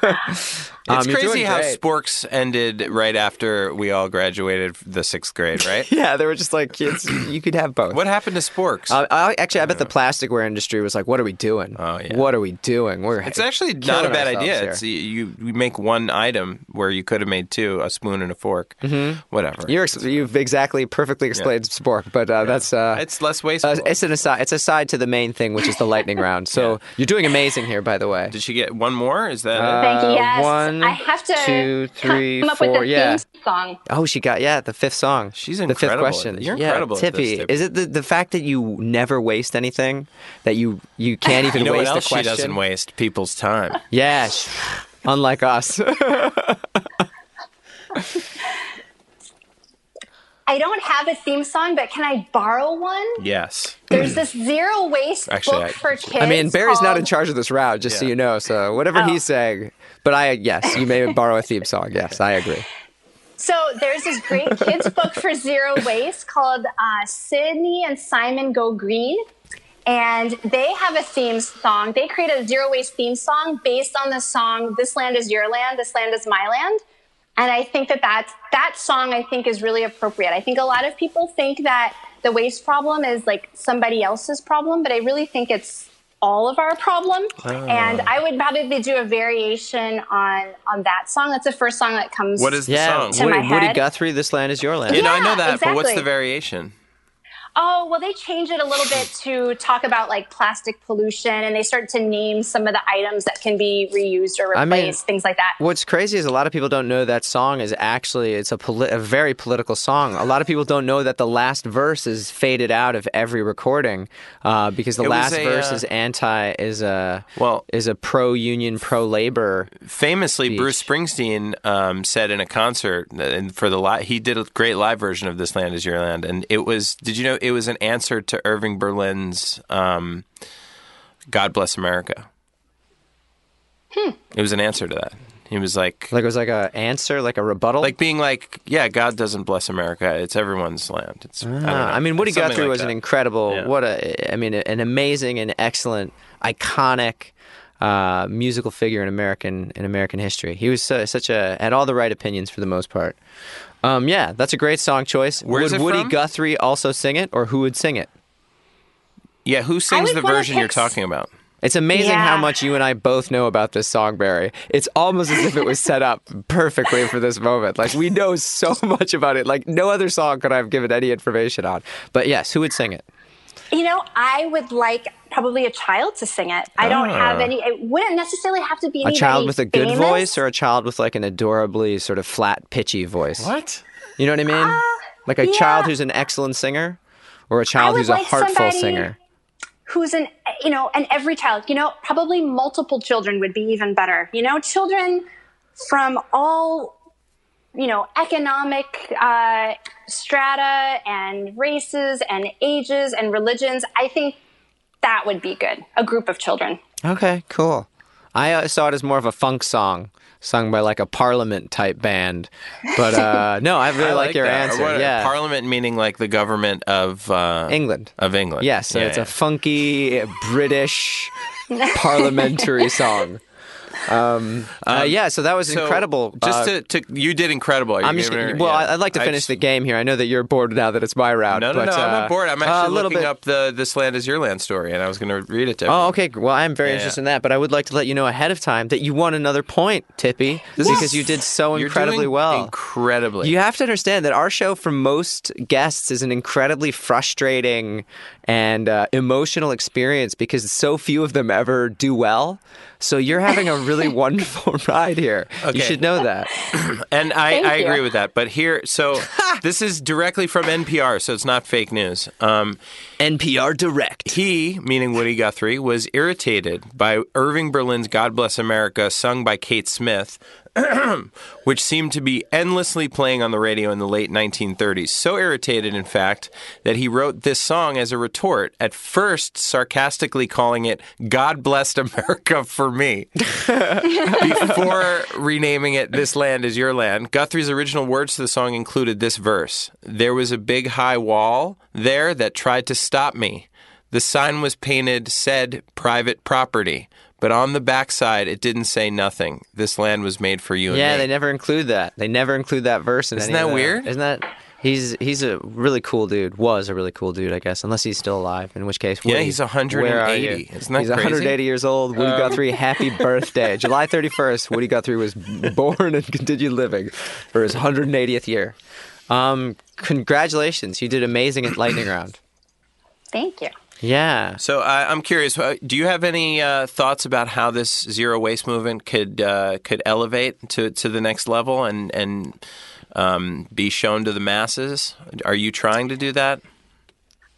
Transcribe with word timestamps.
It's 0.02 1.06
Um, 1.06 1.14
crazy 1.14 1.44
how 1.44 1.60
sporks 1.60 2.26
ended 2.30 2.88
right 2.88 3.14
after 3.14 3.72
we 3.74 3.90
all 3.92 4.08
graduated 4.08 4.74
the 4.86 5.04
sixth 5.04 5.34
grade, 5.34 5.64
right? 5.66 5.86
Yeah, 6.00 6.16
they 6.16 6.24
were 6.26 6.34
just 6.34 6.52
like 6.52 6.72
kids. 6.72 7.04
You 7.28 7.40
could 7.42 7.54
have 7.54 7.74
both. 7.74 7.94
what 7.94 8.06
happened 8.06 8.34
to 8.36 8.40
sporks? 8.42 8.90
Uh, 8.90 9.06
I, 9.10 9.34
actually, 9.38 9.60
I 9.60 9.66
bet 9.66 9.78
the 9.78 9.86
plasticware 9.86 10.44
industry 10.46 10.80
was 10.80 10.94
like, 10.94 11.06
"What 11.06 11.20
are 11.20 11.24
we 11.24 11.32
doing? 11.34 11.76
Oh, 11.78 12.00
yeah. 12.00 12.16
What 12.16 12.34
are 12.34 12.40
we 12.40 12.52
doing? 12.52 13.02
We're 13.02 13.20
it's 13.20 13.38
actually 13.38 13.74
not 13.74 14.06
a 14.06 14.10
bad 14.10 14.26
idea. 14.26 14.60
here." 14.60 14.70
It's, 14.70 14.82
you, 14.82 15.34
you 15.38 15.52
make 15.52 15.78
one 15.78 16.08
item 16.10 16.64
where 16.72 16.90
you 16.90 17.04
could 17.04 17.20
have 17.20 17.28
made 17.28 17.50
two, 17.50 17.80
a 17.82 17.90
spoon 17.90 18.22
and 18.22 18.32
a 18.32 18.34
fork. 18.34 18.74
Mm-hmm. 18.82 19.20
Whatever. 19.28 19.64
You're, 19.68 19.86
you've 20.00 20.34
exactly 20.34 20.86
perfectly 20.86 21.28
explained 21.28 21.64
spork, 21.64 22.10
but 22.10 22.30
uh, 22.30 22.44
that's 22.46 22.72
uh, 22.72 22.96
it's 22.98 23.20
less 23.20 23.44
wasteful. 23.44 23.70
uh, 23.72 23.76
it's 23.86 24.02
an 24.02 24.12
aside. 24.12 24.40
It's 24.40 24.52
a 24.52 24.58
side 24.58 24.88
to 24.88 24.98
the 24.98 25.06
main 25.06 25.32
thing, 25.34 25.52
which 25.54 25.68
is 25.68 25.76
the 25.76 25.86
lightning 25.86 26.18
round. 26.18 26.48
So 26.48 26.80
you're 26.96 27.06
doing 27.06 27.26
amazing 27.26 27.66
here, 27.66 27.82
by 27.82 27.98
the 27.98 28.08
way. 28.08 28.28
Did 28.30 28.42
she 28.42 28.54
get 28.54 28.74
one 28.74 28.94
more? 28.94 29.28
Is 29.28 29.42
that 29.42 29.60
Uh, 29.96 29.98
it? 29.98 30.00
Thank 30.00 30.10
you. 30.10 30.22
Yes, 30.22 30.42
one, 30.42 30.82
I 30.82 30.90
have 30.90 31.24
to 31.24 31.34
two, 31.46 31.86
three, 31.94 32.40
come 32.40 32.50
up 32.50 32.58
four, 32.58 32.72
with 32.72 32.82
a 32.82 32.86
yeah. 32.86 33.16
theme 33.16 33.42
song. 33.42 33.78
Oh, 33.90 34.06
she 34.06 34.20
got 34.20 34.40
yeah 34.40 34.60
the 34.60 34.72
fifth 34.72 34.94
song. 34.94 35.32
She's 35.34 35.60
incredible. 35.60 35.80
the 35.80 35.88
fifth 35.88 35.98
question. 36.00 36.42
You're 36.42 36.56
yeah, 36.56 36.66
incredible 36.68 36.96
at 36.96 37.14
this, 37.14 37.38
Tippi. 37.38 37.38
Tippi. 37.40 37.50
Is 37.50 37.60
it 37.60 37.74
the, 37.74 37.86
the 37.86 38.02
fact 38.02 38.32
that 38.32 38.42
you 38.42 38.76
never 38.80 39.20
waste 39.20 39.54
anything? 39.56 40.06
That 40.44 40.56
you 40.56 40.80
you 40.96 41.16
can't 41.16 41.46
even 41.46 41.60
You 41.64 41.64
know 41.66 41.72
what 41.72 41.80
waste 41.80 41.92
else 41.92 42.12
a 42.12 42.16
she 42.16 42.22
doesn't 42.22 42.54
waste? 42.54 42.96
People's 42.96 43.34
time. 43.34 43.76
Yeah, 43.90 44.30
unlike 45.04 45.42
us. 45.42 45.80
I 50.50 50.58
don't 50.58 50.82
have 50.82 51.06
a 51.06 51.14
theme 51.14 51.44
song, 51.44 51.76
but 51.76 51.90
can 51.90 52.02
I 52.04 52.26
borrow 52.32 52.74
one? 52.74 53.06
Yes. 53.22 53.76
There's 53.88 54.14
this 54.16 54.32
zero 54.32 54.88
waste 54.88 55.28
Actually, 55.30 55.58
book 55.58 55.68
I- 55.68 55.72
for 55.72 55.90
kids. 55.96 56.16
I 56.16 56.26
mean, 56.26 56.50
Barry's 56.50 56.82
not 56.82 56.96
in 56.98 57.04
charge 57.04 57.28
of 57.28 57.36
this 57.36 57.50
route, 57.52 57.80
just 57.80 58.00
so 58.00 58.04
you 58.04 58.16
know. 58.16 58.40
So 58.40 58.74
whatever 58.74 58.98
Oh. 59.00 59.04
he's 59.04 59.22
saying, 59.22 59.70
but 60.02 60.12
I 60.12 60.32
yes, 60.32 60.76
you 60.76 60.86
may 60.86 61.12
borrow 61.12 61.36
a 61.36 61.42
theme 61.42 61.64
song. 61.64 61.90
Yes, 61.92 62.20
I 62.20 62.32
agree. 62.32 62.64
So 63.36 63.54
there's 63.78 64.02
this 64.02 64.20
great 64.26 64.48
kids 64.58 64.90
book 64.90 65.14
for 65.14 65.34
zero 65.34 65.74
waste 65.86 66.26
called 66.26 66.66
uh, 66.66 67.06
Sydney 67.06 67.84
and 67.86 67.96
Simon 67.98 68.52
Go 68.52 68.72
Green. 68.72 69.16
And 69.86 70.32
they 70.44 70.72
have 70.74 70.94
a 70.96 71.02
theme 71.02 71.40
song. 71.40 71.92
They 71.92 72.06
created 72.06 72.36
a 72.38 72.46
zero 72.46 72.70
waste 72.70 72.94
theme 72.94 73.14
song 73.14 73.60
based 73.64 73.94
on 73.96 74.10
the 74.10 74.20
song 74.20 74.74
"This 74.76 74.94
Land 74.96 75.16
Is 75.16 75.30
Your 75.30 75.48
Land, 75.48 75.78
This 75.78 75.94
Land 75.94 76.12
Is 76.12 76.26
My 76.26 76.48
Land." 76.48 76.80
And 77.40 77.50
I 77.50 77.64
think 77.64 77.88
that 77.88 78.02
that 78.02 78.30
that 78.52 78.74
song 78.76 79.14
I 79.14 79.22
think 79.22 79.46
is 79.46 79.62
really 79.62 79.82
appropriate. 79.84 80.32
I 80.32 80.42
think 80.42 80.58
a 80.58 80.64
lot 80.64 80.84
of 80.86 80.94
people 80.98 81.28
think 81.28 81.62
that 81.62 81.96
the 82.22 82.30
waste 82.30 82.66
problem 82.66 83.02
is 83.02 83.26
like 83.26 83.48
somebody 83.54 84.02
else's 84.02 84.42
problem, 84.42 84.82
but 84.82 84.92
I 84.92 84.98
really 84.98 85.24
think 85.24 85.50
it's 85.50 85.88
all 86.20 86.50
of 86.50 86.58
our 86.58 86.76
problem. 86.76 87.22
Ah. 87.44 87.64
And 87.64 88.02
I 88.02 88.22
would 88.22 88.38
probably 88.38 88.80
do 88.82 88.96
a 88.96 89.04
variation 89.04 90.02
on 90.10 90.48
on 90.66 90.82
that 90.82 91.08
song. 91.08 91.30
That's 91.30 91.46
the 91.46 91.52
first 91.52 91.78
song 91.78 91.92
that 91.94 92.12
comes. 92.12 92.42
What 92.42 92.52
is 92.52 92.66
the 92.66 92.72
Yeah, 92.74 93.00
song? 93.00 93.12
To 93.12 93.24
Woody, 93.24 93.48
my 93.48 93.54
Woody. 93.54 93.72
Guthrie, 93.72 94.12
"This 94.12 94.34
Land 94.34 94.52
Is 94.52 94.62
Your 94.62 94.76
Land." 94.76 94.94
You 94.94 95.02
know, 95.02 95.12
I 95.12 95.20
know 95.20 95.30
Yeah, 95.30 95.56
that, 95.56 95.60
but 95.60 95.74
what's 95.74 95.94
the 95.94 96.02
variation? 96.02 96.74
Oh, 97.56 97.86
well, 97.90 98.00
they 98.00 98.12
changed 98.12 98.52
it 98.52 98.60
a 98.60 98.64
little 98.66 98.86
bit 98.88 99.08
to 99.22 99.54
talk 99.56 99.84
about 99.84 100.08
like 100.08 100.30
plastic 100.30 100.80
pollution 100.86 101.32
and 101.32 101.54
they 101.54 101.62
start 101.62 101.88
to 101.90 102.00
name 102.00 102.42
some 102.42 102.66
of 102.66 102.72
the 102.74 102.80
items 102.88 103.24
that 103.24 103.40
can 103.40 103.56
be 103.58 103.90
reused 103.92 104.38
or 104.38 104.56
I 104.56 104.64
mean, 104.64 104.78
replaced, 104.80 105.04
things 105.06 105.24
like 105.24 105.36
that. 105.36 105.54
What's 105.58 105.84
crazy 105.84 106.16
is 106.16 106.24
a 106.24 106.30
lot 106.30 106.46
of 106.46 106.52
people 106.52 106.68
don't 106.68 106.86
know 106.88 107.04
that 107.04 107.24
song 107.24 107.60
is 107.60 107.74
actually 107.78 108.34
it's 108.34 108.52
a, 108.52 108.58
poli- 108.58 108.90
a 108.90 108.98
very 108.98 109.34
political 109.34 109.74
song. 109.74 110.14
A 110.14 110.24
lot 110.24 110.40
of 110.40 110.46
people 110.46 110.64
don't 110.64 110.86
know 110.86 111.02
that 111.02 111.16
the 111.16 111.26
last 111.26 111.64
verse 111.66 112.06
is 112.06 112.30
faded 112.30 112.70
out 112.70 112.94
of 112.94 113.08
every 113.12 113.42
recording 113.42 114.08
uh, 114.44 114.70
because 114.70 114.96
the 114.96 115.04
It 115.04 115.08
last 115.10 115.32
a, 115.34 115.42
verse 115.44 115.72
uh, 115.72 115.74
is 115.74 115.84
anti 115.84 116.54
is 116.58 116.82
a 116.82 117.24
Well- 117.36 117.64
is 117.72 117.86
a 117.88 117.94
pro 117.94 118.32
union 118.32 118.78
pro 118.78 119.06
labor. 119.06 119.68
Famously, 119.86 120.56
Bruce 120.56 120.82
Springsteen 120.82 121.54
um, 121.64 122.04
said 122.04 122.30
in 122.30 122.40
a 122.40 122.46
concert, 122.46 123.10
and 123.12 123.54
for 123.54 123.68
the 123.68 123.80
li- 123.80 124.04
he 124.04 124.20
did 124.20 124.38
a 124.38 124.44
great 124.54 124.76
live 124.76 125.00
version 125.00 125.26
of 125.28 125.36
"This 125.36 125.56
Land 125.56 125.74
Is 125.74 125.84
Your 125.84 125.98
Land," 125.98 126.24
and 126.24 126.46
it 126.48 126.64
was. 126.64 126.94
Did 126.96 127.16
you 127.16 127.24
know 127.24 127.38
it 127.40 127.49
was 127.52 127.68
an 127.68 127.76
answer 127.80 128.20
to 128.20 128.40
Irving 128.44 128.78
Berlin's 128.78 129.60
um, 129.70 130.24
"God 131.30 131.52
Bless 131.52 131.76
America"? 131.76 132.28
Hmm. 133.90 134.10
It 134.36 134.42
was 134.42 134.52
an 134.52 134.60
answer 134.60 134.86
to 134.86 134.94
that. 134.94 135.12
He 135.48 135.58
was 135.58 135.76
like, 135.76 136.08
Like 136.12 136.22
it 136.22 136.26
was 136.26 136.36
like 136.36 136.48
a 136.48 136.70
answer, 136.74 137.20
like 137.20 137.36
a 137.36 137.42
rebuttal. 137.42 137.82
like 137.82 137.98
being 137.98 138.18
like, 138.18 138.60
"Yeah, 138.66 138.86
God 138.86 139.16
doesn't 139.16 139.42
bless 139.42 139.68
America. 139.68 140.14
It's 140.14 140.36
everyone's 140.36 140.88
land." 140.88 141.22
It's. 141.24 141.44
I, 141.44 141.50
don't 141.50 141.62
know. 141.62 141.68
Ah, 141.68 141.92
I 141.92 141.98
mean, 141.98 142.16
Woody 142.16 142.30
Something 142.30 142.50
Guthrie 142.50 142.64
like 142.64 142.70
was 142.70 142.80
an 142.82 142.90
incredible. 142.90 143.54
Yeah. 143.56 143.66
What 143.66 143.82
a, 143.82 144.32
I 144.32 144.36
mean, 144.36 144.54
an 144.54 144.78
amazing 144.78 145.40
and 145.40 145.52
excellent, 145.58 146.12
iconic 146.44 147.32
uh, 147.80 148.28
musical 148.30 148.70
figure 148.70 149.02
in 149.02 149.08
American 149.08 149.72
in 149.74 149.84
American 149.84 150.20
history. 150.20 150.54
He 150.54 150.68
was 150.68 150.88
uh, 150.88 151.04
such 151.04 151.28
a 151.30 151.56
had 151.58 151.72
all 151.72 151.84
the 151.84 151.96
right 151.96 152.12
opinions 152.12 152.48
for 152.48 152.60
the 152.60 152.66
most 152.66 152.88
part. 152.88 153.16
Um, 153.82 154.08
yeah, 154.08 154.32
that's 154.32 154.52
a 154.52 154.56
great 154.56 154.80
song 154.80 155.04
choice. 155.04 155.42
Where's 155.42 155.72
would 155.72 155.80
Woody 155.80 156.00
from? 156.00 156.08
Guthrie 156.10 156.56
also 156.56 156.92
sing 156.92 157.16
it, 157.16 157.30
or 157.32 157.46
who 157.46 157.60
would 157.60 157.76
sing 157.76 157.96
it? 157.96 158.08
Yeah, 159.44 159.62
who 159.62 159.80
sings 159.80 160.12
the 160.12 160.20
version 160.20 160.58
you're 160.58 160.68
talking 160.68 161.02
about? 161.02 161.30
It's 161.62 161.76
amazing 161.76 162.12
how 162.14 162.38
much 162.38 162.62
you 162.62 162.74
and 162.74 162.82
I 162.82 162.94
both 162.94 163.30
know 163.30 163.46
about 163.46 163.72
this 163.72 163.86
song, 163.86 164.16
Barry. 164.16 164.50
It's 164.70 164.88
almost 164.96 165.30
as 165.30 165.44
if 165.44 165.56
it 165.56 165.64
was 165.64 165.78
set 165.78 166.02
up 166.02 166.22
perfectly 166.48 167.06
for 167.06 167.20
this 167.20 167.38
moment. 167.38 167.76
Like 167.76 167.92
we 167.92 168.08
know 168.08 168.36
so 168.36 168.74
much 168.82 169.12
about 169.12 169.36
it. 169.36 169.46
Like 169.46 169.68
no 169.68 169.90
other 169.90 170.08
song 170.08 170.40
could 170.40 170.52
I 170.52 170.56
have 170.56 170.70
given 170.70 170.90
any 170.90 171.10
information 171.10 171.66
on. 171.66 171.82
But 172.12 172.28
yes, 172.28 172.52
who 172.52 172.60
would 172.60 172.72
sing 172.72 172.92
it? 172.92 173.04
You 173.72 173.84
know, 173.84 174.02
I 174.16 174.46
would 174.46 174.72
like 174.72 175.08
probably 175.30 175.64
a 175.64 175.70
child 175.70 176.16
to 176.16 176.26
sing 176.26 176.50
it. 176.50 176.68
I 176.76 176.88
don't 176.88 177.08
have 177.08 177.40
any, 177.40 177.62
it 177.62 177.80
wouldn't 177.80 178.16
necessarily 178.16 178.60
have 178.62 178.80
to 178.80 178.90
be 178.90 179.04
Ah. 179.04 179.10
A 179.10 179.12
child 179.12 179.46
with 179.46 179.58
a 179.58 179.64
good 179.64 179.88
famous. 179.88 179.98
voice 179.98 180.38
or 180.38 180.46
a 180.46 180.52
child 180.52 180.84
with 180.84 180.98
like 180.98 181.14
an 181.14 181.22
adorably 181.24 181.98
sort 181.98 182.18
of 182.18 182.26
flat, 182.26 182.68
pitchy 182.70 183.04
voice? 183.04 183.46
What? 183.46 183.82
You 184.18 184.26
know 184.26 184.32
what 184.32 184.40
I 184.40 184.44
mean? 184.44 184.80
like 185.26 185.38
a 185.38 185.46
yeah. 185.46 185.52
child 185.52 185.86
who's 185.86 186.00
an 186.00 186.10
excellent 186.10 186.56
singer 186.56 186.98
or 187.48 187.60
a 187.60 187.64
child 187.64 187.92
would 187.92 187.98
who's 188.00 188.08
a 188.08 188.12
like 188.12 188.26
heartful 188.26 188.72
singer? 188.72 189.18
who's 189.84 190.14
an 190.14 190.26
you 190.62 190.70
know 190.70 190.90
and 190.94 191.06
every 191.10 191.34
child 191.36 191.64
you 191.68 191.74
know 191.74 191.92
probably 192.02 192.40
multiple 192.44 193.00
children 193.00 193.40
would 193.40 193.52
be 193.52 193.60
even 193.60 193.94
better 193.94 194.30
you 194.32 194.42
know 194.42 194.58
children 194.60 195.24
from 195.88 196.18
all 196.32 196.99
you 197.74 197.86
know 197.86 198.06
economic 198.20 198.86
uh, 199.20 199.74
strata 200.08 200.98
and 201.06 201.56
races 201.56 202.22
and 202.28 202.46
ages 202.60 203.12
and 203.12 203.32
religions 203.32 203.84
i 203.96 204.08
think 204.08 204.34
that 205.02 205.22
would 205.26 205.40
be 205.40 205.54
good 205.54 205.84
a 205.96 206.04
group 206.04 206.28
of 206.28 206.38
children 206.38 206.78
Okay, 207.02 207.44
cool. 207.48 207.88
I 208.34 208.52
uh, 208.52 208.68
saw 208.68 208.88
it 208.88 208.94
as 208.94 209.02
more 209.02 209.16
of 209.16 209.24
a 209.24 209.32
funk 209.32 209.62
song 209.62 210.10
sung 210.38 210.70
by 210.70 210.80
like 210.80 211.00
a 211.00 211.06
parliament 211.06 211.70
type 211.70 211.98
band. 212.02 212.50
But 212.94 213.14
uh, 213.14 213.60
no, 213.62 213.78
I 213.78 213.88
really 213.88 214.10
I 214.10 214.12
like, 214.12 214.34
your 214.34 214.44
that. 214.44 214.68
Answer. 214.70 214.82
what- 214.82 215.00
yeah. 215.00 215.22
Parliament 215.22 215.66
meaning 215.66 215.96
like 215.96 216.18
the 216.18 216.28
government 216.28 216.82
of 216.86 217.30
uh, 217.30 217.68
England. 217.70 218.12
Of 218.18 218.34
England. 218.34 218.66
Yes, 218.66 218.88
so 218.88 218.98
Yeah, 218.98 219.06
it's 219.06 219.16
yeah. 219.16 219.22
a 219.22 219.26
funky 219.26 220.22
British 220.50 221.30
parliamentary 221.96 222.90
song. 222.90 223.40
Um, 224.08 224.66
uh, 224.86 225.04
yeah, 225.06 225.28
so 225.28 225.42
that 225.42 225.54
was 225.54 225.72
So, 225.72 225.82
incredible. 225.82 226.34
Just 226.42 226.62
Uh, 226.68 226.80
to, 226.88 227.00
to, 227.02 227.02
you 227.20 227.34
did 227.34 227.50
incredible. 227.50 228.00
You 228.00 228.06
I'm 228.06 228.16
just 228.16 228.32
her- 228.32 228.56
well. 228.56 228.68
yeah. 228.80 228.92
I'd 228.94 229.00
like 229.00 229.12
to 229.14 229.20
finish 229.20 229.38
just- 229.40 229.48
the 229.48 229.56
game 229.56 229.84
here. 229.84 229.96
I 229.96 230.02
know 230.02 230.16
that 230.16 230.26
you're 230.26 230.42
bored 230.42 230.72
now 230.72 230.90
that 230.90 231.02
it's 231.02 231.16
my 231.16 231.34
route. 231.34 231.60
No, 231.60 231.72
no, 231.72 231.80
but, 231.80 231.84
no. 231.86 231.92
I'm 231.92 231.98
uh, 232.14 232.20
not 232.20 232.28
bored. 232.28 232.48
I'm 232.48 232.62
uh, 232.62 232.66
actually 232.66 232.94
looking 232.94 233.18
bit. 233.18 233.24
up 233.26 233.42
the 233.42 233.72
"This 233.74 233.96
Land 233.96 234.16
Is 234.16 234.26
Your 234.26 234.38
Land" 234.38 234.60
story, 234.62 234.92
and 234.92 235.02
I 235.02 235.08
was 235.08 235.18
going 235.18 235.28
to 235.28 235.52
read 235.52 235.68
it 235.68 235.78
to. 235.78 235.86
Oh, 235.86 236.08
okay. 236.08 236.30
Well, 236.34 236.54
I'm 236.54 236.74
very 236.74 236.90
Yeah, 236.90 236.94
interested 236.96 237.20
yeah. 237.20 237.22
in 237.22 237.24
that, 237.26 237.42
but 237.42 237.52
I 237.52 237.58
would 237.58 237.72
like 237.72 237.86
to 237.86 237.94
let 237.94 238.06
you 238.06 238.14
know 238.14 238.26
ahead 238.26 238.50
of 238.50 238.60
time 238.60 238.88
that 238.88 239.00
you 239.00 239.12
won 239.14 239.34
another 239.34 239.62
point, 239.62 240.04
Tippi, 240.16 240.60
because 240.76 241.12
you 241.14 241.24
did 241.24 241.42
so 241.42 241.76
incredibly 241.76 242.26
well. 242.26 242.64
Incredibly. 242.64 243.48
You 243.48 243.58
have 243.58 243.76
to 243.78 243.84
understand 243.84 244.24
that 244.24 244.32
our 244.32 244.50
show, 244.50 244.74
for 244.74 244.90
most 244.92 245.52
guests, 245.68 246.10
is 246.10 246.22
an 246.22 246.32
incredibly 246.32 246.90
frustrating 246.90 248.04
and 248.50 248.88
uh, 248.88 249.06
emotional 249.12 249.70
experience 249.70 250.34
because 250.34 250.70
so 250.72 250.98
few 250.98 251.22
of 251.22 251.32
them 251.34 251.52
ever 251.52 251.88
do 251.88 252.12
well. 252.12 252.58
So 252.98 253.16
you're 253.16 253.38
having 253.40 253.68
a 253.68 253.76
really 253.76 254.08
wonderful 254.22 254.74
ride 254.88 255.18
here. 255.18 255.46
Okay. 255.64 255.78
You 255.78 255.84
should 255.84 256.00
know 256.00 256.22
that. 256.24 256.48
And 257.12 257.32
I, 257.32 257.50
Thank 257.50 257.66
I 257.66 257.74
you. 257.76 257.86
agree 257.86 258.00
with 258.00 258.12
that. 258.12 258.34
But 258.34 258.48
here, 258.48 258.82
so 258.84 259.20
this 259.62 259.82
is 259.82 260.00
directly 260.00 260.46
from 260.46 260.64
NPR, 260.64 261.20
so 261.20 261.34
it's 261.34 261.44
not 261.44 261.66
fake 261.66 261.92
news. 261.92 262.28
Um, 262.40 262.78
NPR 263.18 263.76
Direct. 263.76 264.30
he, 264.30 264.78
meaning 264.82 265.12
Woody 265.12 265.34
Guthrie, 265.34 265.78
was 265.78 266.08
irritated 266.12 266.84
by 266.94 267.22
Irving 267.34 267.70
Berlin's 267.70 268.08
God 268.08 268.34
Bless 268.36 268.58
America, 268.58 269.10
sung 269.10 269.44
by 269.44 269.56
Kate 269.56 269.88
Smith, 269.88 270.38
which 271.64 271.82
seemed 271.82 272.12
to 272.12 272.20
be 272.20 272.44
endlessly 272.52 273.08
playing 273.08 273.42
on 273.42 273.50
the 273.50 273.58
radio 273.58 273.90
in 273.90 273.98
the 273.98 274.08
late 274.08 274.30
1930s. 274.30 275.08
So 275.08 275.36
irritated, 275.36 275.94
in 275.94 276.04
fact, 276.04 276.50
that 276.84 276.96
he 276.96 277.08
wrote 277.08 277.42
this 277.42 277.58
song 277.58 277.96
as 277.98 278.12
a 278.12 278.18
retort, 278.18 278.74
at 278.78 278.94
first 278.94 279.58
sarcastically 279.58 280.46
calling 280.46 280.84
it 280.84 281.00
God 281.28 281.62
Blessed 281.62 281.98
America 281.98 282.64
for 282.64 282.90
Me. 282.90 283.26
Before 283.34 285.22
renaming 285.36 285.94
it 285.94 286.12
This 286.12 286.36
Land 286.36 286.64
Is 286.64 286.76
Your 286.76 286.94
Land, 286.94 287.30
Guthrie's 287.30 287.70
original 287.70 288.06
words 288.06 288.36
to 288.36 288.42
the 288.42 288.48
song 288.48 288.74
included 288.74 289.20
this 289.20 289.36
verse 289.36 289.90
There 290.02 290.34
was 290.34 290.52
a 290.52 290.58
big 290.58 290.88
high 290.88 291.18
wall 291.18 291.78
there 291.92 292.34
that 292.34 292.54
tried 292.54 292.86
to 292.86 292.94
stop 292.94 293.34
me. 293.34 293.68
The 294.10 294.20
sign 294.20 294.60
was 294.60 294.74
painted, 294.74 295.28
said 295.28 295.82
private 295.94 296.42
property, 296.42 297.08
but 297.40 297.50
on 297.52 297.72
the 297.72 297.80
backside 297.80 298.46
it 298.48 298.60
didn't 298.60 298.84
say 298.84 299.10
nothing. 299.10 299.62
This 299.74 299.98
land 299.98 300.22
was 300.22 300.40
made 300.40 300.60
for 300.62 300.76
you 300.76 300.90
and 300.90 300.98
Yeah, 300.98 301.12
me. 301.12 301.18
they 301.18 301.26
never 301.26 301.50
include 301.50 301.88
that. 301.88 302.12
They 302.16 302.28
never 302.28 302.54
include 302.54 302.84
that 302.84 303.02
verse 303.02 303.32
in 303.32 303.38
Isn't 303.38 303.54
any 303.54 303.62
that 303.62 303.68
the- 303.68 303.74
weird? 303.74 304.06
Isn't 304.06 304.20
that? 304.20 304.44
He's 304.82 305.14
he's 305.20 305.42
a 305.42 305.58
really 305.58 306.00
cool 306.00 306.26
dude. 306.26 306.56
Was 306.56 306.88
a 306.88 306.94
really 306.94 307.12
cool 307.12 307.34
dude, 307.34 307.52
I 307.52 307.58
guess, 307.58 307.84
unless 307.84 308.02
he's 308.02 308.16
still 308.16 308.38
alive. 308.40 308.72
In 308.74 308.86
which 308.86 308.98
case, 308.98 309.20
Yeah, 309.22 309.34
Woody, 309.34 309.44
he's 309.44 309.58
where 309.58 309.66
are 309.68 309.70
180. 309.74 310.42
you? 310.42 310.68
Isn't 310.78 310.92
that 310.94 311.00
he's 311.00 311.08
crazy? 311.08 311.10
Um, 311.12 311.16
180 311.18 311.62
years 311.64 311.84
old. 311.84 312.16
Woody 312.16 312.30
Guthrie, 312.38 312.70
happy 312.88 313.10
birthday! 313.10 313.76
July 313.76 314.06
31st, 314.06 314.70
Woody 314.70 314.86
Guthrie 314.86 315.16
was 315.18 315.34
born 315.34 316.14
and 316.14 316.24
continued 316.24 316.72
living 316.72 317.10
for 317.10 317.62
his 317.62 317.74
180th 317.74 318.46
year. 318.48 318.74
Um, 319.28 319.76
congratulations, 319.96 321.02
you 321.02 321.08
did 321.08 321.22
amazing 321.22 321.66
at 321.66 321.76
Lightning 321.76 322.08
Round. 322.08 322.38
thank 323.30 323.60
you 323.60 323.68
Yeah. 324.00 324.56
So 324.56 324.80
uh, 324.80 325.06
I'm 325.08 325.22
curious. 325.22 325.58
uh, 325.58 325.76
Do 325.84 325.96
you 325.96 326.06
have 326.06 326.24
any 326.24 326.60
uh, 326.62 326.86
thoughts 326.86 327.24
about 327.24 327.48
how 327.48 327.70
this 327.70 328.02
zero 328.02 328.38
waste 328.38 328.66
movement 328.66 329.04
could 329.04 329.40
uh, 329.40 329.78
could 329.84 330.02
elevate 330.06 330.68
to, 330.70 330.90
to 330.90 331.08
the 331.08 331.20
next 331.20 331.48
level 331.48 331.84
and 331.84 332.14
and 332.14 332.66
um, 333.14 333.68
be 333.74 333.90
shown 333.90 334.24
to 334.24 334.32
the 334.32 334.40
masses? 334.40 335.14
Are 335.44 335.54
you 335.54 335.70
trying 335.70 336.08
to 336.08 336.16
do 336.16 336.32
that 336.32 336.60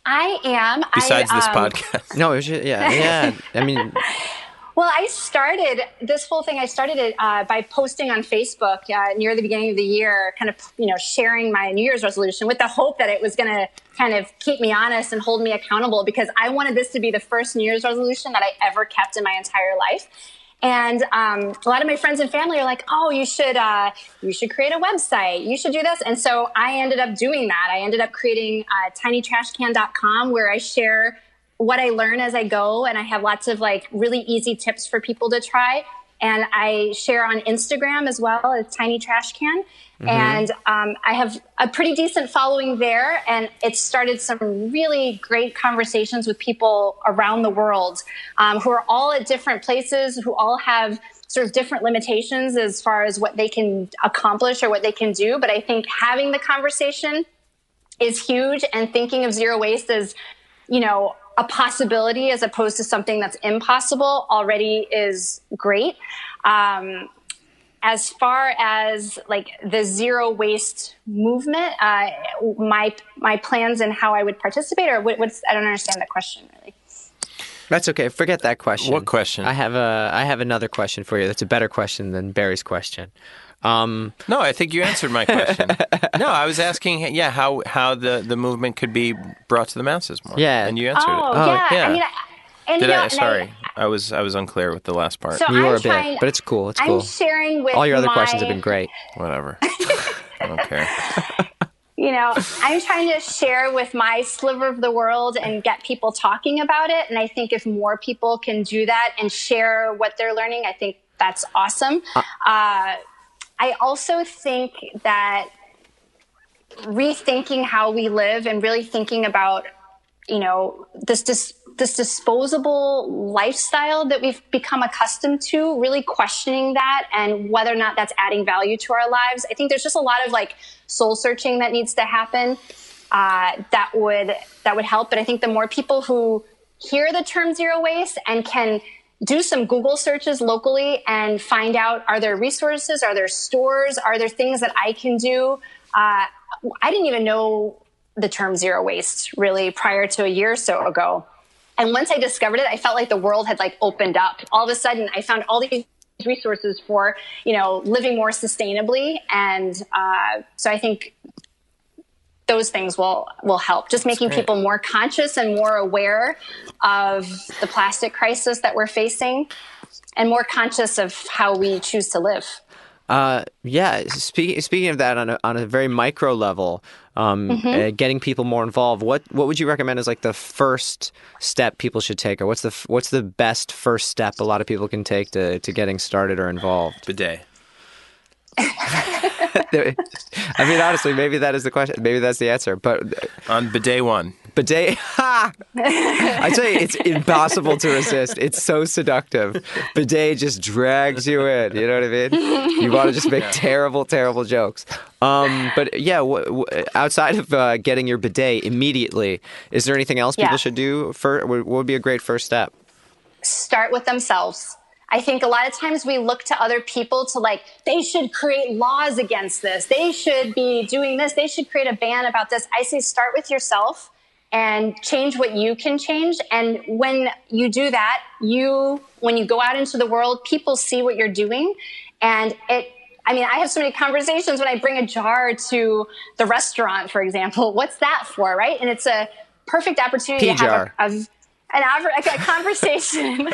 i 0.04 0.38
am 0.44 0.82
besides 0.94 1.30
I, 1.30 1.36
this 1.36 1.46
um, 1.46 1.54
podcast? 1.54 2.16
No, 2.16 2.32
it 2.32 2.36
was 2.36 2.46
just, 2.46 2.64
yeah, 2.64 2.90
yeah. 2.90 3.34
I 3.54 3.64
mean, 3.64 3.92
Well, 4.82 4.90
I 4.92 5.06
started 5.06 5.80
this 6.00 6.26
whole 6.26 6.42
thing. 6.42 6.58
I 6.58 6.66
started 6.66 6.98
it 6.98 7.14
uh, 7.20 7.44
by 7.44 7.62
posting 7.62 8.10
on 8.10 8.22
Facebook 8.22 8.90
uh, 8.90 9.14
near 9.16 9.36
the 9.36 9.40
beginning 9.40 9.70
of 9.70 9.76
the 9.76 9.84
year, 9.84 10.34
kind 10.36 10.48
of 10.48 10.56
you 10.76 10.86
know 10.86 10.96
sharing 10.96 11.52
my 11.52 11.70
New 11.70 11.84
Year's 11.84 12.02
resolution 12.02 12.48
with 12.48 12.58
the 12.58 12.66
hope 12.66 12.98
that 12.98 13.08
it 13.08 13.22
was 13.22 13.36
going 13.36 13.48
to 13.48 13.68
kind 13.96 14.12
of 14.12 14.26
keep 14.40 14.58
me 14.58 14.72
honest 14.72 15.12
and 15.12 15.22
hold 15.22 15.40
me 15.40 15.52
accountable 15.52 16.02
because 16.04 16.26
I 16.36 16.48
wanted 16.48 16.74
this 16.74 16.90
to 16.94 16.98
be 16.98 17.12
the 17.12 17.20
first 17.20 17.54
New 17.54 17.62
Year's 17.62 17.84
resolution 17.84 18.32
that 18.32 18.42
I 18.42 18.66
ever 18.66 18.84
kept 18.84 19.16
in 19.16 19.22
my 19.22 19.34
entire 19.38 19.78
life. 19.78 20.08
And 20.62 21.04
um, 21.12 21.54
a 21.64 21.68
lot 21.68 21.80
of 21.80 21.86
my 21.86 21.94
friends 21.94 22.18
and 22.18 22.28
family 22.28 22.58
are 22.58 22.64
like, 22.64 22.82
"Oh, 22.90 23.10
you 23.10 23.24
should 23.24 23.56
uh, 23.56 23.92
you 24.20 24.32
should 24.32 24.50
create 24.50 24.72
a 24.72 24.80
website. 24.80 25.46
You 25.46 25.56
should 25.56 25.72
do 25.72 25.82
this." 25.82 26.02
And 26.04 26.18
so 26.18 26.50
I 26.56 26.80
ended 26.80 26.98
up 26.98 27.14
doing 27.14 27.46
that. 27.46 27.68
I 27.70 27.82
ended 27.82 28.00
up 28.00 28.10
creating 28.10 28.64
uh, 28.64 28.90
tinytrashcan.com 28.90 30.32
where 30.32 30.50
I 30.50 30.58
share 30.58 31.18
what 31.62 31.78
I 31.78 31.90
learn 31.90 32.18
as 32.20 32.34
I 32.34 32.44
go, 32.44 32.86
and 32.86 32.98
I 32.98 33.02
have 33.02 33.22
lots 33.22 33.46
of 33.46 33.60
like 33.60 33.88
really 33.92 34.20
easy 34.20 34.56
tips 34.56 34.86
for 34.86 35.00
people 35.00 35.30
to 35.30 35.40
try. 35.40 35.84
And 36.20 36.44
I 36.52 36.92
share 36.96 37.24
on 37.24 37.40
Instagram 37.40 38.06
as 38.06 38.20
well 38.20 38.52
as 38.52 38.72
Tiny 38.74 39.00
Trash 39.00 39.32
Can. 39.32 39.62
Mm-hmm. 39.62 40.08
And 40.08 40.50
um, 40.66 40.94
I 41.04 41.14
have 41.14 41.40
a 41.58 41.66
pretty 41.66 41.94
decent 41.94 42.30
following 42.30 42.78
there. 42.78 43.22
And 43.26 43.48
it 43.62 43.76
started 43.76 44.20
some 44.20 44.38
really 44.70 45.20
great 45.20 45.56
conversations 45.56 46.28
with 46.28 46.38
people 46.38 46.98
around 47.06 47.42
the 47.42 47.50
world 47.50 48.02
um, 48.38 48.60
who 48.60 48.70
are 48.70 48.84
all 48.88 49.10
at 49.10 49.26
different 49.26 49.64
places, 49.64 50.16
who 50.16 50.32
all 50.34 50.58
have 50.58 51.00
sort 51.26 51.46
of 51.46 51.52
different 51.52 51.82
limitations 51.82 52.56
as 52.56 52.80
far 52.80 53.04
as 53.04 53.18
what 53.18 53.36
they 53.36 53.48
can 53.48 53.88
accomplish 54.04 54.62
or 54.62 54.70
what 54.70 54.82
they 54.82 54.92
can 54.92 55.10
do. 55.12 55.40
But 55.40 55.50
I 55.50 55.60
think 55.60 55.86
having 55.88 56.30
the 56.30 56.38
conversation 56.38 57.24
is 57.98 58.24
huge 58.24 58.64
and 58.72 58.92
thinking 58.92 59.24
of 59.24 59.32
zero 59.32 59.58
waste 59.58 59.90
as, 59.90 60.14
you 60.68 60.78
know, 60.78 61.16
a 61.38 61.44
possibility 61.44 62.30
as 62.30 62.42
opposed 62.42 62.76
to 62.76 62.84
something 62.84 63.20
that's 63.20 63.36
impossible 63.42 64.26
already 64.30 64.86
is 64.90 65.40
great. 65.56 65.96
Um, 66.44 67.08
as 67.82 68.10
far 68.10 68.54
as 68.58 69.18
like 69.28 69.48
the 69.68 69.84
zero 69.84 70.30
waste 70.30 70.96
movement, 71.06 71.72
uh, 71.80 72.10
my 72.58 72.94
my 73.16 73.36
plans 73.36 73.80
and 73.80 73.92
how 73.92 74.14
I 74.14 74.22
would 74.22 74.38
participate, 74.38 74.88
or 74.88 75.00
what, 75.00 75.18
what's 75.18 75.42
I 75.48 75.54
don't 75.54 75.64
understand 75.64 76.00
that 76.00 76.08
question 76.08 76.48
really. 76.60 76.74
That's 77.68 77.88
okay. 77.88 78.08
Forget 78.08 78.42
that 78.42 78.58
question. 78.58 78.92
What 78.92 79.06
question? 79.06 79.44
I 79.46 79.52
have 79.52 79.74
a 79.74 80.10
I 80.12 80.24
have 80.24 80.40
another 80.40 80.68
question 80.68 81.04
for 81.04 81.18
you. 81.18 81.26
That's 81.26 81.42
a 81.42 81.46
better 81.46 81.68
question 81.68 82.12
than 82.12 82.30
Barry's 82.30 82.62
question. 82.62 83.10
Um, 83.64 84.12
no, 84.28 84.40
I 84.40 84.52
think 84.52 84.74
you 84.74 84.82
answered 84.82 85.10
my 85.10 85.24
question. 85.24 85.68
no, 86.18 86.26
I 86.26 86.46
was 86.46 86.58
asking, 86.58 87.14
yeah, 87.14 87.30
how 87.30 87.62
how 87.66 87.94
the, 87.94 88.24
the 88.26 88.36
movement 88.36 88.76
could 88.76 88.92
be 88.92 89.14
brought 89.48 89.68
to 89.68 89.78
the 89.78 89.84
masses 89.84 90.24
more. 90.24 90.38
Yeah, 90.38 90.66
and 90.66 90.78
you 90.78 90.88
answered 90.88 91.08
oh, 91.08 91.32
it. 91.32 91.36
Oh, 91.36 91.46
yeah. 91.46 91.74
yeah. 91.74 91.86
I 91.86 91.92
mean, 91.92 92.02
I, 92.02 92.10
and, 92.68 92.80
Did 92.80 92.88
you 92.88 92.94
know, 92.94 93.02
I? 93.02 93.08
Sorry, 93.08 93.52
I, 93.76 93.82
I, 93.82 93.86
was 93.86 94.12
I 94.12 94.22
was 94.22 94.34
unclear 94.34 94.72
with 94.72 94.84
the 94.84 94.94
last 94.94 95.20
part. 95.20 95.38
So 95.38 95.46
you 95.48 95.58
I'm 95.58 95.66
were 95.66 95.76
a 95.76 95.80
trying, 95.80 96.14
bit, 96.14 96.20
but 96.20 96.28
it's 96.28 96.40
cool. 96.40 96.70
It's 96.70 96.80
I'm 96.80 96.86
cool. 96.86 97.00
sharing 97.02 97.64
with 97.64 97.74
all 97.74 97.86
your 97.86 97.96
other 97.96 98.06
my, 98.06 98.14
questions 98.14 98.42
have 98.42 98.48
been 98.48 98.60
great. 98.60 98.90
Whatever. 99.16 99.58
I 99.62 100.46
don't 100.46 100.60
care. 100.60 100.88
You 101.96 102.10
know, 102.10 102.32
I'm 102.62 102.80
trying 102.80 103.12
to 103.12 103.20
share 103.20 103.72
with 103.72 103.94
my 103.94 104.22
sliver 104.22 104.66
of 104.66 104.80
the 104.80 104.90
world 104.90 105.36
and 105.36 105.62
get 105.62 105.84
people 105.84 106.10
talking 106.10 106.60
about 106.60 106.90
it. 106.90 107.08
And 107.08 107.16
I 107.16 107.28
think 107.28 107.52
if 107.52 107.64
more 107.64 107.96
people 107.96 108.38
can 108.38 108.64
do 108.64 108.86
that 108.86 109.14
and 109.20 109.30
share 109.30 109.92
what 109.92 110.14
they're 110.18 110.34
learning, 110.34 110.64
I 110.66 110.72
think 110.72 110.96
that's 111.20 111.44
awesome. 111.54 112.02
Uh, 112.16 112.22
uh, 112.44 112.96
I 113.58 113.74
also 113.80 114.24
think 114.24 114.72
that 115.02 115.48
rethinking 116.82 117.64
how 117.64 117.90
we 117.90 118.08
live 118.08 118.46
and 118.46 118.62
really 118.62 118.82
thinking 118.82 119.24
about, 119.24 119.66
you 120.28 120.38
know, 120.38 120.86
this 120.94 121.22
dis- 121.22 121.54
this 121.78 121.94
disposable 121.94 123.32
lifestyle 123.32 124.04
that 124.06 124.20
we've 124.20 124.42
become 124.50 124.82
accustomed 124.82 125.40
to, 125.40 125.80
really 125.80 126.02
questioning 126.02 126.74
that 126.74 127.08
and 127.14 127.50
whether 127.50 127.72
or 127.72 127.76
not 127.76 127.96
that's 127.96 128.12
adding 128.18 128.44
value 128.44 128.76
to 128.76 128.92
our 128.92 129.10
lives. 129.10 129.46
I 129.50 129.54
think 129.54 129.70
there's 129.70 129.82
just 129.82 129.96
a 129.96 130.00
lot 130.00 130.18
of 130.26 130.32
like 130.32 130.54
soul 130.86 131.16
searching 131.16 131.60
that 131.60 131.72
needs 131.72 131.94
to 131.94 132.02
happen. 132.02 132.58
Uh, 133.10 133.62
that 133.70 133.90
would 133.94 134.34
that 134.64 134.76
would 134.76 134.84
help. 134.84 135.10
But 135.10 135.18
I 135.18 135.24
think 135.24 135.40
the 135.40 135.48
more 135.48 135.68
people 135.68 136.02
who 136.02 136.44
hear 136.78 137.12
the 137.12 137.22
term 137.22 137.54
zero 137.54 137.80
waste 137.80 138.18
and 138.26 138.44
can 138.44 138.80
do 139.24 139.42
some 139.42 139.66
Google 139.66 139.96
searches 139.96 140.40
locally 140.40 141.02
and 141.06 141.40
find 141.40 141.76
out 141.76 142.04
are 142.08 142.18
there 142.18 142.36
resources, 142.36 143.02
are 143.02 143.14
there 143.14 143.28
stores, 143.28 143.98
are 143.98 144.18
there 144.18 144.28
things 144.28 144.60
that 144.60 144.74
I 144.82 144.92
can 144.92 145.16
do. 145.16 145.60
Uh, 145.94 146.26
I 146.80 146.90
didn't 146.90 147.06
even 147.06 147.24
know 147.24 147.76
the 148.16 148.28
term 148.28 148.56
zero 148.56 148.82
waste 148.82 149.36
really 149.36 149.70
prior 149.70 150.06
to 150.06 150.24
a 150.24 150.28
year 150.28 150.52
or 150.52 150.56
so 150.56 150.86
ago. 150.86 151.24
And 151.78 151.92
once 151.92 152.10
I 152.10 152.18
discovered 152.18 152.60
it, 152.60 152.66
I 152.66 152.76
felt 152.76 152.94
like 152.94 153.08
the 153.08 153.16
world 153.16 153.46
had 153.46 153.58
like 153.58 153.76
opened 153.80 154.16
up. 154.16 154.40
All 154.50 154.64
of 154.64 154.70
a 154.70 154.74
sudden, 154.74 155.08
I 155.14 155.22
found 155.22 155.44
all 155.48 155.60
these 155.60 155.84
resources 156.26 156.80
for 156.80 157.16
you 157.44 157.56
know 157.56 157.78
living 157.84 158.16
more 158.16 158.30
sustainably, 158.30 159.16
and 159.30 159.82
uh, 159.92 160.42
so 160.56 160.70
I 160.70 160.78
think 160.78 161.14
those 162.46 162.70
things 162.70 162.98
will 162.98 163.28
will 163.42 163.58
help. 163.58 163.88
Just 163.88 164.04
making 164.06 164.30
people 164.30 164.60
more 164.60 164.78
conscious 164.78 165.36
and 165.36 165.54
more 165.54 165.76
aware 165.76 166.36
of 166.82 167.28
the 167.60 167.66
plastic 167.66 168.12
crisis 168.12 168.60
that 168.60 168.74
we're 168.74 168.86
facing, 168.86 169.48
and 170.16 170.28
more 170.28 170.44
conscious 170.44 170.98
of 170.98 171.26
how 171.32 171.56
we 171.56 171.80
choose 171.80 172.08
to 172.10 172.18
live. 172.18 172.46
Uh, 173.08 173.44
yeah. 173.62 174.04
Speaking 174.08 174.60
speaking 174.60 174.88
of 174.88 174.98
that 174.98 175.18
on 175.18 175.30
a, 175.30 175.38
on 175.44 175.56
a 175.56 175.66
very 175.66 175.88
micro 175.88 176.34
level, 176.34 176.82
um, 177.16 177.48
mm-hmm. 177.48 177.68
uh, 177.68 177.90
getting 177.90 178.20
people 178.20 178.44
more 178.44 178.64
involved. 178.64 179.02
What 179.02 179.22
what 179.30 179.46
would 179.46 179.60
you 179.60 179.68
recommend 179.68 179.98
as 179.98 180.06
like 180.06 180.22
the 180.22 180.32
first 180.32 181.12
step 181.38 181.78
people 181.78 182.00
should 182.00 182.18
take, 182.18 182.40
or 182.40 182.46
what's 182.46 182.62
the 182.62 182.74
what's 182.86 183.10
the 183.10 183.22
best 183.22 183.70
first 183.70 184.08
step 184.08 184.40
a 184.40 184.44
lot 184.44 184.60
of 184.60 184.66
people 184.66 184.88
can 184.88 185.04
take 185.04 185.30
to 185.32 185.58
to 185.58 185.72
getting 185.72 185.98
started 185.98 186.40
or 186.40 186.48
involved? 186.48 187.06
Bidet. 187.06 187.44
I 190.58 190.64
mean, 190.68 190.80
honestly, 190.80 191.12
maybe 191.14 191.38
that 191.38 191.54
is 191.54 191.64
the 191.64 191.70
question. 191.70 192.02
Maybe 192.02 192.18
that's 192.18 192.38
the 192.38 192.50
answer. 192.50 192.76
But 192.76 193.02
on 193.48 193.70
bidet 193.70 194.04
one, 194.04 194.34
bidet, 194.54 194.96
ha! 194.98 195.52
I 195.76 196.50
tell 196.54 196.68
you, 196.68 196.78
it's 196.78 196.94
impossible 196.96 197.76
to 197.78 197.88
resist. 197.88 198.36
It's 198.38 198.62
so 198.62 198.84
seductive. 198.84 199.56
Bidet 199.94 200.38
just 200.38 200.60
drags 200.60 201.26
you 201.26 201.46
in. 201.46 201.76
You 201.76 201.86
know 201.86 201.94
what 201.94 202.04
I 202.04 202.28
mean? 202.28 202.80
You 202.82 202.92
want 202.92 203.08
to 203.08 203.12
just 203.14 203.30
make 203.30 203.44
terrible, 203.52 204.04
terrible 204.04 204.44
jokes. 204.44 204.84
Um, 205.20 205.70
but 205.74 205.98
yeah, 205.98 206.18
w- 206.18 206.44
w- 206.44 206.64
outside 206.94 207.36
of 207.38 207.52
uh, 207.52 207.76
getting 207.78 208.06
your 208.06 208.18
bidet 208.18 208.64
immediately, 208.64 209.40
is 209.70 209.84
there 209.84 209.94
anything 209.94 210.18
else 210.18 210.36
people 210.36 210.56
should 210.56 210.74
do? 210.74 211.12
For 211.14 211.46
what 211.46 211.64
would 211.66 211.86
be 211.86 211.94
a 211.94 212.00
great 212.00 212.20
first 212.20 212.44
step? 212.44 212.72
Start 213.42 213.90
with 213.90 214.04
themselves 214.04 214.76
I 215.12 215.20
think 215.20 215.42
a 215.42 215.46
lot 215.46 215.68
of 215.68 215.78
times 215.78 216.06
we 216.06 216.16
look 216.16 216.42
to 216.44 216.60
other 216.60 216.80
people 216.80 217.26
to 217.26 217.38
like, 217.38 217.60
they 217.84 218.00
should 218.00 218.32
create 218.32 218.72
laws 218.72 219.18
against 219.18 219.60
this. 219.60 219.84
They 219.84 220.10
should 220.10 220.54
be 220.54 220.86
doing 220.86 221.18
this. 221.18 221.34
They 221.34 221.46
should 221.46 221.70
create 221.70 221.86
a 221.86 221.94
ban 221.94 222.24
about 222.24 222.48
this. 222.48 222.66
I 222.76 222.82
say 222.82 222.98
start 223.00 223.32
with 223.36 223.50
yourself 223.50 224.10
and 224.52 224.96
change 225.02 225.36
what 225.36 225.54
you 225.54 225.76
can 225.76 225.98
change. 225.98 226.38
And 226.50 226.80
when 226.86 227.28
you 227.50 227.68
do 227.68 227.90
that, 227.90 228.22
you, 228.40 229.02
when 229.20 229.36
you 229.36 229.44
go 229.44 229.60
out 229.60 229.76
into 229.76 229.98
the 229.98 230.06
world, 230.06 230.44
people 230.44 230.76
see 230.76 231.02
what 231.02 231.16
you're 231.16 231.28
doing. 231.28 231.74
And 232.22 232.56
it, 232.70 232.90
I 233.26 233.34
mean, 233.34 233.44
I 233.44 233.58
have 233.58 233.70
so 233.70 233.80
many 233.80 233.92
conversations 233.92 234.60
when 234.60 234.68
I 234.68 234.78
bring 234.78 234.96
a 234.96 235.06
jar 235.06 235.54
to 235.70 236.06
the 236.38 236.46
restaurant, 236.46 237.10
for 237.10 237.22
example. 237.22 237.72
What's 237.74 237.98
that 237.98 238.26
for, 238.26 238.56
right? 238.56 238.78
And 238.80 238.88
it's 238.88 239.06
a 239.06 239.28
perfect 239.66 240.00
opportunity 240.00 240.48
Pea 240.48 240.56
to 240.56 240.64
have 240.64 240.92
a, 240.98 241.04
a 241.04 241.26
an 241.72 241.82
a 241.82 242.38
conversation 242.38 243.48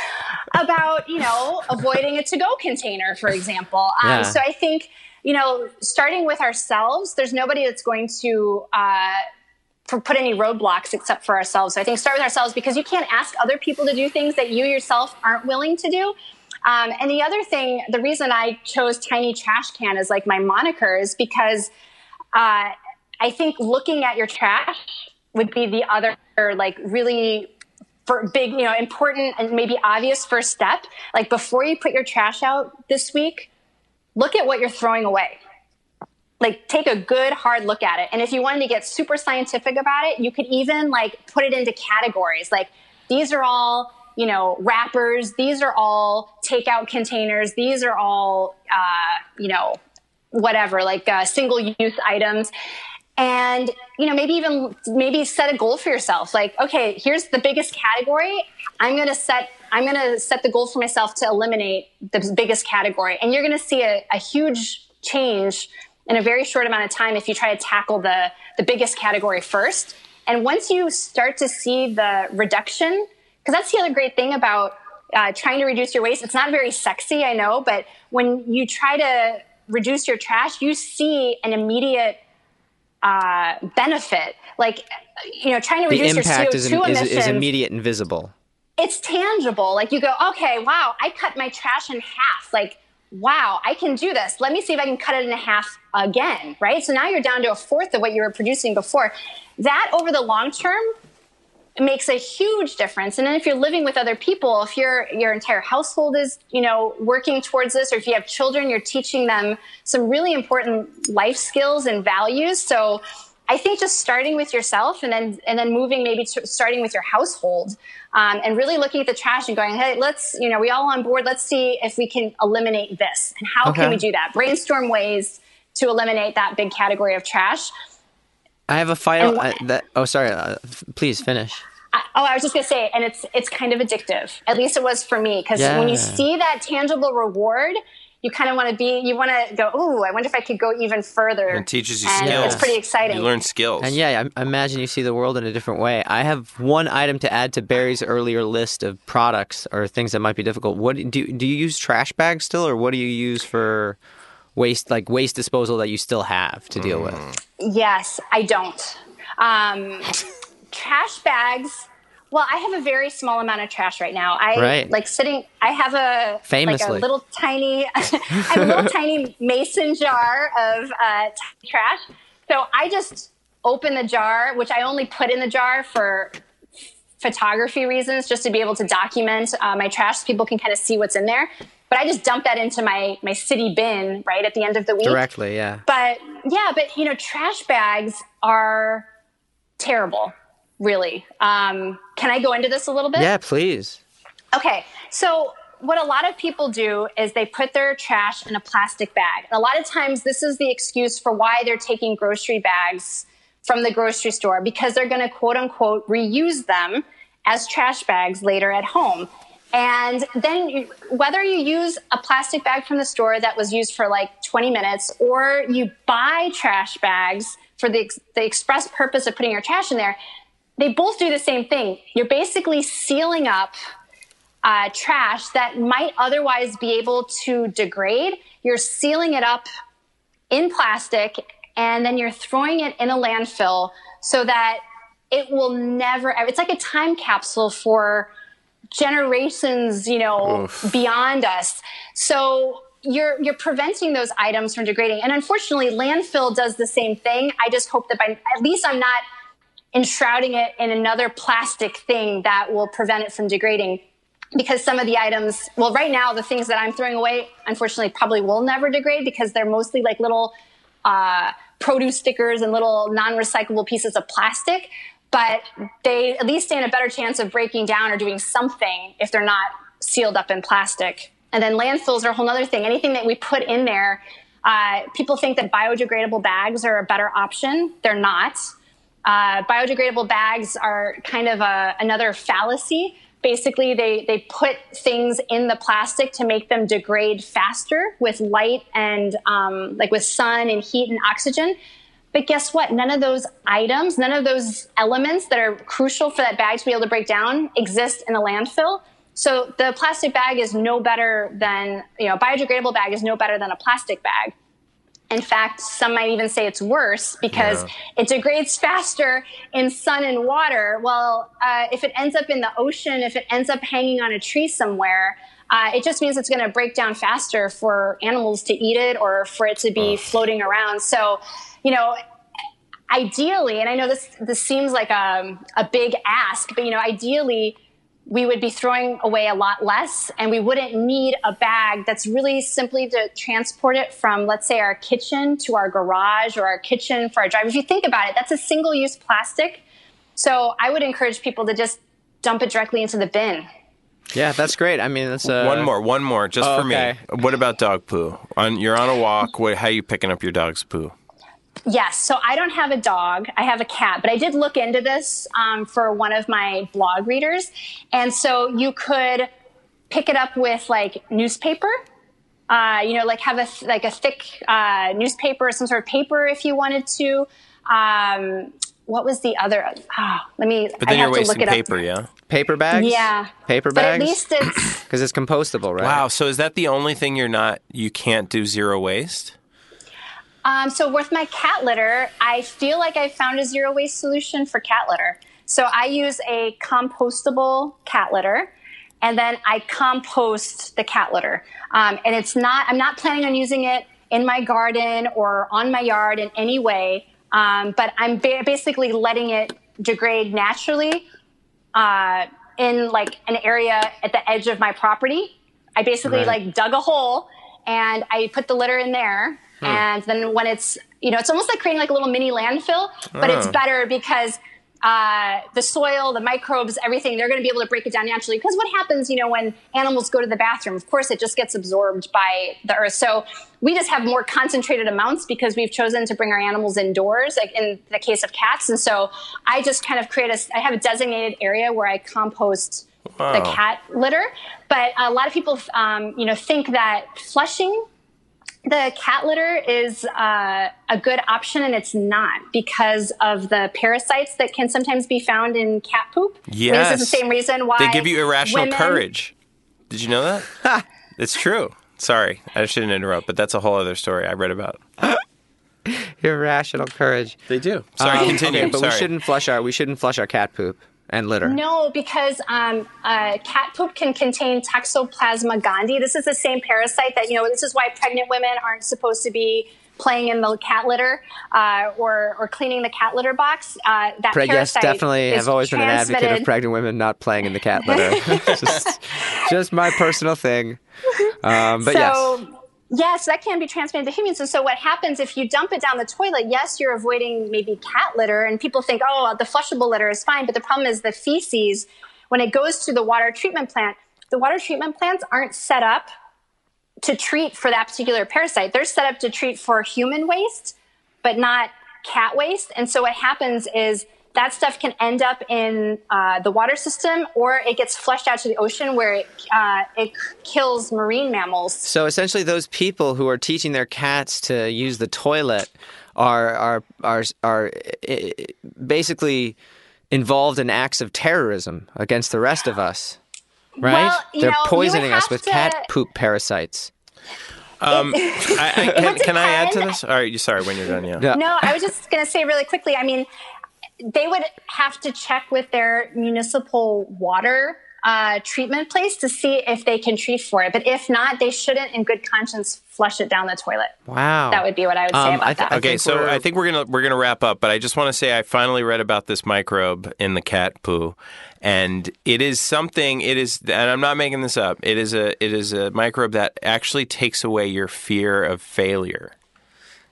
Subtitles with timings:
[0.54, 3.90] about you know avoiding a to-go container, for example.
[4.02, 4.22] Um, yeah.
[4.22, 4.90] So I think
[5.22, 8.64] you know starting with ourselves, there's nobody that's going to.
[8.72, 9.14] Uh,
[9.88, 11.72] put any roadblocks except for ourselves.
[11.72, 14.34] So I think start with ourselves because you can't ask other people to do things
[14.34, 16.14] that you yourself aren't willing to do.
[16.66, 20.38] Um, and the other thing, the reason I chose Tiny Trash Can as like my
[20.38, 21.70] moniker is because
[22.34, 22.72] uh,
[23.20, 26.16] I think looking at your trash would be the other
[26.54, 27.48] like really
[28.08, 30.86] for big, you know, important and maybe obvious first step.
[31.12, 33.50] Like before you put your trash out this week,
[34.14, 35.38] look at what you're throwing away.
[36.40, 38.08] Like take a good hard look at it.
[38.10, 41.44] And if you wanted to get super scientific about it, you could even like put
[41.44, 42.50] it into categories.
[42.50, 42.68] Like
[43.10, 45.34] these are all, you know, wrappers.
[45.34, 47.52] These are all takeout containers.
[47.54, 49.74] These are all, uh, you know,
[50.30, 52.50] whatever, like uh, single use items
[53.18, 57.38] and you know maybe even maybe set a goal for yourself like okay here's the
[57.38, 58.42] biggest category
[58.80, 62.32] i'm going to set I'm going to set the goal for myself to eliminate the
[62.34, 63.18] biggest category.
[63.20, 65.68] And you're going to see a, a huge change
[66.06, 68.96] in a very short amount of time if you try to tackle the, the biggest
[68.96, 69.94] category first.
[70.26, 73.06] And once you start to see the reduction,
[73.40, 74.78] because that's the other great thing about
[75.14, 76.22] uh, trying to reduce your waste.
[76.22, 80.74] It's not very sexy, I know, but when you try to reduce your trash, you
[80.74, 82.18] see an immediate
[83.02, 84.36] uh, benefit.
[84.58, 84.84] Like,
[85.32, 87.10] you know, trying to reduce your CO2 is, is, emissions.
[87.10, 88.32] is immediate and visible.
[88.78, 89.74] It's tangible.
[89.74, 92.52] Like you go, okay, wow, I cut my trash in half.
[92.52, 92.78] Like,
[93.10, 94.40] wow, I can do this.
[94.40, 96.82] Let me see if I can cut it in half again, right?
[96.82, 99.12] So now you're down to a fourth of what you were producing before.
[99.58, 100.82] That over the long term
[101.80, 103.18] makes a huge difference.
[103.18, 106.60] And then if you're living with other people, if your your entire household is, you
[106.60, 111.08] know, working towards this, or if you have children, you're teaching them some really important
[111.08, 112.60] life skills and values.
[112.60, 113.00] So
[113.50, 116.92] I think just starting with yourself and then and then moving maybe to starting with
[116.92, 117.76] your household
[118.12, 120.90] um, and really looking at the trash and going, hey, let's you know we all
[120.90, 121.24] on board.
[121.24, 123.82] Let's see if we can eliminate this and how Okay.
[123.82, 124.32] can we do that?
[124.34, 125.40] Brainstorm ways
[125.74, 127.70] to eliminate that big category of trash.
[128.68, 129.40] I have a final.
[129.40, 130.30] And Uh, that, oh, sorry.
[130.30, 131.52] Uh, f- please finish.
[131.92, 134.40] I, oh, I was just gonna say, and it's it's kind of addictive.
[134.46, 137.74] At least it was for me because when you see that tangible reward,
[138.20, 139.00] you kind of want to be.
[139.02, 139.70] You want to go.
[139.74, 141.48] Ooh, I wonder if I could go even further.
[141.48, 142.44] It teaches you and skills.
[142.52, 143.16] It's pretty exciting.
[143.16, 143.82] You learn skills.
[143.84, 146.02] And yeah, I, I imagine you see the world in a different way.
[146.04, 150.20] I have one item to add to Barry's earlier list of products or things that
[150.20, 150.76] might be difficult.
[150.76, 153.96] What do do you use trash bags still, or what do you use for
[154.58, 157.18] waste like waste disposal that you still have to deal with?
[157.58, 158.98] Yes, I don't.
[159.38, 160.02] Um,
[160.70, 161.88] trash bags.
[162.30, 164.36] Well, I have a very small amount of trash right now.
[164.38, 164.90] I Right.
[164.90, 165.44] like sitting.
[165.62, 166.98] I have a like Famously.
[166.98, 172.00] a little tiny, I have a little tiny mason jar of uh, tiny trash.
[172.50, 173.30] So I just
[173.64, 176.32] open the jar, which I only put in the jar for
[177.18, 180.72] photography reasons, just to be able to document uh, my trash, so people can kind
[180.72, 181.48] of see what's in there.
[181.90, 184.86] But I just dump that into my my city bin right at the end of
[184.86, 185.04] the week.
[185.04, 185.80] Directly, yeah.
[185.86, 189.06] But yeah, but you know, trash bags are
[189.78, 190.32] terrible,
[190.78, 191.24] really.
[191.40, 193.20] Um, can I go into this a little bit?
[193.20, 194.00] Yeah, please.
[194.54, 198.60] Okay, so what a lot of people do is they put their trash in a
[198.60, 199.44] plastic bag.
[199.50, 203.26] And a lot of times, this is the excuse for why they're taking grocery bags
[203.62, 207.04] from the grocery store because they're going to quote unquote reuse them
[207.46, 209.28] as trash bags later at home.
[209.72, 214.08] And then, whether you use a plastic bag from the store that was used for
[214.08, 219.52] like 20 minutes or you buy trash bags for the, the express purpose of putting
[219.52, 220.16] your trash in there,
[220.78, 221.98] they both do the same thing.
[222.14, 223.74] You're basically sealing up
[224.64, 228.34] uh, trash that might otherwise be able to degrade.
[228.62, 229.66] You're sealing it up
[230.50, 231.36] in plastic
[231.76, 233.90] and then you're throwing it in a landfill
[234.20, 234.78] so that
[235.30, 238.30] it will never ever, it's like a time capsule for
[238.90, 241.82] generations, you know, beyond us.
[242.14, 245.20] So you're you're preventing those items from degrading.
[245.22, 247.52] And unfortunately, landfill does the same thing.
[247.64, 249.22] I just hope that by at least I'm not
[249.94, 254.00] enshrouding it in another plastic thing that will prevent it from degrading
[254.56, 258.10] because some of the items well right now the things that i'm throwing away unfortunately
[258.10, 260.52] probably will never degrade because they're mostly like little
[261.04, 264.90] uh, produce stickers and little non-recyclable pieces of plastic
[265.30, 265.62] but
[266.04, 269.44] they at least stand a better chance of breaking down or doing something if they're
[269.44, 273.26] not sealed up in plastic and then landfills are a whole other thing anything that
[273.26, 274.22] we put in there
[274.64, 278.58] uh, people think that biodegradable bags are a better option they're not
[279.28, 283.14] uh, biodegradable bags are kind of a, another fallacy.
[283.42, 288.84] Basically, they, they put things in the plastic to make them degrade faster with light
[288.94, 291.76] and um, like with sun and heat and oxygen.
[292.32, 292.92] But guess what?
[292.92, 296.84] None of those items, none of those elements that are crucial for that bag to
[296.84, 299.00] be able to break down exist in a landfill.
[299.34, 303.36] So the plastic bag is no better than, you know, a biodegradable bag is no
[303.36, 304.52] better than a plastic bag.
[305.30, 307.84] In fact, some might even say it's worse because
[308.16, 309.44] it degrades faster
[309.74, 310.98] in sun and water.
[311.02, 314.32] Well, uh, if it ends up in the ocean, if it ends up hanging on
[314.32, 315.36] a tree somewhere,
[315.70, 319.18] uh, it just means it's going to break down faster for animals to eat it
[319.20, 321.02] or for it to be floating around.
[321.02, 321.40] So,
[321.82, 322.14] you know,
[323.10, 326.98] ideally, and I know this this seems like a, a big ask, but you know,
[326.98, 327.76] ideally,
[328.26, 332.26] we would be throwing away a lot less, and we wouldn't need a bag that's
[332.26, 336.78] really simply to transport it from, let's say, our kitchen to our garage or our
[336.78, 337.66] kitchen for our drive.
[337.66, 339.80] If you think about it, that's a single use plastic.
[340.34, 342.00] So I would encourage people to just
[342.42, 343.66] dump it directly into the bin.
[344.34, 345.00] Yeah, that's great.
[345.00, 347.18] I mean, that's uh, one more, one more, just Oh, for okay.
[347.32, 347.42] me.
[347.42, 348.38] What about dog poo?
[348.58, 349.58] On you're on a walk.
[349.58, 351.12] What, how you picking up your dog's poo?
[351.86, 352.16] Yes.
[352.16, 353.46] So I don't have a dog.
[353.56, 356.88] I have a cat, but I did look into this um, for one of my
[356.92, 357.70] blog readers.
[358.12, 359.48] And so you could
[360.10, 361.90] pick it up with like newspaper.
[362.68, 366.02] Uh, you know, like have a th- like a thick uh, newspaper or some sort
[366.02, 367.46] of paper if you wanted to.
[367.90, 368.72] Um,
[369.06, 369.86] what was the other?
[370.18, 370.88] ah, let me.
[370.98, 372.04] But I then have you're to wasting look it paper, up.
[372.04, 372.26] yeah.
[372.48, 373.06] Paper bags?
[373.06, 374.22] Yeah, Paper but bags?
[374.22, 376.04] at least it's Because it's compostable, right?
[376.04, 376.28] Wow.
[376.28, 377.80] So is that the only thing you're not?
[377.92, 379.56] You can't do zero waste.
[380.68, 384.66] Um, so with my cat litter, I feel like I found a zero waste solution
[384.66, 385.40] for cat litter.
[385.64, 388.70] So I use a compostable cat litter,
[389.22, 391.64] and then I compost the cat litter.
[391.92, 392.84] Um, and it's not.
[392.86, 396.78] I'm not planning on using it in my garden or on my yard in any
[396.78, 397.26] way.
[397.52, 399.72] Um, but I'm ba- basically letting it
[400.02, 401.24] degrade naturally
[401.94, 402.44] uh,
[402.76, 405.58] in like an area at the edge of my property.
[405.96, 406.64] I basically Right.
[406.66, 407.48] like dug a hole
[407.86, 409.58] and I put the litter in there.
[409.82, 413.08] And then when it's, you know, it's almost like creating like a little mini landfill,
[413.32, 413.72] but it's Oh.
[413.72, 414.58] better because
[415.00, 418.26] uh, the soil, the microbes, everything, they're going to be able to break it down
[418.26, 418.58] naturally.
[418.58, 421.56] Because what happens, you know, when animals go to the bathroom, of course, it just
[421.56, 423.12] gets absorbed by the earth.
[423.12, 423.44] So
[423.80, 427.72] we just have more concentrated amounts because we've chosen to bring our animals indoors, like
[427.78, 428.88] in the case of cats.
[428.88, 429.30] And so
[429.66, 433.60] I just kind of create a, I have a designated area where I compost the
[433.72, 434.42] cat litter.
[434.88, 438.04] But a lot of people, um, you know, think that flushing
[438.88, 444.56] the cat litter is uh, a good option, and it's not because of the parasites
[444.56, 446.58] that can sometimes be found in cat poop.
[446.66, 449.54] I mean, this is the same reason why They give you irrational women- courage.
[450.08, 450.42] Did you know
[450.82, 451.06] that?
[451.38, 451.90] it's true.
[452.16, 455.00] Sorry, I shouldn't interrupt, but that's a whole other story I read about.
[456.42, 457.58] Irrational courage.
[457.68, 458.04] They do.
[458.16, 458.80] Sorry, Um, continue.
[458.82, 459.12] okay, but Sorry.
[459.12, 460.98] we shouldn't flush our we shouldn't flush our cat poop
[461.30, 461.68] and litter.
[461.68, 466.20] No, because um, uh, cat poop can contain Toxoplasma gondii.
[466.20, 469.42] This is the same parasite that, you know, this is why pregnant women aren't supposed
[469.42, 471.42] to be playing in the cat litter
[471.72, 473.96] uh, or, or cleaning the cat litter box.
[474.04, 475.50] Uh, that Pre- yes, definitely.
[475.50, 478.30] is I've always been an advocate of pregnant women not playing in the cat litter.
[478.66, 479.20] just,
[479.70, 480.98] just my personal thing.
[481.64, 482.77] Um, but so, yes,
[483.10, 484.60] yes, that can be transmitted to humans.
[484.60, 486.66] And so, what happens if you dump it down the toilet?
[486.68, 490.66] Yes, you're avoiding maybe cat litter, and people think, oh, the flushable litter is fine.
[490.66, 492.06] But the problem is the feces,
[492.48, 494.16] when it goes to the water treatment plant,
[494.50, 496.28] the water treatment plants aren't set up
[497.22, 498.92] to treat for that particular parasite.
[498.92, 500.96] They're set up to treat for human waste,
[501.42, 501.90] but not
[502.24, 502.92] cat waste.
[502.96, 504.26] And so, what happens is
[504.58, 508.58] that stuff can end up in uh, the water system, or it gets flushed out
[508.58, 510.32] to the ocean where it uh, it
[510.64, 511.94] kills marine mammals.
[511.94, 515.88] so essentially, those people who are teaching their cats to use the toilet
[516.34, 517.92] are are are are
[519.06, 519.76] basically
[520.32, 523.38] involved in acts of terrorism against the rest of us.
[523.96, 524.12] Right?
[524.12, 527.12] Well, They're know, poisoning us with to- cat poop parasites.
[528.00, 530.22] Um, I, I, can, can I add to this?
[530.22, 531.24] All right, you sorry when you're done.
[531.24, 531.40] Yeah.
[531.42, 531.54] Yeah.
[531.54, 533.16] No, I was just going to say really quickly.
[533.16, 533.44] I mean,
[534.24, 540.04] they would have to check with their municipal water uh, treatment place to see if
[540.04, 540.92] they can treat for it.
[540.92, 544.08] But if not, they shouldn't, in good conscience, flush it down the toilet.
[544.26, 544.70] Wow.
[544.72, 545.92] That would be what I would say Um, about I th- that.
[545.98, 548.16] Okay, think so we're- I think we're gonna we're gonna wrap up, but I just
[548.16, 551.36] want to say I finally read about this microbe in the cat poo,
[551.80, 553.40] and it is something.
[553.40, 554.98] It is, and I'm not making this up.
[555.04, 559.52] It is a it is a microbe that actually takes away your fear of failure.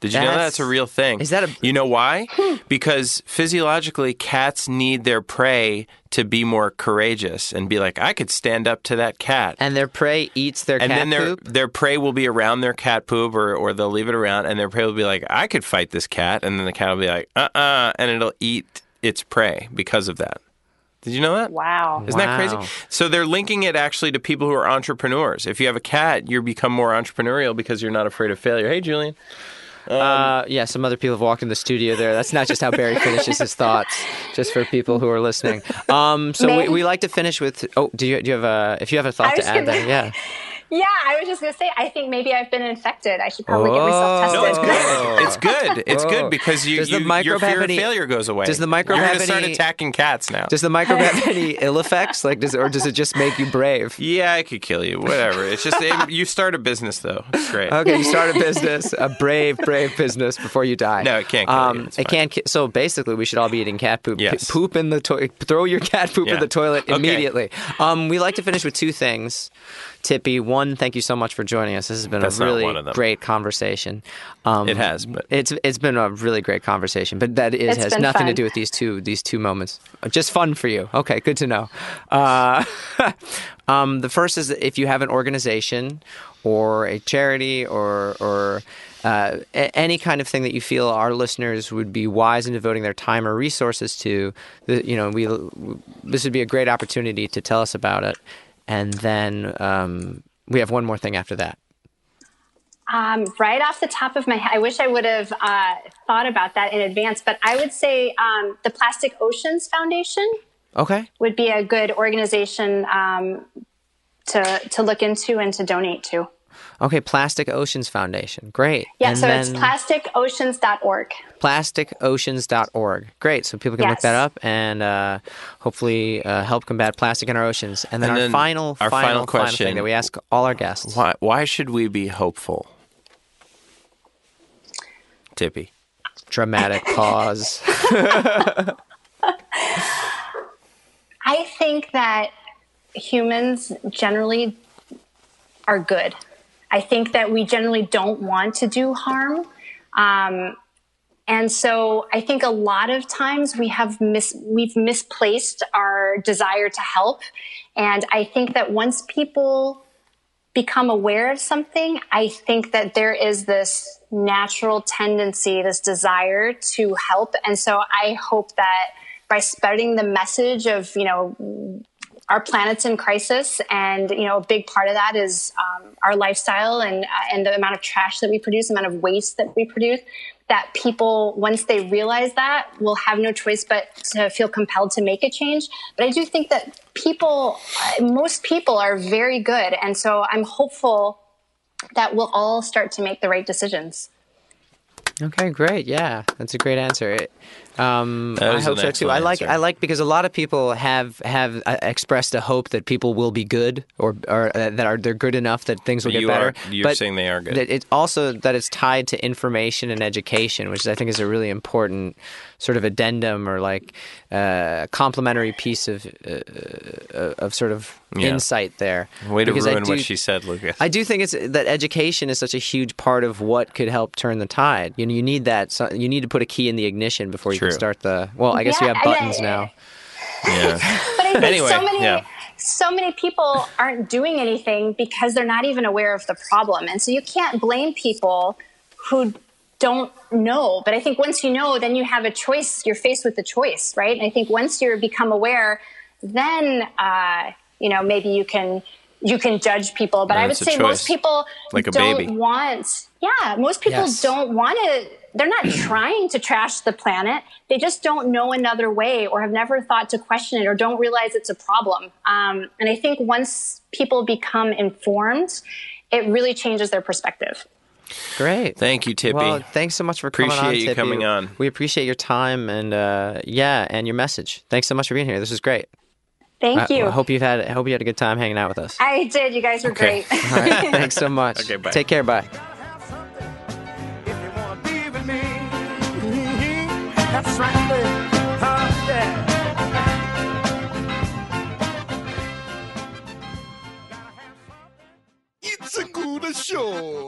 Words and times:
Did 0.01 0.13
you 0.13 0.21
know 0.21 0.27
That's- 0.27 0.47
that's 0.47 0.61
a 0.61 0.67
real 0.67 0.87
thing? 0.87 1.21
Is 1.21 1.31
that 1.31 1.45
a- 1.45 1.57
You 1.63 1.73
know 1.73 1.87
why? 1.87 2.27
because 2.69 3.23
physiologically, 3.27 4.13
cats 4.15 4.69
need 4.69 5.05
their 5.05 5.23
prey 5.23 5.87
to 6.11 6.25
be 6.25 6.45
more 6.45 6.71
courageous 6.71 7.53
and 7.53 7.69
be 7.69 7.79
like, 7.79 7.99
I 7.99 8.13
could 8.13 8.31
stand 8.31 8.69
up 8.69 8.83
to 8.85 8.97
that 8.97 9.19
cat. 9.19 9.57
And 9.59 9.77
their 9.77 9.89
prey 9.89 10.31
eats 10.35 10.65
their 10.65 10.81
and 10.81 10.91
cat 10.91 10.99
then 10.99 11.11
their 11.11 11.27
poop. 11.37 11.45
their 11.45 11.69
prey 11.69 11.97
will 11.99 12.13
be 12.13 12.29
around 12.29 12.61
their 12.61 12.73
cat 12.75 13.07
poop 13.07 13.35
or, 13.35 13.55
or 13.55 13.73
they'll 13.73 13.91
leave 13.91 14.09
it 14.09 14.15
around 14.15 14.47
and 14.47 14.59
their 14.59 14.69
prey 14.69 14.85
will 14.85 14.93
be 14.93 15.05
like 15.05 15.25
i 15.31 15.47
could 15.47 15.65
fight 15.65 15.91
this 15.91 16.07
cat. 16.07 16.43
And 16.45 16.59
then 16.59 16.67
the 16.67 16.73
cat 16.73 16.91
will 16.91 17.01
be 17.03 17.09
like 17.09 17.29
uh-uh 17.35 17.93
and 17.99 18.11
it'll 18.11 18.33
eat 18.41 18.83
its 19.03 19.23
prey 19.23 19.69
because 19.75 20.09
of 20.09 20.17
that. 20.19 20.41
Did 21.03 21.13
you 21.15 21.21
know 21.21 21.35
that? 21.37 21.53
Wow. 21.53 22.05
isn't 22.07 22.19
that 22.19 22.37
crazy? 22.37 22.69
So 22.89 23.09
they're 23.09 23.27
linking 23.27 23.63
it 23.63 23.77
actually 23.77 24.11
to 24.13 24.19
people 24.19 24.49
who 24.49 24.55
are 24.55 24.69
entrepreneurs. 24.69 25.47
If 25.47 25.61
you 25.61 25.67
have 25.69 25.77
a 25.77 25.81
cat 25.81 26.29
you 26.31 26.43
become 26.43 26.73
more 26.73 26.93
entrepreneurial 26.93 27.55
because 27.57 27.81
you're 27.83 27.91
not 27.93 28.07
afraid 28.07 28.31
of 28.31 28.39
failure. 28.39 28.69
Hey 28.69 28.81
julian 28.81 29.15
Uh, 29.89 30.45
yeah, 30.49 30.65
some 30.65 30.85
other 30.85 30.97
people 30.97 31.15
have 31.15 31.21
walked 31.21 31.43
in 31.43 31.49
the 31.49 31.55
studio 31.55 31.97
there. 31.97 32.13
That's 32.15 32.33
not 32.33 32.47
just 32.47 32.61
how 32.61 32.71
Barry 32.71 32.95
finishes 33.01 33.39
his 33.39 33.55
thoughts, 33.55 33.95
just 34.35 34.53
for 34.53 34.65
people 34.65 34.99
who 34.99 35.09
are 35.09 35.21
listening. 35.21 35.63
Um, 35.89 36.35
so 36.35 36.47
we, 36.49 36.57
May- 36.57 36.69
we 36.69 36.85
like 36.85 37.01
to 37.03 37.09
finish 37.09 37.41
with. 37.41 37.65
Oh, 37.77 37.91
do 37.95 38.07
you 38.07 38.23
do 38.23 38.31
you 38.31 38.35
have 38.37 38.45
a? 38.45 38.79
If 38.81 38.93
you 38.93 38.99
have 38.99 39.07
a 39.07 39.13
thought 39.13 39.37
to 39.37 39.45
add, 39.47 39.55
gonna- 39.55 39.67
there, 39.67 39.87
yeah. 39.89 40.13
Yeah, 40.71 40.85
I 41.05 41.17
was 41.21 41.29
just 41.29 41.41
going 41.41 41.53
to 41.53 41.59
say, 41.59 41.71
I 41.77 41.89
think 41.89 42.11
maybe 42.11 42.33
I've 42.35 42.51
been 42.51 42.63
infected. 42.63 43.21
I 43.21 43.29
should 43.29 43.47
probably 43.47 43.71
get 43.71 43.83
myself 43.85 44.23
tested. 44.33 44.41
no 44.41 44.47
it's 44.47 44.59
good 44.59 44.77
it's 45.27 45.37
good 45.77 45.85
it's 45.87 46.05
Whoa. 46.05 46.11
good 46.11 46.31
because 46.31 46.67
you, 46.67 46.79
Does 46.79 46.89
the 46.89 46.95
you 46.95 46.99
your 47.01 47.07
microbe 47.09 47.41
have 47.41 47.51
fear 47.53 47.63
any- 47.63 47.77
of 47.77 47.81
failure 47.83 48.07
goes 48.07 48.29
away 48.29 48.47
does 48.47 48.59
the 48.59 48.67
microbe 48.67 48.97
you're 48.99 49.07
have 49.07 49.17
gonna 49.19 49.27
start 49.27 49.45
attacking 49.45 49.93
cats 49.93 50.31
now 50.31 50.47
Does 50.47 50.61
the 50.63 50.71
microbe 50.71 50.99
have 50.99 51.27
any 51.29 51.51
ill 51.61 51.79
effects? 51.79 52.25
Like, 52.25 52.41
does 52.41 52.55
or 52.55 52.69
does 52.69 52.85
it 52.87 52.93
just 52.93 53.17
make 53.17 53.39
you 53.39 53.47
brave? 53.47 53.97
yeah, 53.99 54.33
I 54.35 54.43
could 54.43 54.61
kill 54.63 54.85
you. 54.85 54.99
Whatever. 55.01 55.45
It's 55.47 55.63
just 55.63 55.77
it, 55.81 56.11
you 56.11 56.25
start 56.25 56.55
a 56.55 56.59
business 56.59 56.99
though. 56.99 57.25
It's 57.33 57.51
great. 57.51 57.73
Okay, 57.73 57.99
you 57.99 58.05
start 58.05 58.35
a 58.35 58.39
business, 58.39 58.93
a 58.99 59.09
brave, 59.09 59.57
brave 59.59 59.97
business 59.97 60.37
before 60.37 60.65
you 60.65 60.75
die. 60.77 61.03
No, 61.05 61.19
it 61.19 61.29
can't 61.29 61.49
kill 61.49 61.57
you. 61.57 61.63
Um, 61.63 61.87
It's 61.87 61.99
it 61.99 62.09
fine. 62.09 62.19
can't. 62.19 62.31
ki- 62.33 62.43
So 62.47 62.67
basically, 62.69 63.15
we 63.15 63.25
should 63.25 63.39
all 63.39 63.49
be 63.49 63.59
eating 63.59 63.79
cat 63.79 64.03
poop. 64.03 64.19
P- 64.19 64.25
Yes. 64.25 64.51
poop 64.51 64.75
in 64.77 64.91
the 64.91 65.01
toilet. 65.01 65.33
Throw 65.39 65.65
your 65.65 65.81
cat 65.81 66.13
poop 66.13 66.29
in 66.29 66.41
the 66.41 66.49
toilet 66.49 66.85
Okay. 66.85 66.95
immediately. 66.95 67.51
Um, 67.79 68.09
we 68.09 68.19
like 68.19 68.35
to 68.37 68.43
finish 68.43 68.65
with 68.65 68.75
two 68.75 68.91
things. 68.93 69.51
Tippi, 70.03 70.41
one, 70.41 70.77
thank 70.77 70.95
you 70.95 71.03
so 71.03 71.17
much 71.17 71.35
for 71.35 71.43
joining 71.45 71.75
us. 71.75 71.89
This 71.89 71.99
has 71.99 72.07
been 72.09 72.21
That's 72.21 72.39
a 72.39 72.45
really 72.45 72.63
one 72.65 72.77
of 72.77 72.85
them. 72.85 72.95
great 72.95 73.21
conversation. 73.21 74.03
Um, 74.45 74.69
It 74.69 74.77
has, 74.77 75.05
but- 75.07 75.27
it's 75.31 75.53
it's 75.65 75.79
been 75.79 75.97
a 75.97 76.11
really 76.11 76.41
great 76.41 76.63
conversation. 76.63 77.19
But 77.19 77.35
that 77.37 77.55
is 77.55 77.77
It's 77.77 77.85
has 77.85 77.93
been 77.95 78.03
nothing 78.03 78.27
to 78.27 78.35
do 78.35 78.45
with 78.45 78.55
these 78.55 78.71
two 78.71 79.01
these 79.01 79.23
two 79.23 79.39
moments. 79.39 79.81
Just 80.11 80.31
fun 80.31 80.55
for 80.55 80.69
you. 80.69 80.89
Okay, 80.95 81.21
good 81.21 81.37
to 81.39 81.47
know. 81.47 81.69
Uh, 82.11 82.65
um, 83.69 84.01
the 84.01 84.09
first 84.09 84.39
is 84.39 84.51
if 84.51 84.79
you 84.79 84.87
have 84.87 85.03
an 85.03 85.09
organization 85.09 86.01
or 86.45 86.87
a 86.87 86.99
charity 87.01 87.67
or 87.67 88.17
or 88.21 88.63
uh, 89.05 89.39
a- 89.55 89.77
any 89.77 89.99
kind 89.99 90.21
of 90.21 90.29
thing 90.29 90.43
that 90.43 90.55
you 90.55 90.61
feel 90.61 90.89
our 90.89 91.13
listeners 91.15 91.71
would 91.73 91.93
be 91.93 92.07
wise 92.07 92.47
in 92.47 92.53
devoting 92.53 92.83
their 92.83 92.95
time 92.95 93.27
or 93.27 93.35
resources 93.37 93.97
to, 93.99 94.33
the, 94.67 94.85
you 94.87 94.97
know, 94.97 95.11
we 95.11 95.27
this 96.05 96.25
would 96.25 96.33
be 96.33 96.41
a 96.43 96.47
great 96.47 96.69
opportunity 96.69 97.29
to 97.29 97.41
tell 97.41 97.61
us 97.61 97.75
about 97.75 98.03
it. 98.05 98.17
And 98.69 98.93
then 98.95 99.55
um, 99.61 100.23
we 100.49 100.61
have 100.61 100.71
one 100.71 100.85
more 100.85 100.99
thing 100.99 101.17
after 101.17 101.37
that. 101.37 101.59
Um, 102.93 103.25
right 103.41 103.61
off 103.61 103.81
the 103.81 103.89
top 103.89 104.15
of 104.15 104.27
my 104.29 104.37
head, 104.37 104.53
I 104.55 104.59
wish 104.59 104.79
I 104.79 104.87
would 104.87 105.05
have 105.05 105.33
uh, 105.41 105.75
thought 106.07 106.27
about 106.27 106.55
that 106.55 106.73
in 106.73 106.81
advance, 106.81 107.21
but 107.21 107.37
I 107.43 107.57
would 107.57 107.73
say 107.73 108.15
um, 108.19 108.57
the 108.63 108.71
Plastic 108.71 109.17
Oceans 109.21 109.67
Foundation 109.67 110.29
Okay. 110.77 111.11
would 111.19 111.35
be 111.35 111.49
a 111.49 111.65
good 111.65 111.91
organization 111.93 112.85
um, 112.93 113.47
to 114.27 114.61
to 114.71 114.83
look 114.83 115.03
into 115.03 115.39
and 115.39 115.53
to 115.55 115.65
donate 115.65 116.05
to. 116.05 116.29
Okay, 116.81 117.01
Plastic 117.01 117.49
Oceans 117.49 117.89
Foundation. 117.89 118.51
Great. 118.51 118.87
Yeah, 118.99 119.11
And 119.11 119.19
so 119.19 119.29
it's 119.29 119.49
plasticoceans.org. 119.51 121.13
plasticoceans.org. 121.41 123.09
Great. 123.21 123.47
So 123.47 123.59
people 123.59 123.77
can 123.77 123.89
look 123.89 124.01
that 124.01 124.15
up 124.15 124.39
and 124.43 124.83
uh, 124.83 125.19
hopefully 125.61 126.25
uh, 126.25 126.43
help 126.45 126.67
combat 126.67 126.97
plastic 126.97 127.29
in 127.29 127.37
our 127.37 127.45
oceans. 127.45 127.85
And 127.91 128.03
then 128.03 128.11
And 128.11 128.19
our 128.19 128.23
then 128.25 128.33
final, 128.33 128.77
our 128.81 128.91
final, 128.91 129.09
final 129.11 129.27
question. 129.27 129.67
thing 129.67 129.77
that 129.77 129.85
we 129.85 129.93
ask 129.93 130.17
all 130.33 130.45
our 130.45 130.55
guests. 130.55 130.97
Why 130.97 131.15
why 131.21 131.45
should 131.45 131.71
we 131.71 131.89
be 131.89 132.09
hopeful? 132.09 132.67
Tippi. 135.37 135.71
Dramatic 136.29 136.85
pause. 136.95 137.63
I 141.29 141.45
think 141.59 141.91
that 141.93 142.31
humans 142.95 143.73
generally 143.91 144.57
are 145.69 145.79
good. 145.79 146.15
I 146.71 146.81
think 146.81 147.13
that 147.13 147.31
we 147.31 147.45
generally 147.45 147.83
don't 147.83 148.21
want 148.23 148.55
to 148.57 148.67
do 148.67 148.95
harm. 148.95 149.47
Um, 149.95 150.57
and 151.29 151.51
so 151.51 152.07
I 152.13 152.21
think 152.21 152.43
a 152.43 152.51
lot 152.51 152.89
of 152.91 153.09
times 153.09 153.57
we 153.57 153.69
have 153.69 154.01
mis- 154.01 154.37
we've 154.45 154.77
misplaced 154.77 155.63
our 155.75 156.19
desire 156.19 156.69
to 156.69 156.81
help. 156.81 157.23
And 157.75 158.05
I 158.13 158.25
think 158.25 158.55
that 158.55 158.73
once 158.73 159.03
people 159.03 159.85
become 160.55 160.89
aware 160.89 161.31
of 161.33 161.39
something, 161.39 162.01
I 162.13 162.29
think 162.29 162.73
that 162.73 162.95
there 162.95 163.13
is 163.13 163.45
this 163.45 164.01
natural 164.11 164.81
tendency, 164.81 165.63
this 165.63 165.81
desire 165.81 166.53
to 166.53 166.95
help. 166.95 167.35
And 167.45 167.59
so 167.59 167.81
I 167.91 168.15
hope 168.15 168.55
that 168.57 168.91
by 169.29 169.41
spreading 169.41 169.97
the 169.97 170.05
message 170.05 170.67
of, 170.67 170.95
you 170.95 171.05
know, 171.05 171.83
our 172.29 172.41
planet's 172.41 172.85
in 172.85 172.97
crisis, 172.97 173.61
and 173.71 174.11
you 174.11 174.25
know, 174.25 174.39
a 174.39 174.45
big 174.45 174.67
part 174.67 174.89
of 174.89 174.95
that 174.95 175.15
is 175.15 175.53
um, 175.59 175.93
our 176.03 176.17
lifestyle 176.17 176.81
and 176.81 177.05
uh, 177.05 177.09
and 177.33 177.47
the 177.47 177.55
amount 177.55 177.75
of 177.75 177.81
trash 177.81 178.19
that 178.19 178.31
we 178.31 178.39
produce, 178.39 178.69
the 178.69 178.75
amount 178.75 178.87
of 178.87 179.01
waste 179.01 179.37
that 179.37 179.55
we 179.55 179.65
produce. 179.65 180.01
That 180.49 180.71
people, 180.75 181.35
once 181.37 181.65
they 181.65 181.89
realize 181.89 182.35
that, 182.35 182.69
will 182.81 182.95
have 182.95 183.19
no 183.19 183.33
choice 183.33 183.65
but 183.65 183.95
to 184.13 184.31
feel 184.31 184.49
compelled 184.49 184.93
to 184.93 185.03
make 185.03 185.25
a 185.25 185.31
change. 185.31 185.69
But 185.97 186.07
I 186.07 186.11
do 186.11 186.25
think 186.25 186.51
that 186.51 186.81
people, 186.95 187.59
uh, 188.01 188.05
most 188.05 188.45
people, 188.45 188.79
are 188.79 188.97
very 188.97 189.41
good, 189.41 189.75
and 189.83 189.97
so 189.97 190.25
I'm 190.31 190.45
hopeful 190.45 191.19
that 191.95 192.15
we'll 192.15 192.31
all 192.33 192.63
start 192.63 192.93
to 192.93 193.03
make 193.03 193.21
the 193.21 193.29
right 193.29 193.45
decisions. 193.45 194.11
Okay, 195.21 195.51
great. 195.51 195.87
Yeah, 195.87 196.23
that's 196.39 196.55
a 196.55 196.59
great 196.59 196.79
answer. 196.79 197.13
It- 197.13 197.33
um, 197.79 198.39
I 198.41 198.61
hope 198.61 198.79
so 198.79 198.91
too. 198.91 199.11
I 199.11 199.19
like 199.19 199.43
answer. 199.43 199.53
I 199.53 199.57
like 199.57 199.81
because 199.81 200.01
a 200.01 200.05
lot 200.05 200.25
of 200.25 200.33
people 200.33 200.73
have 200.73 201.19
have 201.25 201.63
uh, 201.67 201.77
expressed 201.83 202.35
a 202.35 202.41
hope 202.41 202.71
that 202.71 202.87
people 202.87 203.15
will 203.15 203.31
be 203.31 203.45
good 203.45 203.85
or 203.99 204.17
or 204.29 204.57
uh, 204.57 204.71
that 204.71 204.87
are 204.87 204.97
they're 204.97 205.15
good 205.15 205.35
enough 205.35 205.65
that 205.67 205.81
things 205.85 206.05
will 206.05 206.13
get 206.13 206.21
You 206.23 206.27
better. 206.29 206.49
are- 206.67 206.73
you're 206.73 206.85
but 206.85 206.97
saying 206.97 207.17
they 207.17 207.29
are 207.29 207.41
good. 207.41 207.57
It's 207.59 207.87
also 207.93 208.33
that 208.33 208.55
it's 208.55 208.69
tied 208.69 209.09
to 209.09 209.25
information 209.25 209.91
and 209.91 210.03
education, 210.03 210.71
which 210.71 210.87
I 210.87 210.95
think 210.95 211.11
is 211.11 211.21
a 211.21 211.27
really 211.27 211.51
important 211.51 212.17
sort 212.59 212.77
of 212.77 212.85
addendum 212.85 213.49
or 213.49 213.61
like 213.61 213.93
uh, 214.33 214.87
complementary 214.91 215.53
piece 215.53 215.89
of 215.89 216.07
uh, 216.27 216.41
uh, 217.15 217.35
of 217.39 217.55
sort 217.55 217.73
of 217.73 217.99
Yeah. 218.17 218.29
insight 218.29 218.79
there. 218.79 219.09
Way 219.29 219.45
to 219.45 219.53
Because 219.53 219.67
I 219.67 219.73
ruin 219.73 219.85
what 219.85 220.01
she 220.01 220.17
said, 220.17 220.45
Lucas. 220.45 220.77
I 220.81 220.89
do 220.89 221.05
think 221.05 221.23
it's 221.23 221.33
that 221.33 221.67
education 221.67 222.31
is 222.31 222.39
such 222.39 222.55
a 222.55 222.59
huge 222.59 222.97
part 222.97 223.25
of 223.25 223.41
what 223.41 223.75
could 223.75 223.89
help 223.89 224.17
turn 224.17 224.39
the 224.39 224.47
tide. 224.47 224.95
You 224.97 225.07
know, 225.07 225.13
you 225.15 225.23
need 225.23 225.45
that. 225.45 225.71
So 225.73 225.91
you 225.93 226.09
need 226.09 226.23
to 226.23 226.29
put 226.29 226.41
a 226.43 226.47
key 226.47 226.69
in 226.69 226.77
the 226.77 226.87
ignition 226.87 227.31
before 227.31 227.53
you 227.53 227.59
True. 227.59 227.69
can 227.69 227.79
start 227.79 228.01
the. 228.01 228.31
Well, 228.37 228.53
I 228.55 228.65
guess 228.65 228.81
you 228.81 228.87
have 228.87 228.97
and 228.97 229.05
buttons 229.05 229.39
I- 229.39 229.43
now. 229.43 229.71
yeah. 230.47 230.79
But 231.17 231.27
I 231.27 231.33
think 231.33 231.45
Anyway, 231.45 231.69
so 231.69 231.83
many 231.83 232.01
yeah. 232.03 232.25
so 232.57 232.91
many 232.91 233.13
people 233.13 233.67
aren't 233.79 234.09
doing 234.09 234.41
anything 234.41 234.95
because 234.95 235.35
they're 235.35 235.45
not 235.57 235.65
even 235.67 235.85
aware 235.85 236.15
of 236.15 236.27
the 236.27 236.37
problem. 236.49 236.89
And 236.89 237.03
so 237.03 237.11
you 237.11 237.21
can't 237.23 237.61
blame 237.61 237.93
people 237.95 238.57
who 239.11 239.35
don't 239.79 240.13
know. 240.33 240.83
But 240.85 240.95
I 240.95 241.01
think 241.01 241.19
once 241.19 241.45
you 241.45 241.51
know, 241.53 241.79
then 241.79 241.97
you 241.97 242.05
have 242.05 242.25
a 242.25 242.31
choice. 242.31 242.85
You're 242.87 242.95
faced 242.95 243.25
with 243.25 243.37
a 243.39 243.43
choice, 243.43 243.95
right? 243.97 244.17
And 244.17 244.27
I 244.27 244.31
think 244.31 244.49
once 244.51 244.81
you 244.81 244.97
become 244.97 245.33
aware, 245.33 245.81
then 246.23 246.83
uh, 246.99 247.51
you 247.79 247.89
know 247.89 248.03
maybe 248.03 248.31
you 248.31 248.45
can 248.45 248.83
you 249.21 249.39
can 249.39 249.59
judge 249.59 249.95
people. 249.95 250.27
But 250.27 250.37
I 250.37 250.47
would 250.47 250.57
say 250.57 250.73
choice. 250.73 250.81
most 250.81 251.07
people 251.07 251.47
Like 251.73 251.87
a 251.87 251.91
don't 251.91 252.19
baby. 252.19 252.33
want. 252.33 253.07
Yeah, 253.21 253.57
most 253.59 253.81
people 253.81 254.01
Yes. 254.03 254.23
don't 254.23 254.55
want 254.55 254.79
to. 254.79 255.11
They're 255.35 255.49
not 255.49 255.65
trying 255.89 256.29
to 256.31 256.39
trash 256.39 256.81
the 256.81 256.93
planet. 256.93 257.43
They 257.69 257.79
just 257.79 258.03
don't 258.03 258.29
know 258.31 258.53
another 258.53 258.91
way, 258.91 259.27
or 259.27 259.43
have 259.43 259.51
never 259.51 259.83
thought 259.83 260.09
to 260.11 260.19
question 260.19 260.63
it, 260.63 260.67
or 260.67 260.75
don't 260.75 260.99
realize 260.99 261.35
it's 261.35 261.51
a 261.51 261.55
problem. 261.55 262.13
Um, 262.27 262.71
and 262.81 262.89
I 262.89 262.97
think 262.97 263.21
once 263.21 263.81
people 263.93 264.25
become 264.25 264.73
informed, 264.73 265.61
it 266.11 266.27
really 266.29 266.55
changes 266.55 266.91
their 266.91 267.03
perspective. 267.03 267.67
Great. 268.37 268.79
Thank 268.79 269.07
you, 269.07 269.15
Tippi. 269.15 269.35
Well, 269.35 269.61
thanks 269.73 269.95
so 269.95 270.05
much 270.05 270.21
for 270.21 270.31
coming 270.31 270.51
on. 270.53 270.59
Appreciate 270.59 270.83
you 270.85 270.91
Tippi. 270.91 270.95
coming 270.97 271.25
on. 271.25 271.51
We 271.59 271.67
appreciate 271.67 272.05
your 272.05 272.15
time 272.15 272.69
and 272.69 272.95
uh, 272.95 273.41
yeah, 273.45 273.87
and 273.91 274.07
your 274.07 274.15
message. 274.15 274.65
Thanks 274.71 274.87
so 274.87 274.95
much 274.95 275.09
for 275.09 275.15
being 275.15 275.27
here. 275.27 275.41
This 275.41 275.51
is 275.51 275.61
great. 275.61 275.87
Thank 276.61 276.91
I, 276.91 276.95
you. 276.95 277.07
I 277.07 277.11
hope 277.11 277.29
you've 277.29 277.43
had. 277.43 277.61
I 277.61 277.73
hope 277.73 277.87
you 277.87 277.93
had 277.93 278.01
a 278.01 278.05
good 278.05 278.17
time 278.17 278.39
hanging 278.39 278.57
out 278.59 278.69
with 278.69 278.79
us. 278.79 278.97
I 279.01 279.25
did. 279.25 279.55
You 279.55 279.61
guys 279.63 279.85
were 279.85 279.91
Okay. 279.91 280.25
great. 280.29 280.53
All 280.53 280.59
right. 280.59 280.73
Thanks 280.93 281.15
so 281.17 281.29
much. 281.29 281.61
Okay, 281.61 281.77
bye. 281.77 281.91
Take 281.91 282.07
care. 282.07 282.23
Bye. 282.23 282.49
If 282.49 284.43
you 284.43 284.51
wanna 284.57 284.81
be 284.83 285.11
with 285.11 285.27
me, 285.27 285.41
that's 287.17 287.59
right, 287.59 287.89
baby. 287.91 288.09
Huh, 288.59 289.07
yeah. 289.09 289.43
It's 295.63 295.99
a 295.99 296.05
good 296.05 296.55
show. 296.57 297.25